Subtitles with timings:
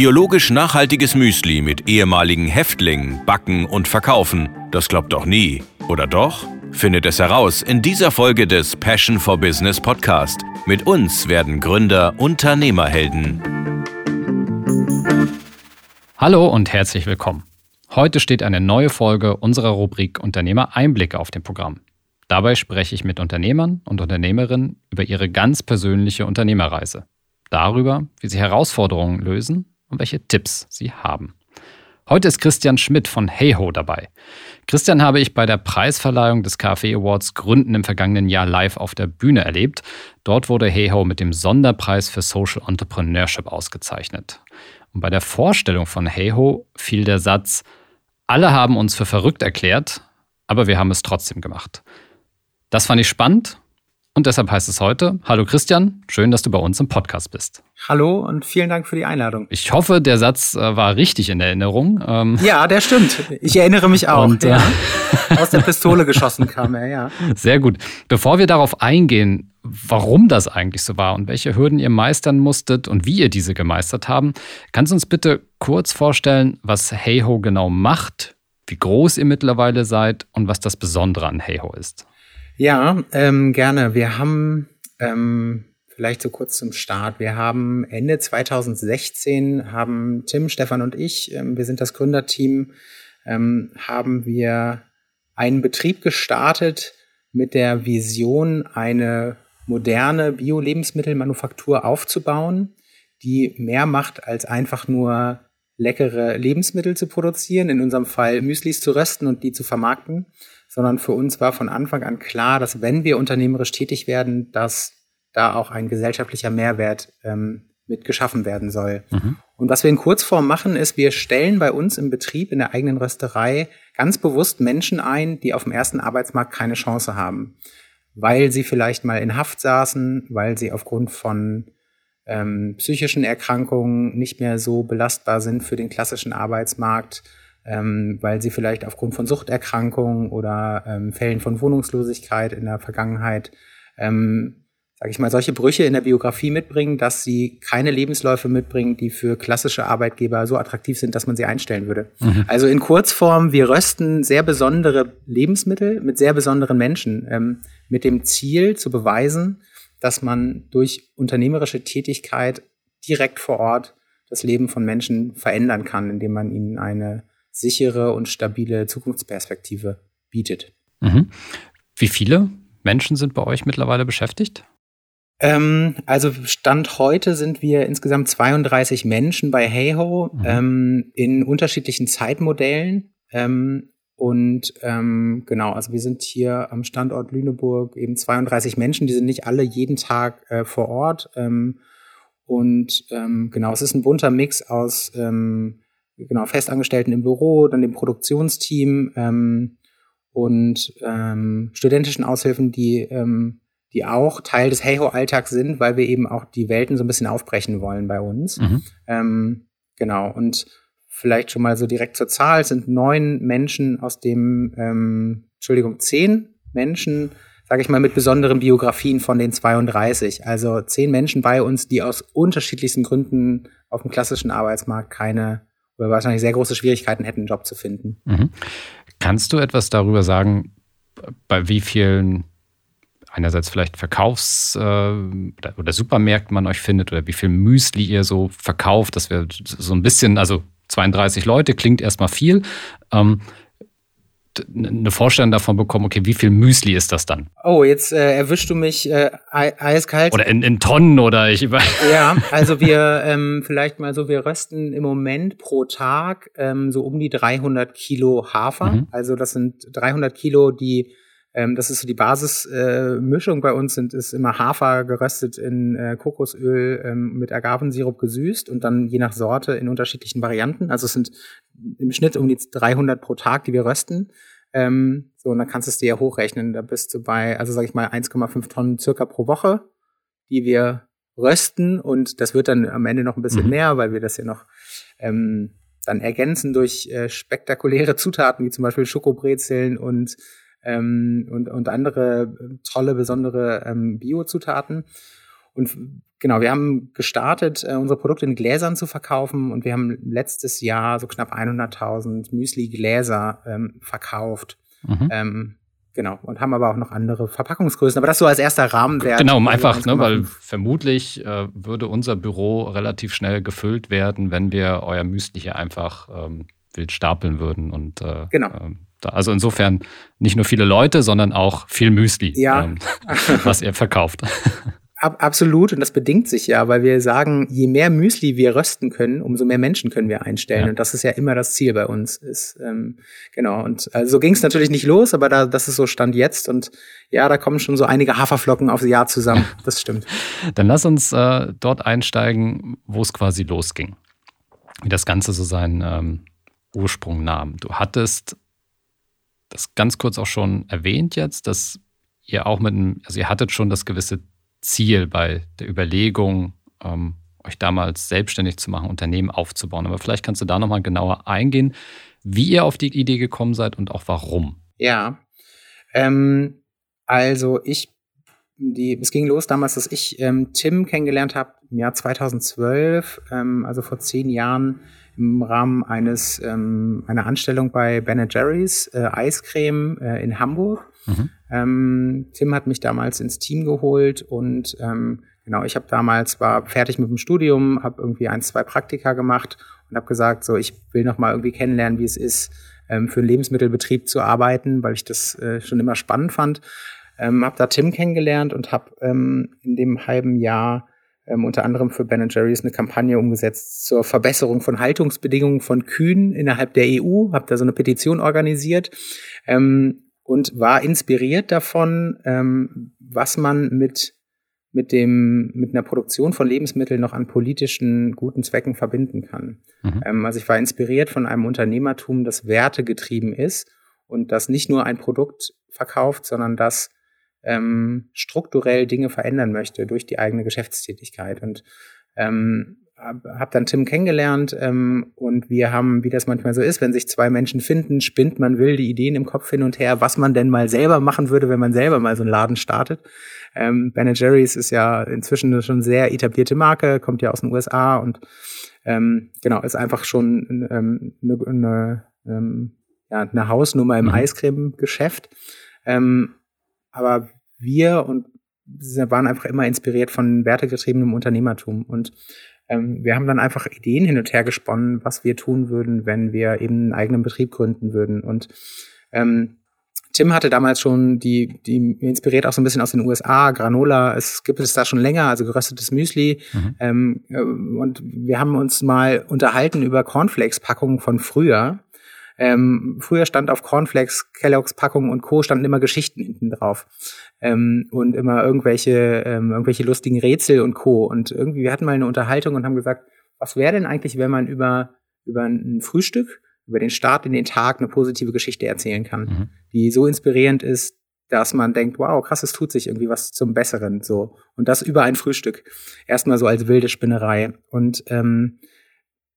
[0.00, 4.48] Biologisch nachhaltiges Müsli mit ehemaligen Häftlingen backen und verkaufen.
[4.70, 6.46] Das klappt doch nie, oder doch?
[6.70, 10.40] Findet es heraus in dieser Folge des Passion for Business Podcast.
[10.64, 13.42] Mit uns werden Gründer Unternehmerhelden.
[16.16, 17.44] Hallo und herzlich willkommen.
[17.90, 21.82] Heute steht eine neue Folge unserer Rubrik Unternehmer Einblicke auf dem Programm.
[22.26, 27.04] Dabei spreche ich mit Unternehmern und Unternehmerinnen über ihre ganz persönliche Unternehmerreise.
[27.50, 31.34] Darüber, wie sie Herausforderungen lösen und welche Tipps sie haben.
[32.08, 34.08] Heute ist Christian Schmidt von Heyho dabei.
[34.66, 38.96] Christian habe ich bei der Preisverleihung des KfW Awards Gründen im vergangenen Jahr live auf
[38.96, 39.82] der Bühne erlebt.
[40.24, 44.40] Dort wurde Heyho mit dem Sonderpreis für Social Entrepreneurship ausgezeichnet.
[44.92, 47.62] Und bei der Vorstellung von Heyho fiel der Satz,
[48.26, 50.02] alle haben uns für verrückt erklärt,
[50.48, 51.82] aber wir haben es trotzdem gemacht.
[52.70, 53.60] Das fand ich spannend
[54.14, 57.62] und deshalb heißt es heute, hallo Christian, schön, dass du bei uns im Podcast bist.
[57.88, 59.46] Hallo und vielen Dank für die Einladung.
[59.50, 62.02] Ich hoffe, der Satz äh, war richtig in Erinnerung.
[62.06, 63.16] Ähm ja, der stimmt.
[63.40, 64.24] Ich erinnere mich auch.
[64.24, 64.58] Und, ja.
[65.30, 67.10] Äh Aus der Pistole geschossen kam er, ja.
[67.36, 67.78] Sehr gut.
[68.08, 72.88] Bevor wir darauf eingehen, warum das eigentlich so war und welche Hürden ihr meistern musstet
[72.88, 74.34] und wie ihr diese gemeistert haben,
[74.72, 80.26] kannst du uns bitte kurz vorstellen, was Heyho genau macht, wie groß ihr mittlerweile seid
[80.32, 82.06] und was das Besondere an Heyho ist?
[82.60, 83.94] Ja, ähm, gerne.
[83.94, 87.18] Wir haben ähm, vielleicht so kurz zum Start.
[87.18, 92.72] Wir haben Ende 2016 haben Tim, Stefan und ich, ähm, wir sind das Gründerteam,
[93.24, 94.82] ähm, haben wir
[95.34, 96.92] einen Betrieb gestartet
[97.32, 102.74] mit der Vision, eine moderne Bio-Lebensmittelmanufaktur aufzubauen,
[103.22, 105.40] die mehr macht als einfach nur
[105.78, 110.26] leckere Lebensmittel zu produzieren, in unserem Fall Müslis zu rösten und die zu vermarkten,
[110.70, 114.92] sondern für uns war von Anfang an klar, dass wenn wir unternehmerisch tätig werden, dass
[115.32, 119.02] da auch ein gesellschaftlicher Mehrwert ähm, mit geschaffen werden soll.
[119.10, 119.36] Mhm.
[119.56, 122.72] Und was wir in Kurzform machen, ist, wir stellen bei uns im Betrieb, in der
[122.72, 127.56] eigenen Rösterei, ganz bewusst Menschen ein, die auf dem ersten Arbeitsmarkt keine Chance haben,
[128.14, 131.72] weil sie vielleicht mal in Haft saßen, weil sie aufgrund von
[132.26, 137.24] ähm, psychischen Erkrankungen nicht mehr so belastbar sind für den klassischen Arbeitsmarkt
[137.64, 143.50] ähm, weil sie vielleicht aufgrund von Suchterkrankungen oder ähm, Fällen von Wohnungslosigkeit in der Vergangenheit,
[143.98, 144.64] ähm,
[144.98, 149.10] sage ich mal, solche Brüche in der Biografie mitbringen, dass sie keine Lebensläufe mitbringen, die
[149.10, 152.10] für klassische Arbeitgeber so attraktiv sind, dass man sie einstellen würde.
[152.20, 152.44] Mhm.
[152.48, 158.24] Also in Kurzform, wir rösten sehr besondere Lebensmittel mit sehr besonderen Menschen, ähm, mit dem
[158.24, 159.62] Ziel zu beweisen,
[160.00, 162.62] dass man durch unternehmerische Tätigkeit
[163.06, 163.94] direkt vor Ort
[164.28, 167.24] das Leben von Menschen verändern kann, indem man ihnen eine
[167.60, 170.00] sichere und stabile Zukunftsperspektive
[170.30, 170.72] bietet.
[171.00, 171.30] Mhm.
[171.96, 172.50] Wie viele
[172.82, 174.64] Menschen sind bei euch mittlerweile beschäftigt?
[175.40, 180.42] Ähm, also Stand heute sind wir insgesamt 32 Menschen bei Heyho mhm.
[180.44, 183.14] ähm, in unterschiedlichen Zeitmodellen.
[183.32, 189.14] Ähm, und ähm, genau, also wir sind hier am Standort Lüneburg eben 32 Menschen, die
[189.14, 191.30] sind nicht alle jeden Tag äh, vor Ort.
[191.36, 191.78] Ähm,
[192.44, 195.12] und ähm, genau, es ist ein bunter Mix aus
[196.28, 199.78] genau, Festangestellten im Büro, dann dem Produktionsteam ähm,
[200.32, 203.60] und ähm, studentischen Aushilfen, die, ähm,
[203.92, 207.26] die auch Teil des Heyho-Alltags sind, weil wir eben auch die Welten so ein bisschen
[207.26, 208.58] aufbrechen wollen bei uns.
[208.58, 208.82] Mhm.
[209.06, 209.66] Ähm,
[209.96, 210.66] genau, und
[211.08, 215.98] vielleicht schon mal so direkt zur Zahl, es sind neun Menschen aus dem, ähm, Entschuldigung,
[215.98, 217.32] zehn Menschen,
[217.68, 220.46] sage ich mal, mit besonderen Biografien von den 32.
[220.46, 225.66] Also zehn Menschen bei uns, die aus unterschiedlichsten Gründen auf dem klassischen Arbeitsmarkt keine
[226.00, 228.20] wir wahrscheinlich sehr große Schwierigkeiten hätten, einen Job zu finden.
[228.24, 228.50] Mhm.
[229.18, 230.72] Kannst du etwas darüber sagen,
[231.48, 232.44] bei wie vielen
[233.32, 238.48] einerseits vielleicht Verkaufs- äh, oder, Supermärkten man euch findet oder wie viel Müsli ihr so
[238.48, 242.62] verkauft, dass wir so ein bisschen, also 32 Leute klingt erstmal viel.
[243.12, 243.40] Ähm,
[244.74, 247.50] eine Vorstellung davon bekommen, okay, wie viel Müsli ist das dann?
[247.62, 250.34] Oh, jetzt äh, erwischst du mich äh, eiskalt.
[250.34, 251.62] Oder in, in Tonnen oder ich
[252.12, 257.02] Ja, also wir ähm, vielleicht mal so, wir rösten im Moment pro Tag ähm, so
[257.02, 258.92] um die 300 Kilo Hafer.
[258.92, 259.08] Mhm.
[259.10, 261.12] Also das sind 300 Kilo, die
[261.52, 265.96] ähm, das ist so die Basismischung äh, bei uns sind ist immer Hafer geröstet in
[265.96, 270.90] äh, Kokosöl ähm, mit Agavensirup gesüßt und dann je nach Sorte in unterschiedlichen Varianten.
[270.90, 271.32] Also es sind
[271.98, 274.32] im Schnitt um die 300 pro Tag, die wir rösten.
[274.72, 276.72] Ähm, so und dann kannst du es dir ja hochrechnen.
[276.72, 279.80] Da bist du bei, also sag ich mal 1,5 Tonnen circa pro Woche,
[280.50, 283.70] die wir rösten und das wird dann am Ende noch ein bisschen mhm.
[283.70, 284.66] mehr, weil wir das ja noch
[285.18, 285.74] ähm,
[286.04, 290.36] dann ergänzen durch äh, spektakuläre Zutaten wie zum Beispiel Schokobrezeln und
[290.84, 295.04] ähm, und, und andere äh, tolle, besondere ähm, Biozutaten.
[295.74, 295.96] und
[296.38, 300.80] genau, wir haben gestartet, äh, unsere Produkte in Gläsern zu verkaufen und wir haben letztes
[300.80, 304.78] Jahr so knapp 100.000 Müsli-Gläser ähm, verkauft.
[305.02, 305.28] Mhm.
[305.30, 305.76] Ähm,
[306.12, 308.18] Genau, und haben aber auch noch andere Verpackungsgrößen.
[308.18, 309.38] Aber das so als erster Rahmenwert.
[309.38, 314.72] Genau, um einfach, ne, weil vermutlich äh, würde unser Büro relativ schnell gefüllt werden, wenn
[314.72, 317.92] wir euer Müsli hier einfach ähm, wild stapeln würden.
[317.92, 318.66] Und äh, genau.
[318.66, 318.90] Äh, da,
[319.26, 320.00] also insofern
[320.38, 322.84] nicht nur viele Leute, sondern auch viel Müsli, ja.
[322.84, 322.96] ähm,
[323.64, 324.42] was ihr verkauft.
[325.22, 329.10] Ab, absolut, und das bedingt sich ja, weil wir sagen, je mehr Müsli wir rösten
[329.10, 330.84] können, umso mehr Menschen können wir einstellen.
[330.84, 330.88] Ja.
[330.88, 332.38] Und das ist ja immer das Ziel bei uns.
[332.38, 333.18] Ist, ähm,
[333.54, 336.34] genau, und also so ging es natürlich nicht los, aber da, das ist so Stand
[336.34, 336.70] jetzt.
[336.70, 336.90] Und
[337.28, 339.66] ja, da kommen schon so einige Haferflocken aufs Jahr zusammen.
[339.84, 340.24] Das stimmt.
[340.74, 344.16] Dann lass uns äh, dort einsteigen, wo es quasi losging.
[345.02, 346.40] Wie das Ganze so seinen ähm,
[346.94, 347.76] Ursprung nahm.
[347.78, 348.56] Du hattest
[349.70, 351.98] das ganz kurz auch schon erwähnt jetzt, dass
[352.42, 354.40] ihr auch mit einem, also ihr hattet schon das gewisse
[354.82, 357.34] Ziel bei der Überlegung, ähm,
[357.64, 360.06] euch damals selbstständig zu machen, Unternehmen aufzubauen.
[360.06, 361.94] Aber vielleicht kannst du da nochmal genauer eingehen,
[362.42, 364.82] wie ihr auf die Idee gekommen seid und auch warum.
[364.96, 365.38] Ja,
[366.14, 366.82] ähm,
[367.26, 368.08] also ich,
[368.76, 373.84] die, es ging los damals, dass ich ähm, Tim kennengelernt habe im Jahr 2012, ähm,
[373.84, 375.00] also vor zehn Jahren
[375.40, 381.10] im Rahmen eines ähm, einer Anstellung bei Ben Jerry's äh, Eiscreme äh, in Hamburg.
[381.26, 381.50] Mhm.
[381.70, 386.86] Ähm, Tim hat mich damals ins Team geholt und ähm, genau, ich habe damals war
[386.86, 389.78] fertig mit dem Studium, habe irgendwie ein, zwei Praktika gemacht
[390.10, 392.70] und habe gesagt, so ich will noch mal irgendwie kennenlernen, wie es ist,
[393.08, 396.82] ähm, für einen Lebensmittelbetrieb zu arbeiten, weil ich das äh, schon immer spannend fand.
[397.38, 401.08] Ähm, habe da Tim kennengelernt und habe ähm, in dem halben Jahr
[401.50, 406.52] ähm, unter anderem für Ben Jerry's eine Kampagne umgesetzt zur Verbesserung von Haltungsbedingungen von Kühen
[406.52, 409.10] innerhalb der EU, habe da so eine Petition organisiert
[409.66, 414.34] ähm, und war inspiriert davon, ähm, was man mit
[414.92, 419.82] mit dem mit einer Produktion von Lebensmitteln noch an politischen guten Zwecken verbinden kann.
[420.02, 420.22] Mhm.
[420.24, 423.88] Ähm, also ich war inspiriert von einem Unternehmertum, das wertegetrieben ist
[424.26, 427.10] und das nicht nur ein Produkt verkauft, sondern das
[427.62, 431.62] ähm, strukturell Dinge verändern möchte durch die eigene Geschäftstätigkeit.
[431.62, 431.84] Und
[432.36, 437.12] ähm, habe dann Tim kennengelernt ähm, und wir haben, wie das manchmal so ist, wenn
[437.12, 440.38] sich zwei Menschen finden, spinnt man will die Ideen im Kopf hin und her, was
[440.38, 443.20] man denn mal selber machen würde, wenn man selber mal so einen Laden startet.
[443.74, 447.72] Ähm, ben Jerry's ist ja inzwischen eine schon sehr etablierte Marke, kommt ja aus den
[447.72, 448.40] USA und
[449.04, 452.96] ähm, genau, ist einfach schon ähm, eine, eine, ähm,
[453.30, 454.32] ja, eine Hausnummer im mhm.
[454.32, 455.50] Eiscreme-Geschäft.
[456.06, 456.54] Ähm,
[457.12, 457.48] aber
[457.78, 458.46] wir und
[459.28, 462.02] waren einfach immer inspiriert von wertegetriebenem Unternehmertum.
[462.02, 462.32] Und
[462.88, 466.52] ähm, wir haben dann einfach Ideen hin und her gesponnen, was wir tun würden, wenn
[466.52, 468.42] wir eben einen eigenen Betrieb gründen würden.
[468.42, 468.68] Und
[469.32, 469.76] ähm,
[470.32, 474.36] Tim hatte damals schon die, die inspiriert auch so ein bisschen aus den USA, Granola,
[474.36, 476.60] es gibt es da schon länger, also geröstetes Müsli.
[476.72, 476.94] Mhm.
[477.00, 482.00] Ähm, äh, und wir haben uns mal unterhalten über Cornflakes-Packungen von früher.
[482.60, 485.62] Ähm, früher stand auf Cornflakes, Kellogg's Packungen und Co.
[485.62, 487.06] standen immer Geschichten hinten drauf.
[487.62, 491.24] Ähm, und immer irgendwelche, ähm, irgendwelche lustigen Rätsel und Co.
[491.24, 493.26] Und irgendwie, wir hatten mal eine Unterhaltung und haben gesagt,
[493.58, 495.14] was wäre denn eigentlich, wenn man über,
[495.46, 499.68] über ein Frühstück, über den Start in den Tag eine positive Geschichte erzählen kann, mhm.
[499.94, 501.16] die so inspirierend ist,
[501.48, 504.56] dass man denkt, wow, krass, es tut sich irgendwie was zum Besseren, so.
[504.76, 505.82] Und das über ein Frühstück.
[506.26, 507.72] Erstmal so als wilde Spinnerei.
[507.88, 508.80] Und ähm,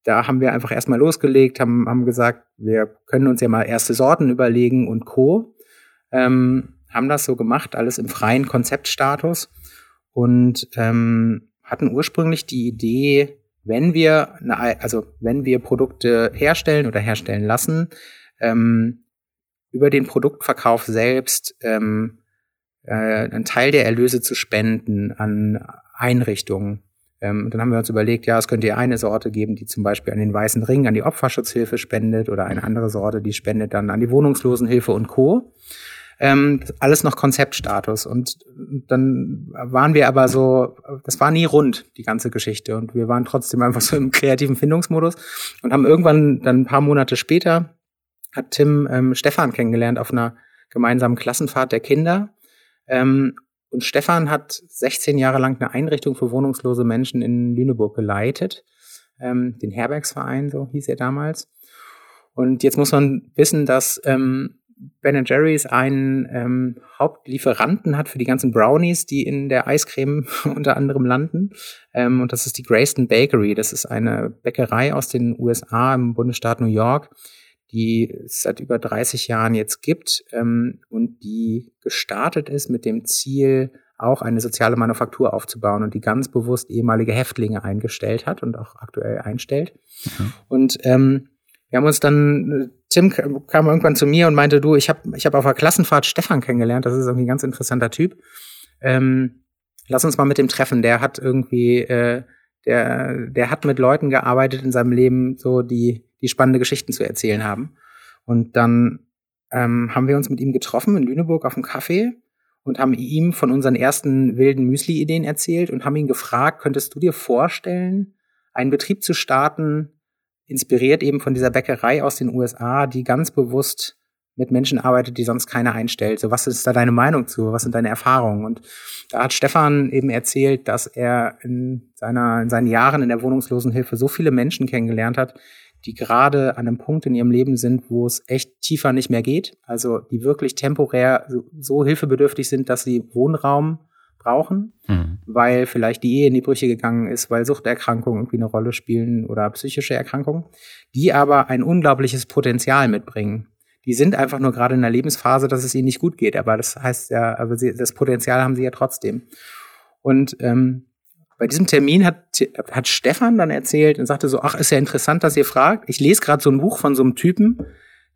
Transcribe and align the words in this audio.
da 0.04 0.28
haben 0.28 0.42
wir 0.42 0.52
einfach 0.52 0.72
erstmal 0.72 1.00
losgelegt, 1.00 1.60
haben, 1.60 1.88
haben 1.88 2.06
gesagt, 2.06 2.46
wir 2.58 2.88
können 3.06 3.28
uns 3.28 3.42
ja 3.42 3.48
mal 3.48 3.64
erste 3.64 3.94
Sorten 3.94 4.30
überlegen 4.30 4.88
und 4.88 5.06
Co. 5.06 5.56
Ähm, 6.12 6.76
haben 6.90 7.10
das 7.10 7.26
so 7.26 7.36
gemacht, 7.36 7.76
alles 7.76 7.98
im 7.98 8.08
freien 8.08 8.48
Konzeptstatus 8.48 9.50
und 10.12 10.68
ähm, 10.76 11.50
hatten 11.64 11.92
ursprünglich 11.92 12.46
die 12.46 12.68
Idee, 12.68 13.40
wenn 13.64 13.94
wir, 13.94 14.36
eine, 14.36 14.82
also 14.82 15.06
wenn 15.20 15.46
wir 15.46 15.60
Produkte 15.60 16.32
herstellen 16.34 16.86
oder 16.86 17.00
herstellen 17.00 17.44
lassen, 17.44 17.90
ähm, 18.40 19.06
über 19.72 19.90
den 19.90 20.06
Produktverkauf 20.06 20.84
selbst 20.84 21.56
ähm, 21.62 22.20
äh, 22.84 22.94
einen 22.94 23.46
Teil 23.46 23.72
der 23.72 23.86
Erlöse 23.86 24.22
zu 24.22 24.36
spenden 24.36 25.12
an 25.14 25.66
Einrichtungen. 25.96 26.84
Ähm, 27.24 27.50
dann 27.50 27.62
haben 27.62 27.72
wir 27.72 27.80
uns 27.80 27.90
überlegt, 27.90 28.26
ja, 28.26 28.38
es 28.38 28.48
könnte 28.48 28.68
ja 28.68 28.76
eine 28.76 28.98
Sorte 28.98 29.32
geben, 29.32 29.56
die 29.56 29.66
zum 29.66 29.82
Beispiel 29.82 30.12
an 30.12 30.20
den 30.20 30.34
Weißen 30.34 30.62
Ring, 30.64 30.88
an 30.88 30.94
die 30.94 31.04
Opferschutzhilfe 31.04 31.78
spendet 31.78 32.28
oder 32.28 32.46
eine 32.46 32.64
andere 32.64 32.90
Sorte, 32.90 33.22
die 33.22 33.32
spendet 33.32 33.74
dann 33.74 33.90
an 33.90 34.02
die 34.02 34.12
Wohnungslosenhilfe 34.12 34.92
und 34.92 35.08
Co. 35.08 35.54
Ähm, 36.20 36.60
alles 36.80 37.04
noch 37.04 37.16
Konzeptstatus. 37.16 38.06
Und 38.06 38.38
dann 38.88 39.48
waren 39.52 39.94
wir 39.94 40.08
aber 40.08 40.28
so, 40.28 40.76
das 41.06 41.20
war 41.20 41.32
nie 41.32 41.46
rund, 41.46 41.86
die 41.98 42.04
ganze 42.04 42.30
Geschichte. 42.30 42.76
Und 42.76 42.94
wir 42.94 43.08
waren 43.08 43.26
trotzdem 43.26 43.62
einfach 43.62 43.82
so 43.82 43.96
im 43.96 44.12
kreativen 44.12 44.56
Findungsmodus 44.56 45.16
und 45.64 45.74
haben 45.74 45.86
irgendwann 45.86 46.42
dann 46.42 46.62
ein 46.62 46.66
paar 46.66 46.82
Monate 46.82 47.16
später 47.16 47.74
hat 48.36 48.52
Tim 48.52 48.88
ähm, 48.92 49.16
Stefan 49.16 49.54
kennengelernt 49.54 50.00
auf 50.00 50.12
einer 50.12 50.36
gemeinsamen 50.70 51.16
Klassenfahrt 51.16 51.72
der 51.72 51.80
Kinder. 51.80 52.30
Ähm, 52.88 53.36
und 53.74 53.84
Stefan 53.84 54.30
hat 54.30 54.62
16 54.68 55.18
Jahre 55.18 55.40
lang 55.40 55.60
eine 55.60 55.74
Einrichtung 55.74 56.16
für 56.16 56.32
wohnungslose 56.32 56.84
Menschen 56.84 57.22
in 57.22 57.56
Lüneburg 57.56 57.96
geleitet. 57.96 58.64
Ähm, 59.20 59.58
den 59.60 59.72
Herbergsverein, 59.72 60.50
so 60.50 60.70
hieß 60.72 60.88
er 60.90 60.96
damals. 60.96 61.52
Und 62.36 62.64
jetzt 62.64 62.78
muss 62.78 62.92
man 62.92 63.32
wissen, 63.36 63.66
dass 63.66 64.00
ähm, 64.06 64.60
Ben 65.02 65.24
Jerry's 65.26 65.66
einen 65.66 66.28
ähm, 66.32 66.78
Hauptlieferanten 67.00 67.98
hat 67.98 68.10
für 68.10 68.18
die 68.18 68.26
ganzen 68.26 68.52
Brownies, 68.52 69.06
die 69.06 69.24
in 69.24 69.50
der 69.50 69.68
Eiscreme 69.68 70.28
unter 70.56 70.78
anderem 70.78 71.06
landen. 71.06 71.52
Ähm, 71.94 72.22
und 72.22 72.32
das 72.32 72.46
ist 72.46 72.58
die 72.58 72.64
Grayston 72.64 73.08
Bakery. 73.08 73.56
Das 73.56 73.74
ist 73.74 73.86
eine 73.86 74.30
Bäckerei 74.30 74.94
aus 74.94 75.08
den 75.08 75.36
USA 75.40 75.96
im 75.96 76.14
Bundesstaat 76.14 76.62
New 76.62 76.68
York, 76.68 77.10
die 77.74 78.10
es 78.26 78.44
seit 78.44 78.60
über 78.60 78.80
30 78.80 79.28
Jahren 79.28 79.56
jetzt 79.56 79.82
gibt 79.82 80.24
ähm, 80.32 80.80
und 80.90 81.24
die 81.24 81.74
gestartet 81.82 82.48
ist 82.50 82.70
mit 82.70 82.86
dem 82.86 83.06
Ziel, 83.06 83.72
auch 83.98 84.22
eine 84.22 84.42
soziale 84.42 84.76
Manufaktur 84.76 85.34
aufzubauen 85.34 85.84
und 85.84 85.94
die 85.94 86.02
ganz 86.02 86.30
bewusst 86.30 86.70
ehemalige 86.70 87.14
Häftlinge 87.14 87.64
eingestellt 87.64 88.26
hat 88.26 88.44
und 88.44 88.58
auch 88.58 88.76
aktuell 88.76 89.20
einstellt. 89.20 89.74
Mhm. 90.18 90.34
Und 90.48 90.78
ähm, 90.84 91.30
wir 91.70 91.78
haben 91.78 91.86
uns 91.86 92.00
dann, 92.00 92.72
Tim 92.90 93.10
kam 93.10 93.68
irgendwann 93.68 93.96
zu 93.96 94.06
mir 94.06 94.28
und 94.28 94.36
meinte, 94.36 94.62
du, 94.62 94.76
ich 94.76 94.90
habe 94.90 95.00
ich 95.16 95.26
hab 95.26 95.34
auf 95.34 95.44
der 95.44 95.56
Klassenfahrt 95.56 96.06
Stefan 96.06 96.42
kennengelernt, 96.42 96.86
das 96.86 96.94
ist 96.94 97.08
irgendwie 97.08 97.24
ein 97.24 97.28
ganz 97.28 97.44
interessanter 97.44 97.90
Typ. 97.90 98.16
Ähm, 98.82 99.46
lass 99.88 100.06
uns 100.06 100.18
mal 100.18 100.26
mit 100.26 100.38
dem 100.38 100.48
treffen. 100.48 100.82
Der 100.82 101.02
hat 101.02 101.18
irgendwie, 101.18 101.80
äh, 101.80 102.24
der, 102.66 103.28
der 103.28 103.50
hat 103.50 103.66
mit 103.66 103.80
Leuten 103.80 104.10
gearbeitet 104.10 104.62
in 104.64 104.72
seinem 104.72 104.92
Leben, 104.92 105.38
so 105.38 105.62
die, 105.62 106.06
die 106.24 106.30
spannende 106.30 106.58
Geschichten 106.58 106.94
zu 106.94 107.04
erzählen 107.04 107.44
haben. 107.44 107.76
Und 108.26 108.56
dann 108.56 109.00
ähm, 109.52 109.94
haben 109.94 110.08
wir 110.08 110.18
uns 110.18 110.30
mit 110.30 110.40
ihm 110.40 110.54
getroffen 110.54 110.98
in 110.98 111.04
Lüneburg 111.04 111.46
auf 111.46 111.54
dem 111.54 111.64
Café 111.64 112.14
und 112.64 112.80
haben 112.80 112.94
ihm 112.94 113.34
von 113.34 113.52
unseren 113.52 113.76
ersten 113.76 114.38
wilden 114.38 114.66
Müsli-Ideen 114.66 115.26
erzählt 115.26 115.70
und 115.70 115.86
haben 115.86 115.98
ihn 115.98 116.08
gefragt, 116.08 116.62
könntest 116.62 116.96
du 116.96 117.00
dir 117.00 117.14
vorstellen, 117.14 118.16
einen 118.54 118.72
Betrieb 118.72 119.04
zu 119.04 119.14
starten, 119.14 119.90
inspiriert 120.48 121.04
eben 121.04 121.20
von 121.20 121.34
dieser 121.34 121.52
Bäckerei 121.52 122.04
aus 122.04 122.16
den 122.16 122.34
USA, 122.34 122.88
die 122.88 123.04
ganz 123.04 123.32
bewusst 123.32 123.98
mit 124.36 124.50
Menschen 124.50 124.80
arbeitet, 124.80 125.18
die 125.18 125.26
sonst 125.26 125.46
keiner 125.46 125.74
einstellt. 125.74 126.20
So, 126.20 126.32
was 126.32 126.48
ist 126.48 126.66
da 126.66 126.74
deine 126.74 126.92
Meinung 126.92 127.28
zu? 127.28 127.52
Was 127.52 127.64
sind 127.64 127.76
deine 127.76 127.90
Erfahrungen? 127.90 128.46
Und 128.46 128.62
da 129.10 129.24
hat 129.24 129.34
Stefan 129.34 129.92
eben 129.92 130.10
erzählt, 130.10 130.68
dass 130.68 130.88
er 130.88 131.38
in 131.44 131.94
seiner, 131.96 132.42
in 132.42 132.50
seinen 132.50 132.68
Jahren 132.68 133.04
in 133.04 133.10
der 133.10 133.22
Wohnungslosenhilfe 133.22 133.96
so 133.96 134.08
viele 134.08 134.32
Menschen 134.32 134.66
kennengelernt 134.66 135.18
hat, 135.18 135.36
die 135.86 135.94
gerade 135.94 136.58
an 136.58 136.68
einem 136.68 136.78
Punkt 136.78 137.06
in 137.06 137.16
ihrem 137.16 137.32
Leben 137.32 137.58
sind, 137.58 137.90
wo 137.90 138.06
es 138.06 138.24
echt 138.28 138.62
tiefer 138.62 138.94
nicht 138.94 139.10
mehr 139.10 139.22
geht. 139.22 139.58
Also, 139.64 140.00
die 140.00 140.24
wirklich 140.24 140.56
temporär 140.56 141.26
so, 141.28 141.44
so 141.60 141.86
hilfebedürftig 141.86 142.48
sind, 142.48 142.70
dass 142.70 142.84
sie 142.84 143.04
Wohnraum 143.14 143.80
brauchen, 144.20 144.74
mhm. 144.88 145.20
weil 145.26 145.66
vielleicht 145.66 146.04
die 146.04 146.20
Ehe 146.20 146.28
in 146.28 146.34
die 146.34 146.42
Brüche 146.42 146.68
gegangen 146.68 147.08
ist, 147.08 147.30
weil 147.30 147.46
Suchterkrankungen 147.46 148.22
irgendwie 148.22 148.38
eine 148.38 148.46
Rolle 148.46 148.72
spielen 148.72 149.26
oder 149.26 149.50
psychische 149.50 149.96
Erkrankungen, 149.96 150.46
die 150.96 151.12
aber 151.12 151.50
ein 151.50 151.62
unglaubliches 151.62 152.26
Potenzial 152.26 152.88
mitbringen 152.88 153.48
die 153.86 153.94
sind 153.94 154.16
einfach 154.16 154.40
nur 154.40 154.52
gerade 154.52 154.76
in 154.76 154.82
der 154.82 154.90
Lebensphase, 154.90 155.48
dass 155.48 155.64
es 155.64 155.76
ihnen 155.76 155.86
nicht 155.86 156.00
gut 156.00 156.18
geht. 156.18 156.36
Aber 156.36 156.58
das 156.58 156.76
heißt 156.76 157.12
ja, 157.12 157.38
aber 157.38 157.58
sie, 157.58 157.74
das 157.76 157.94
Potenzial 157.94 158.42
haben 158.42 158.56
sie 158.56 158.64
ja 158.64 158.72
trotzdem. 158.72 159.24
Und 160.02 160.38
ähm, 160.40 160.86
bei 161.38 161.48
diesem 161.48 161.68
Termin 161.68 162.06
hat, 162.06 162.24
hat 162.72 162.88
Stefan 162.88 163.38
dann 163.38 163.50
erzählt 163.50 164.00
und 164.00 164.06
sagte 164.06 164.30
so, 164.30 164.42
ach, 164.42 164.56
ist 164.56 164.72
ja 164.72 164.78
interessant, 164.78 165.24
dass 165.24 165.38
ihr 165.38 165.46
fragt. 165.46 165.90
Ich 165.90 166.00
lese 166.00 166.22
gerade 166.22 166.42
so 166.42 166.50
ein 166.50 166.60
Buch 166.60 166.78
von 166.78 166.96
so 166.96 167.04
einem 167.04 167.16
Typen, 167.16 167.66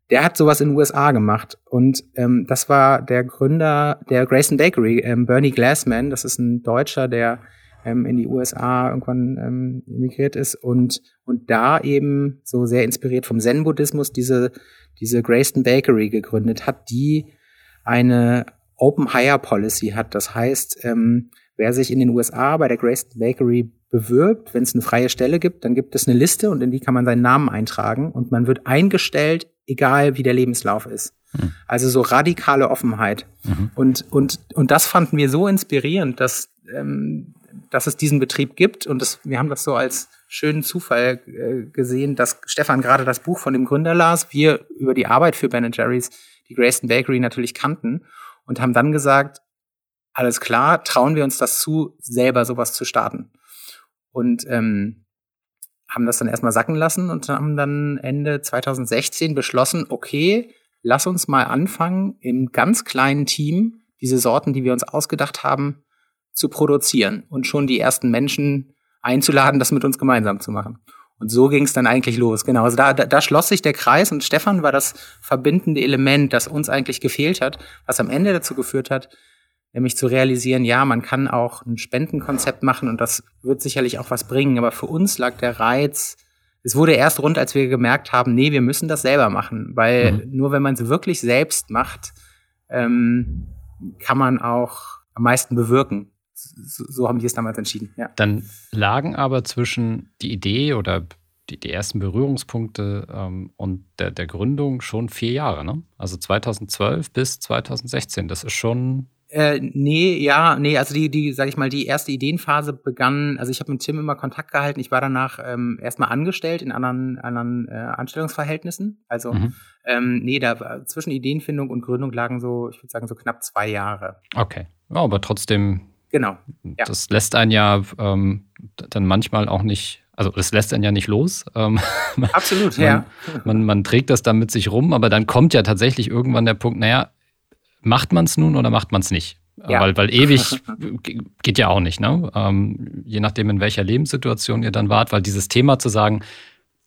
der 0.10 0.24
hat 0.24 0.38
sowas 0.38 0.62
in 0.62 0.70
den 0.70 0.78
USA 0.78 1.12
gemacht. 1.12 1.58
Und 1.66 2.04
ähm, 2.16 2.46
das 2.48 2.70
war 2.70 3.02
der 3.02 3.24
Gründer 3.24 4.00
der 4.10 4.26
Grayson 4.26 4.58
Bakery, 4.58 5.00
ähm, 5.00 5.26
Bernie 5.26 5.52
Glassman. 5.52 6.10
Das 6.10 6.24
ist 6.24 6.40
ein 6.40 6.64
Deutscher, 6.64 7.08
der 7.08 7.40
ähm, 7.84 8.06
in 8.06 8.18
die 8.18 8.28
USA 8.28 8.90
irgendwann 8.90 9.38
ähm, 9.38 9.84
emigriert 9.88 10.36
ist 10.36 10.56
und, 10.56 11.02
und 11.26 11.50
da 11.50 11.80
eben 11.80 12.42
so 12.44 12.66
sehr 12.66 12.84
inspiriert 12.84 13.26
vom 13.26 13.40
Zen-Buddhismus 13.40 14.12
diese, 14.12 14.52
diese 15.00 15.22
Grayston 15.22 15.64
Bakery 15.64 16.10
gegründet 16.10 16.68
hat, 16.68 16.90
die 16.90 17.34
eine 17.84 18.46
Open 18.78 19.12
Hire 19.14 19.40
Policy 19.40 19.90
hat. 19.90 20.16
Das 20.16 20.36
heißt, 20.36 20.84
ähm, 20.84 21.32
wer 21.58 21.74
sich 21.74 21.92
in 21.92 22.00
den 22.00 22.10
USA 22.10 22.58
bei 22.58 22.68
der 22.68 22.78
Grayston 22.78 23.20
Bakery 23.20 23.72
bewirbt, 23.90 24.54
wenn 24.54 24.64
es 24.64 24.74
eine 24.74 24.82
freie 24.82 25.10
Stelle 25.10 25.40
gibt, 25.40 25.66
dann 25.66 25.76
gibt 25.76 25.96
es 25.96 26.08
eine 26.08 26.18
Liste 26.18 26.50
und 26.50 26.62
in 26.62 26.72
die 26.72 26.80
kann 26.80 26.94
man 26.94 27.06
seinen 27.06 27.22
Namen 27.22 27.50
eintragen 27.50 28.12
und 28.12 28.32
man 28.32 28.48
wird 28.48 28.66
eingestellt, 28.66 29.48
egal 29.66 30.18
wie 30.18 30.24
der 30.24 30.34
Lebenslauf 30.34 30.86
ist. 30.86 31.14
Mhm. 31.34 31.54
Also 31.68 31.90
so 31.90 32.02
radikale 32.02 32.70
Offenheit. 32.70 33.26
Mhm. 33.44 33.72
Und, 33.76 34.06
und, 34.12 34.40
und 34.54 34.72
das 34.72 34.88
fanden 34.88 35.18
wir 35.18 35.30
so 35.30 35.48
inspirierend, 35.48 36.20
dass 36.20 36.50
ähm, 36.74 37.34
dass 37.70 37.88
es 37.88 37.98
diesen 37.98 38.20
Betrieb 38.20 38.56
gibt. 38.56 38.88
Und 38.88 39.02
das, 39.02 39.20
wir 39.24 39.40
haben 39.40 39.50
das 39.50 39.64
so 39.64 39.76
als 39.76 40.10
schönen 40.28 40.64
Zufall 40.64 41.22
äh, 41.28 41.70
gesehen, 41.72 42.16
dass 42.16 42.40
Stefan 42.46 42.82
gerade 42.82 43.06
das 43.06 43.20
Buch 43.20 43.40
von 43.40 43.54
dem 43.54 43.66
Gründer 43.66 43.96
las, 43.96 44.28
wir 44.32 44.66
über 44.78 44.94
die 44.94 45.08
Arbeit 45.08 45.36
für 45.36 45.50
Ben 45.50 45.70
Jerry's, 45.72 46.10
die 46.50 46.56
Grayston 46.56 46.90
Bakery 46.90 47.20
natürlich 47.20 47.54
kannten 47.54 48.06
und 48.46 48.62
haben 48.62 48.74
dann 48.74 48.92
gesagt, 48.92 49.42
alles 50.18 50.42
klar, 50.42 50.84
trauen 50.84 51.16
wir 51.16 51.24
uns 51.24 51.38
das 51.38 51.60
zu, 51.60 51.96
selber 52.00 52.44
sowas 52.44 52.74
zu 52.74 52.86
starten. 52.86 53.30
Und 54.12 54.46
ähm, 54.50 55.06
haben 55.88 56.08
das 56.08 56.18
dann 56.18 56.28
erstmal 56.28 56.52
sacken 56.52 56.74
lassen 56.74 57.12
und 57.12 57.30
haben 57.30 57.56
dann 57.56 58.00
Ende 58.00 58.42
2016 58.42 59.36
beschlossen, 59.36 59.86
okay, 59.90 60.52
lass 60.82 61.06
uns 61.06 61.28
mal 61.28 61.44
anfangen, 61.44 62.18
im 62.20 62.48
ganz 62.52 62.84
kleinen 62.84 63.28
Team 63.28 63.84
diese 64.02 64.18
Sorten, 64.18 64.54
die 64.54 64.64
wir 64.64 64.74
uns 64.74 64.84
ausgedacht 64.84 65.44
haben, 65.44 65.84
zu 66.34 66.50
produzieren 66.50 67.24
und 67.30 67.46
schon 67.46 67.68
die 67.68 67.80
ersten 67.80 68.10
Menschen 68.10 68.74
einzuladen, 69.04 69.60
das 69.60 69.72
mit 69.72 69.86
uns 69.86 70.00
gemeinsam 70.00 70.40
zu 70.40 70.50
machen. 70.50 70.80
Und 71.20 71.30
so 71.30 71.48
ging 71.48 71.64
es 71.64 71.74
dann 71.74 71.86
eigentlich 71.86 72.18
los. 72.18 72.44
Genau, 72.44 72.64
also 72.64 72.76
da, 72.76 72.96
da, 72.96 73.06
da 73.06 73.22
schloss 73.22 73.50
sich 73.50 73.62
der 73.62 73.74
Kreis 73.74 74.12
und 74.12 74.24
Stefan 74.24 74.64
war 74.64 74.72
das 74.72 74.96
verbindende 75.22 75.82
Element, 75.82 76.34
das 76.34 76.48
uns 76.48 76.70
eigentlich 76.70 77.02
gefehlt 77.02 77.40
hat, 77.40 77.60
was 77.86 78.00
am 78.00 78.10
Ende 78.10 78.34
dazu 78.34 78.56
geführt 78.56 78.90
hat, 78.90 79.10
nämlich 79.74 79.98
zu 79.98 80.08
realisieren, 80.08 80.66
ja, 80.66 80.86
man 80.86 81.02
kann 81.02 81.28
auch 81.28 81.66
ein 81.66 81.78
Spendenkonzept 81.78 82.64
machen 82.64 82.90
und 82.90 83.00
das 83.00 83.24
wird 83.42 83.62
sicherlich 83.62 84.00
auch 84.00 84.10
was 84.10 84.28
bringen. 84.28 84.58
Aber 84.58 84.72
für 84.72 84.88
uns 84.88 85.18
lag 85.18 85.38
der 85.38 85.60
Reiz, 85.60 86.18
es 86.64 86.76
wurde 86.76 86.94
erst 86.94 87.20
rund, 87.20 87.38
als 87.38 87.56
wir 87.56 87.68
gemerkt 87.68 88.12
haben, 88.12 88.34
nee, 88.34 88.52
wir 88.52 88.62
müssen 88.62 88.88
das 88.88 89.04
selber 89.04 89.30
machen, 89.30 89.72
weil 89.76 90.12
mhm. 90.12 90.36
nur 90.36 90.52
wenn 90.52 90.62
man 90.62 90.74
es 90.74 90.88
wirklich 90.88 91.22
selbst 91.22 91.70
macht, 91.70 92.14
ähm, 92.70 93.48
kann 94.00 94.18
man 94.18 94.42
auch 94.42 95.00
am 95.14 95.24
meisten 95.24 95.56
bewirken 95.56 96.12
so, 96.38 96.86
so 96.88 97.08
haben 97.08 97.20
die 97.20 97.26
es 97.26 97.34
damals 97.34 97.58
entschieden. 97.58 97.94
Ja. 97.98 98.10
Dann 98.16 98.44
lagen 98.72 99.16
aber 99.16 99.44
zwischen 99.44 100.12
die 100.22 100.32
Idee 100.32 100.74
oder 100.74 101.06
die, 101.50 101.60
die 101.60 101.72
ersten 101.72 102.00
Berührungspunkte 102.00 103.08
ähm, 103.12 103.52
und 103.56 103.86
der, 104.00 104.12
der 104.12 104.28
Gründung 104.28 104.82
schon 104.82 105.10
vier 105.10 105.32
Jahre, 105.32 105.64
ne? 105.64 105.82
Also 105.98 106.18
2012 106.18 107.12
bis 107.12 107.40
2016. 107.40 108.28
Das 108.28 108.44
ist 108.44 108.54
schon 108.54 109.08
äh, 109.30 109.60
nee, 109.62 110.18
ja, 110.18 110.58
nee, 110.58 110.78
also 110.78 110.94
die, 110.94 111.10
die, 111.10 111.34
sag 111.34 111.48
ich 111.50 111.58
mal, 111.58 111.70
die 111.70 111.86
erste 111.86 112.12
Ideenphase 112.12 112.74
begann, 112.74 113.38
also 113.40 113.52
ich 113.52 113.60
habe 113.60 113.72
mit 113.72 113.82
Tim 113.82 114.00
immer 114.00 114.16
Kontakt 114.16 114.52
gehalten. 114.52 114.80
Ich 114.80 114.92
war 114.92 115.02
danach 115.02 115.40
ähm, 115.44 115.80
erstmal 115.82 116.10
angestellt 116.10 116.62
in 116.62 116.72
anderen, 116.72 117.20
anderen 117.20 117.68
äh, 117.68 117.74
Anstellungsverhältnissen. 117.74 119.04
Also, 119.08 119.34
mhm. 119.34 119.54
ähm, 119.86 120.20
nee, 120.24 120.40
da 120.40 120.86
zwischen 120.86 121.12
Ideenfindung 121.12 121.70
und 121.70 121.82
Gründung 121.82 122.12
lagen 122.12 122.40
so, 122.40 122.70
ich 122.70 122.78
würde 122.78 122.90
sagen, 122.90 123.08
so 123.08 123.16
knapp 123.16 123.44
zwei 123.44 123.68
Jahre. 123.68 124.22
Okay. 124.36 124.68
Ja, 124.90 125.02
aber 125.02 125.20
trotzdem 125.20 125.82
Genau. 126.10 126.38
Ja. 126.64 126.86
Das 126.86 127.10
lässt 127.10 127.36
einen 127.36 127.52
ja 127.52 127.82
ähm, 128.00 128.46
dann 128.90 129.06
manchmal 129.06 129.50
auch 129.50 129.62
nicht, 129.62 130.04
also 130.16 130.32
das 130.32 130.52
lässt 130.52 130.74
einen 130.74 130.84
ja 130.84 130.92
nicht 130.92 131.08
los. 131.08 131.46
Ähm, 131.54 131.80
Absolut, 132.32 132.78
man, 132.78 132.86
ja. 132.86 133.06
Man, 133.44 133.66
man 133.66 133.84
trägt 133.84 134.10
das 134.10 134.22
dann 134.22 134.40
mit 134.40 134.52
sich 134.52 134.72
rum, 134.72 134.94
aber 134.94 135.10
dann 135.10 135.28
kommt 135.28 135.54
ja 135.54 135.64
tatsächlich 135.64 136.10
irgendwann 136.10 136.46
der 136.46 136.54
Punkt, 136.54 136.80
naja, 136.80 137.12
macht 137.82 138.14
man 138.14 138.26
es 138.26 138.38
nun 138.38 138.56
oder 138.56 138.70
macht 138.70 138.92
man 138.92 139.02
es 139.02 139.12
nicht? 139.12 139.40
Ja. 139.68 139.82
Weil, 139.82 139.98
weil 139.98 140.14
ewig 140.14 140.62
geht 141.44 141.58
ja 141.58 141.68
auch 141.68 141.80
nicht, 141.80 142.00
ne? 142.00 142.32
Ähm, 142.36 143.04
je 143.06 143.20
nachdem, 143.20 143.50
in 143.50 143.60
welcher 143.60 143.84
Lebenssituation 143.84 144.64
ihr 144.64 144.72
dann 144.72 144.90
wart, 144.90 145.12
weil 145.12 145.22
dieses 145.22 145.48
Thema 145.48 145.80
zu 145.80 145.90
sagen, 145.90 146.22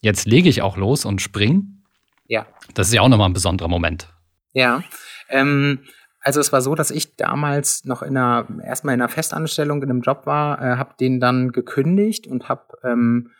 jetzt 0.01 0.27
lege 0.27 0.49
ich 0.49 0.63
auch 0.63 0.77
los 0.77 1.05
und 1.05 1.21
spring, 1.21 1.83
ja. 2.27 2.47
das 2.75 2.89
ist 2.89 2.95
ja 2.95 3.03
auch 3.03 3.09
nochmal 3.09 3.29
ein 3.29 3.35
besonderer 3.35 3.69
Moment. 3.69 4.09
Ja. 4.53 4.83
Ähm, 5.29 5.81
also 6.21 6.41
es 6.41 6.53
war 6.53 6.61
so, 6.61 6.75
dass 6.75 6.91
ich 6.91 7.17
damals 7.17 7.85
noch 7.85 8.03
in 8.03 8.17
einer, 8.17 8.47
erstmal 8.65 8.95
in 8.95 9.01
einer 9.01 9.09
Festanstellung 9.09 9.83
in 9.83 9.91
einem 9.91 10.03
Job 10.03 10.27
war, 10.27 10.61
äh, 10.61 10.77
habe 10.77 10.95
den 11.01 11.19
dann 11.19 11.51
gekündigt 11.51 12.27
und 12.27 12.49
habe 12.49 12.79
ähm, 12.85 13.31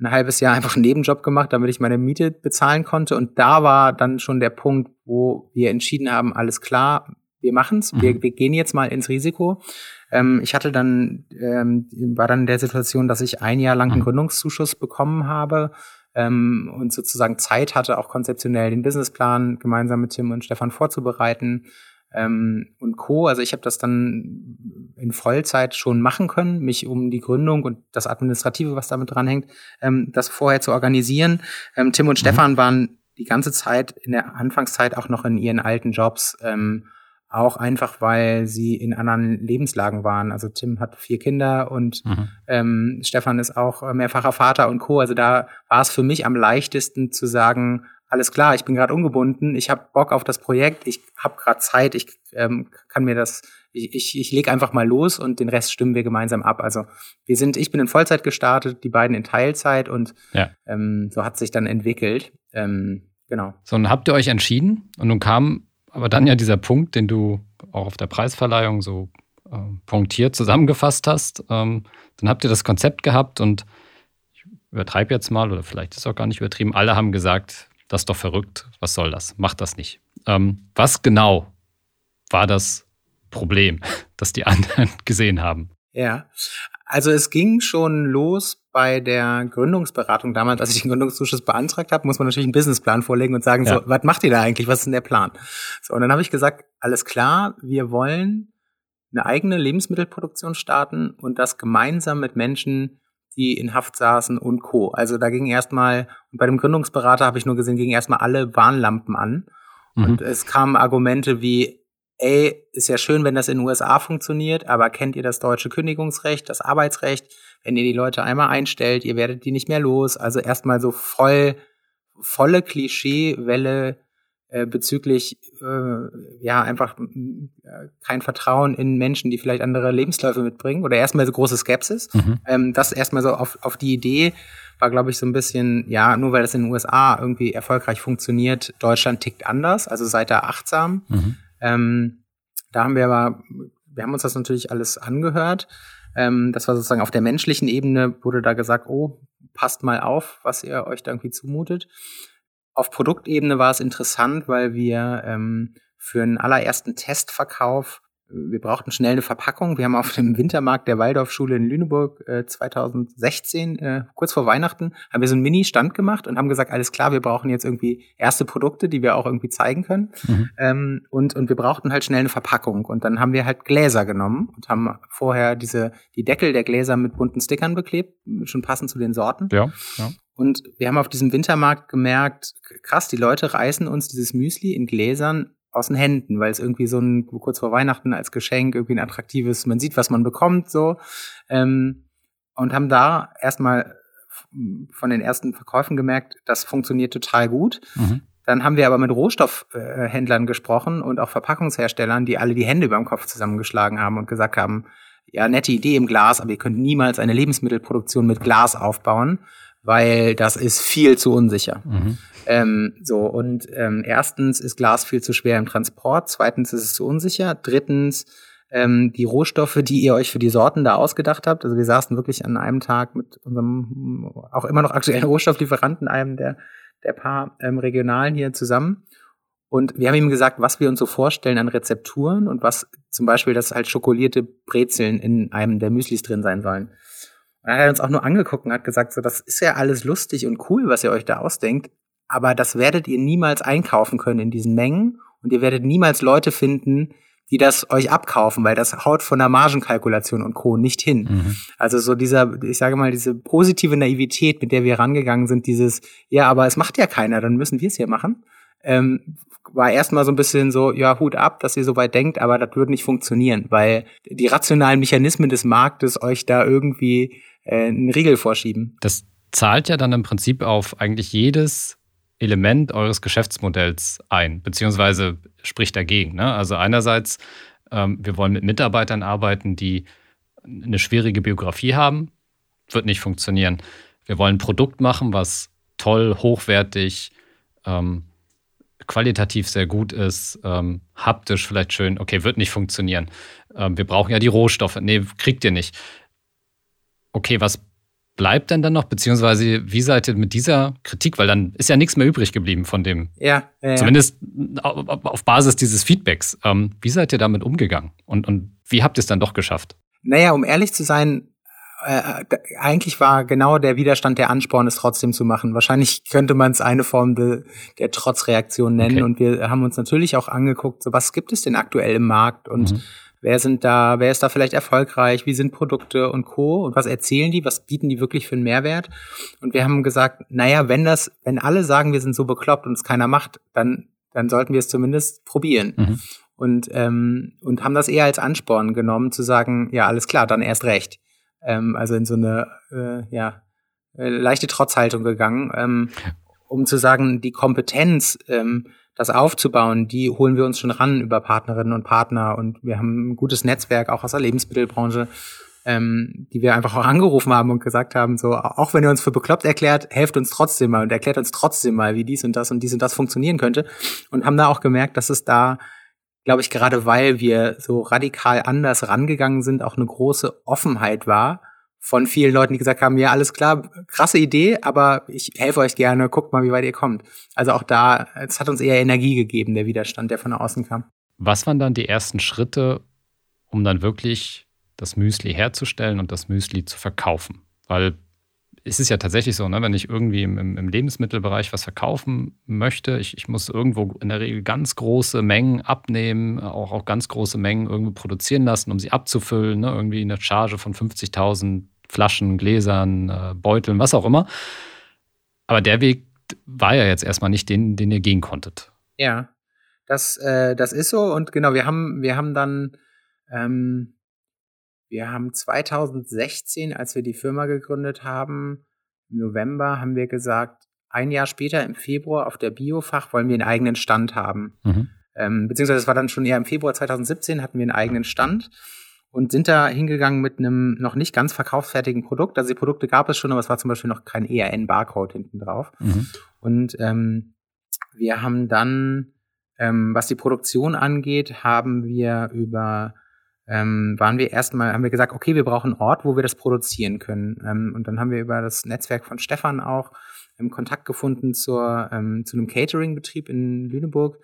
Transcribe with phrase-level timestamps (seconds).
[0.00, 3.16] ein halbes Jahr einfach einen Nebenjob gemacht, damit ich meine Miete bezahlen konnte.
[3.16, 7.92] Und da war dann schon der Punkt, wo wir entschieden haben, alles klar, wir machen's,
[7.92, 8.02] mhm.
[8.02, 9.62] wir, wir gehen jetzt mal ins Risiko.
[10.10, 13.90] Ähm, ich hatte dann, ähm, war dann in der Situation, dass ich ein Jahr lang
[13.90, 14.04] einen mhm.
[14.04, 15.72] Gründungszuschuss bekommen habe
[16.14, 21.66] ähm, und sozusagen Zeit hatte, auch konzeptionell den Businessplan gemeinsam mit Tim und Stefan vorzubereiten
[22.12, 23.26] ähm, und Co.
[23.26, 27.78] Also ich habe das dann in Vollzeit schon machen können, mich um die Gründung und
[27.92, 29.50] das Administrative, was damit dranhängt,
[29.80, 31.42] ähm, das vorher zu organisieren.
[31.76, 32.20] Ähm, Tim und mhm.
[32.20, 36.36] Stefan waren die ganze Zeit in der Anfangszeit auch noch in ihren alten Jobs.
[36.42, 36.84] Ähm,
[37.30, 40.32] auch einfach, weil sie in anderen Lebenslagen waren.
[40.32, 42.28] Also Tim hat vier Kinder und mhm.
[42.46, 45.00] ähm, Stefan ist auch mehrfacher Vater und Co.
[45.00, 48.94] Also da war es für mich am leichtesten zu sagen, alles klar, ich bin gerade
[48.94, 53.14] ungebunden, ich habe Bock auf das Projekt, ich habe gerade Zeit, ich ähm, kann mir
[53.14, 56.60] das, ich, ich, ich lege einfach mal los und den Rest stimmen wir gemeinsam ab.
[56.60, 56.84] Also
[57.26, 60.50] wir sind, ich bin in Vollzeit gestartet, die beiden in Teilzeit und ja.
[60.66, 62.32] ähm, so hat sich dann entwickelt.
[62.54, 63.54] Ähm, genau.
[63.64, 67.08] So, und habt ihr euch entschieden und nun kam aber dann ja dieser Punkt, den
[67.08, 67.40] du
[67.72, 69.10] auch auf der Preisverleihung so
[69.50, 71.44] äh, punktiert zusammengefasst hast.
[71.50, 71.84] Ähm,
[72.16, 73.66] dann habt ihr das Konzept gehabt und
[74.32, 77.68] ich übertreibe jetzt mal, oder vielleicht ist es auch gar nicht übertrieben, alle haben gesagt,
[77.88, 79.36] das ist doch verrückt, was soll das?
[79.38, 80.00] Macht das nicht.
[80.26, 81.52] Ähm, was genau
[82.30, 82.86] war das
[83.30, 83.80] Problem,
[84.16, 85.70] das die anderen gesehen haben?
[85.92, 86.26] Ja,
[86.84, 92.06] also es ging schon los bei der Gründungsberatung damals, als ich den Gründungszuschuss beantragt habe,
[92.06, 93.74] muss man natürlich einen Businessplan vorlegen und sagen, ja.
[93.74, 94.68] so, was macht ihr da eigentlich?
[94.68, 95.32] Was ist denn der Plan?
[95.82, 98.52] So, und dann habe ich gesagt, alles klar, wir wollen
[99.12, 103.00] eine eigene Lebensmittelproduktion starten und das gemeinsam mit Menschen,
[103.38, 104.88] die in Haft saßen und Co.
[104.88, 109.14] Also da ging erstmal, bei dem Gründungsberater habe ich nur gesehen, gingen erstmal alle Warnlampen
[109.16, 109.46] an.
[109.94, 110.04] Mhm.
[110.04, 111.80] Und es kamen Argumente wie,
[112.18, 115.68] ey, ist ja schön, wenn das in den USA funktioniert, aber kennt ihr das deutsche
[115.68, 117.32] Kündigungsrecht, das Arbeitsrecht?
[117.62, 120.16] Wenn ihr die Leute einmal einstellt, ihr werdet die nicht mehr los.
[120.16, 121.54] Also erstmal so voll,
[122.20, 123.98] volle Klischeewelle
[124.50, 130.84] äh, bezüglich äh, ja einfach äh, kein Vertrauen in Menschen, die vielleicht andere Lebensläufe mitbringen
[130.84, 132.08] oder erstmal so große Skepsis.
[132.14, 132.38] Mhm.
[132.46, 134.32] Ähm, das erstmal so auf, auf die Idee
[134.78, 138.00] war, glaube ich, so ein bisschen, ja, nur weil das in den USA irgendwie erfolgreich
[138.00, 141.02] funktioniert, Deutschland tickt anders, also seid da achtsam.
[141.08, 141.36] Mhm.
[141.60, 142.24] Ähm,
[142.72, 143.42] da haben wir aber,
[143.92, 145.68] wir haben uns das natürlich alles angehört.
[146.16, 149.20] Ähm, das war sozusagen auf der menschlichen Ebene, wurde da gesagt, oh,
[149.52, 151.88] passt mal auf, was ihr euch da irgendwie zumutet.
[152.78, 159.12] Auf Produktebene war es interessant, weil wir ähm, für einen allerersten Testverkauf wir brauchten schnell
[159.12, 159.78] eine Verpackung.
[159.78, 164.92] Wir haben auf dem Wintermarkt der Waldorfschule in Lüneburg äh, 2016, äh, kurz vor Weihnachten,
[165.10, 168.04] haben wir so einen Mini-Stand gemacht und haben gesagt, alles klar, wir brauchen jetzt irgendwie
[168.18, 170.12] erste Produkte, die wir auch irgendwie zeigen können.
[170.26, 170.50] Mhm.
[170.58, 172.84] Ähm, und, und wir brauchten halt schnell eine Verpackung.
[172.84, 176.98] Und dann haben wir halt Gläser genommen und haben vorher diese, die Deckel der Gläser
[176.98, 179.48] mit bunten Stickern beklebt, schon passend zu den Sorten.
[179.52, 180.10] Ja, ja.
[180.38, 184.86] Und wir haben auf diesem Wintermarkt gemerkt, krass, die Leute reißen uns dieses Müsli in
[184.86, 188.92] Gläsern aus den Händen, weil es irgendwie so ein kurz vor Weihnachten als Geschenk irgendwie
[188.92, 190.96] ein attraktives, man sieht, was man bekommt, so.
[191.48, 192.04] Ähm,
[192.54, 193.96] und haben da erstmal
[194.92, 197.80] von den ersten Verkäufen gemerkt, das funktioniert total gut.
[197.96, 198.22] Mhm.
[198.46, 202.96] Dann haben wir aber mit Rohstoffhändlern gesprochen und auch Verpackungsherstellern, die alle die Hände über
[202.96, 204.84] dem Kopf zusammengeschlagen haben und gesagt haben,
[205.26, 209.40] ja, nette Idee im Glas, aber ihr könnt niemals eine Lebensmittelproduktion mit Glas aufbauen
[209.88, 211.80] weil das ist viel zu unsicher.
[211.86, 212.18] Mhm.
[212.44, 216.92] Ähm, so, und ähm, erstens ist Glas viel zu schwer im Transport, zweitens ist es
[216.92, 218.26] zu unsicher, drittens
[218.70, 221.64] ähm, die Rohstoffe, die ihr euch für die Sorten da ausgedacht habt.
[221.64, 226.36] Also wir saßen wirklich an einem Tag mit unserem auch immer noch aktuellen Rohstofflieferanten, einem
[226.36, 226.58] der,
[227.02, 229.04] der paar ähm, regionalen hier zusammen.
[229.70, 233.24] Und wir haben ihm gesagt, was wir uns so vorstellen an Rezepturen und was zum
[233.24, 236.90] Beispiel, dass halt schokolierte Brezeln in einem der Müslis drin sein sollen.
[237.68, 240.02] Dann hat er uns auch nur angeguckt und hat gesagt, so, das ist ja alles
[240.02, 241.90] lustig und cool, was ihr euch da ausdenkt,
[242.26, 246.50] aber das werdet ihr niemals einkaufen können in diesen Mengen und ihr werdet niemals Leute
[246.50, 247.10] finden,
[247.50, 250.78] die das euch abkaufen, weil das haut von der Margenkalkulation und Co.
[250.78, 251.28] nicht hin.
[251.30, 251.56] Mhm.
[251.76, 256.00] Also so dieser, ich sage mal, diese positive Naivität, mit der wir rangegangen sind, dieses,
[256.30, 258.46] ja, aber es macht ja keiner, dann müssen wir es hier machen,
[258.82, 259.36] ähm,
[259.74, 262.56] war erstmal so ein bisschen so, ja, Hut ab, dass ihr so weit denkt, aber
[262.56, 268.10] das würde nicht funktionieren, weil die rationalen Mechanismen des Marktes euch da irgendwie äh, einen
[268.10, 268.96] Riegel vorschieben.
[269.00, 271.98] Das zahlt ja dann im Prinzip auf eigentlich jedes
[272.38, 276.36] Element eures Geschäftsmodells ein, beziehungsweise spricht dagegen.
[276.36, 276.52] Ne?
[276.52, 277.38] Also einerseits,
[277.90, 280.04] ähm, wir wollen mit Mitarbeitern arbeiten, die
[280.64, 282.30] eine schwierige Biografie haben,
[282.90, 283.78] wird nicht funktionieren.
[284.24, 287.32] Wir wollen ein Produkt machen, was toll, hochwertig,
[287.84, 288.24] ähm,
[289.06, 293.30] qualitativ sehr gut ist, ähm, haptisch vielleicht schön, okay, wird nicht funktionieren.
[293.74, 294.98] Ähm, wir brauchen ja die Rohstoffe.
[295.00, 295.96] Nee, kriegt ihr nicht
[297.32, 297.78] okay, was
[298.36, 299.04] bleibt denn dann noch?
[299.04, 302.84] Beziehungsweise, wie seid ihr mit dieser Kritik, weil dann ist ja nichts mehr übrig geblieben
[302.84, 304.38] von dem, ja, ja, zumindest
[304.82, 306.56] auf Basis dieses Feedbacks.
[306.64, 308.12] Ähm, wie seid ihr damit umgegangen?
[308.24, 309.96] Und, und wie habt ihr es dann doch geschafft?
[310.22, 311.48] Naja, um ehrlich zu sein,
[312.04, 312.44] äh,
[312.78, 315.74] eigentlich war genau der Widerstand der Ansporn, es trotzdem zu machen.
[315.74, 317.64] Wahrscheinlich könnte man es eine Form de,
[317.98, 319.16] der Trotzreaktion nennen.
[319.16, 319.22] Okay.
[319.22, 322.68] Und wir haben uns natürlich auch angeguckt, so was gibt es denn aktuell im Markt
[322.68, 323.02] und mhm.
[323.40, 325.46] Wer sind da, wer ist da vielleicht erfolgreich?
[325.46, 326.84] Wie sind Produkte und Co.
[326.84, 327.64] Und was erzählen die?
[327.64, 329.08] Was bieten die wirklich für einen Mehrwert?
[329.60, 332.94] Und wir haben gesagt, naja, wenn das, wenn alle sagen, wir sind so bekloppt und
[332.94, 335.94] es keiner macht, dann, dann sollten wir es zumindest probieren.
[335.96, 336.20] Mhm.
[336.56, 340.60] Und, ähm, und haben das eher als Ansporn genommen, zu sagen, ja, alles klar, dann
[340.60, 341.20] erst recht.
[341.62, 343.62] Ähm, also in so eine, äh, ja,
[344.16, 345.70] äh, leichte Trotzhaltung gegangen.
[345.74, 346.08] Ähm,
[346.68, 351.40] um zu sagen, die Kompetenz, ähm, das aufzubauen, die holen wir uns schon ran über
[351.40, 352.56] Partnerinnen und Partner.
[352.56, 355.26] Und wir haben ein gutes Netzwerk auch aus der Lebensmittelbranche,
[355.84, 359.20] ähm, die wir einfach auch angerufen haben und gesagt haben, so auch wenn ihr uns
[359.20, 362.54] für bekloppt erklärt, helft uns trotzdem mal und erklärt uns trotzdem mal, wie dies und
[362.54, 363.86] das und dies und das funktionieren könnte.
[364.30, 365.78] Und haben da auch gemerkt, dass es da
[366.44, 371.60] glaube ich, gerade weil wir so radikal anders rangegangen sind, auch eine große Offenheit war
[372.00, 375.94] von vielen Leuten, die gesagt haben, ja, alles klar, krasse Idee, aber ich helfe euch
[375.94, 377.22] gerne, guckt mal, wie weit ihr kommt.
[377.54, 381.04] Also auch da, es hat uns eher Energie gegeben, der Widerstand, der von außen kam.
[381.38, 383.00] Was waren dann die ersten Schritte,
[383.68, 387.62] um dann wirklich das Müsli herzustellen und das Müsli zu verkaufen?
[387.86, 388.18] Weil
[388.88, 393.18] es ist ja tatsächlich so, ne, wenn ich irgendwie im, im, Lebensmittelbereich was verkaufen möchte,
[393.18, 397.58] ich, ich, muss irgendwo in der Regel ganz große Mengen abnehmen, auch, auch ganz große
[397.58, 403.28] Mengen irgendwo produzieren lassen, um sie abzufüllen, ne, irgendwie eine Charge von 50.000 Flaschen, Gläsern,
[403.28, 404.46] äh, Beuteln, was auch immer.
[405.66, 406.26] Aber der Weg
[406.64, 408.90] war ja jetzt erstmal nicht den, den ihr gehen konntet.
[409.16, 409.50] Ja,
[410.06, 412.96] das, äh, das ist so und genau, wir haben, wir haben dann
[413.52, 414.14] ähm,
[415.08, 418.86] wir haben 2016, als wir die Firma gegründet haben,
[419.30, 423.54] im November haben wir gesagt, ein Jahr später im Februar auf der Biofach wollen wir
[423.54, 424.78] einen eigenen Stand haben.
[424.84, 425.08] Mhm.
[425.34, 428.70] Ähm, beziehungsweise es war dann schon eher im Februar 2017 hatten wir einen eigenen Stand
[429.30, 432.58] und sind da hingegangen mit einem noch nicht ganz verkaufsfertigen Produkt.
[432.58, 435.58] Also die Produkte gab es schon, aber es war zum Beispiel noch kein ERN-Barcode hinten
[435.58, 435.92] drauf.
[436.00, 436.26] Mhm.
[436.60, 437.54] Und ähm,
[438.16, 439.32] wir haben dann,
[439.78, 443.14] ähm, was die Produktion angeht, haben wir über
[443.68, 446.54] ähm, waren wir erstmal, haben wir gesagt, okay, wir brauchen einen Ort, wo wir das
[446.54, 447.58] produzieren können.
[447.64, 450.12] Ähm, und dann haben wir über das Netzwerk von Stefan auch
[450.58, 454.38] ähm, Kontakt gefunden zur, ähm, zu einem Catering-Betrieb in Lüneburg,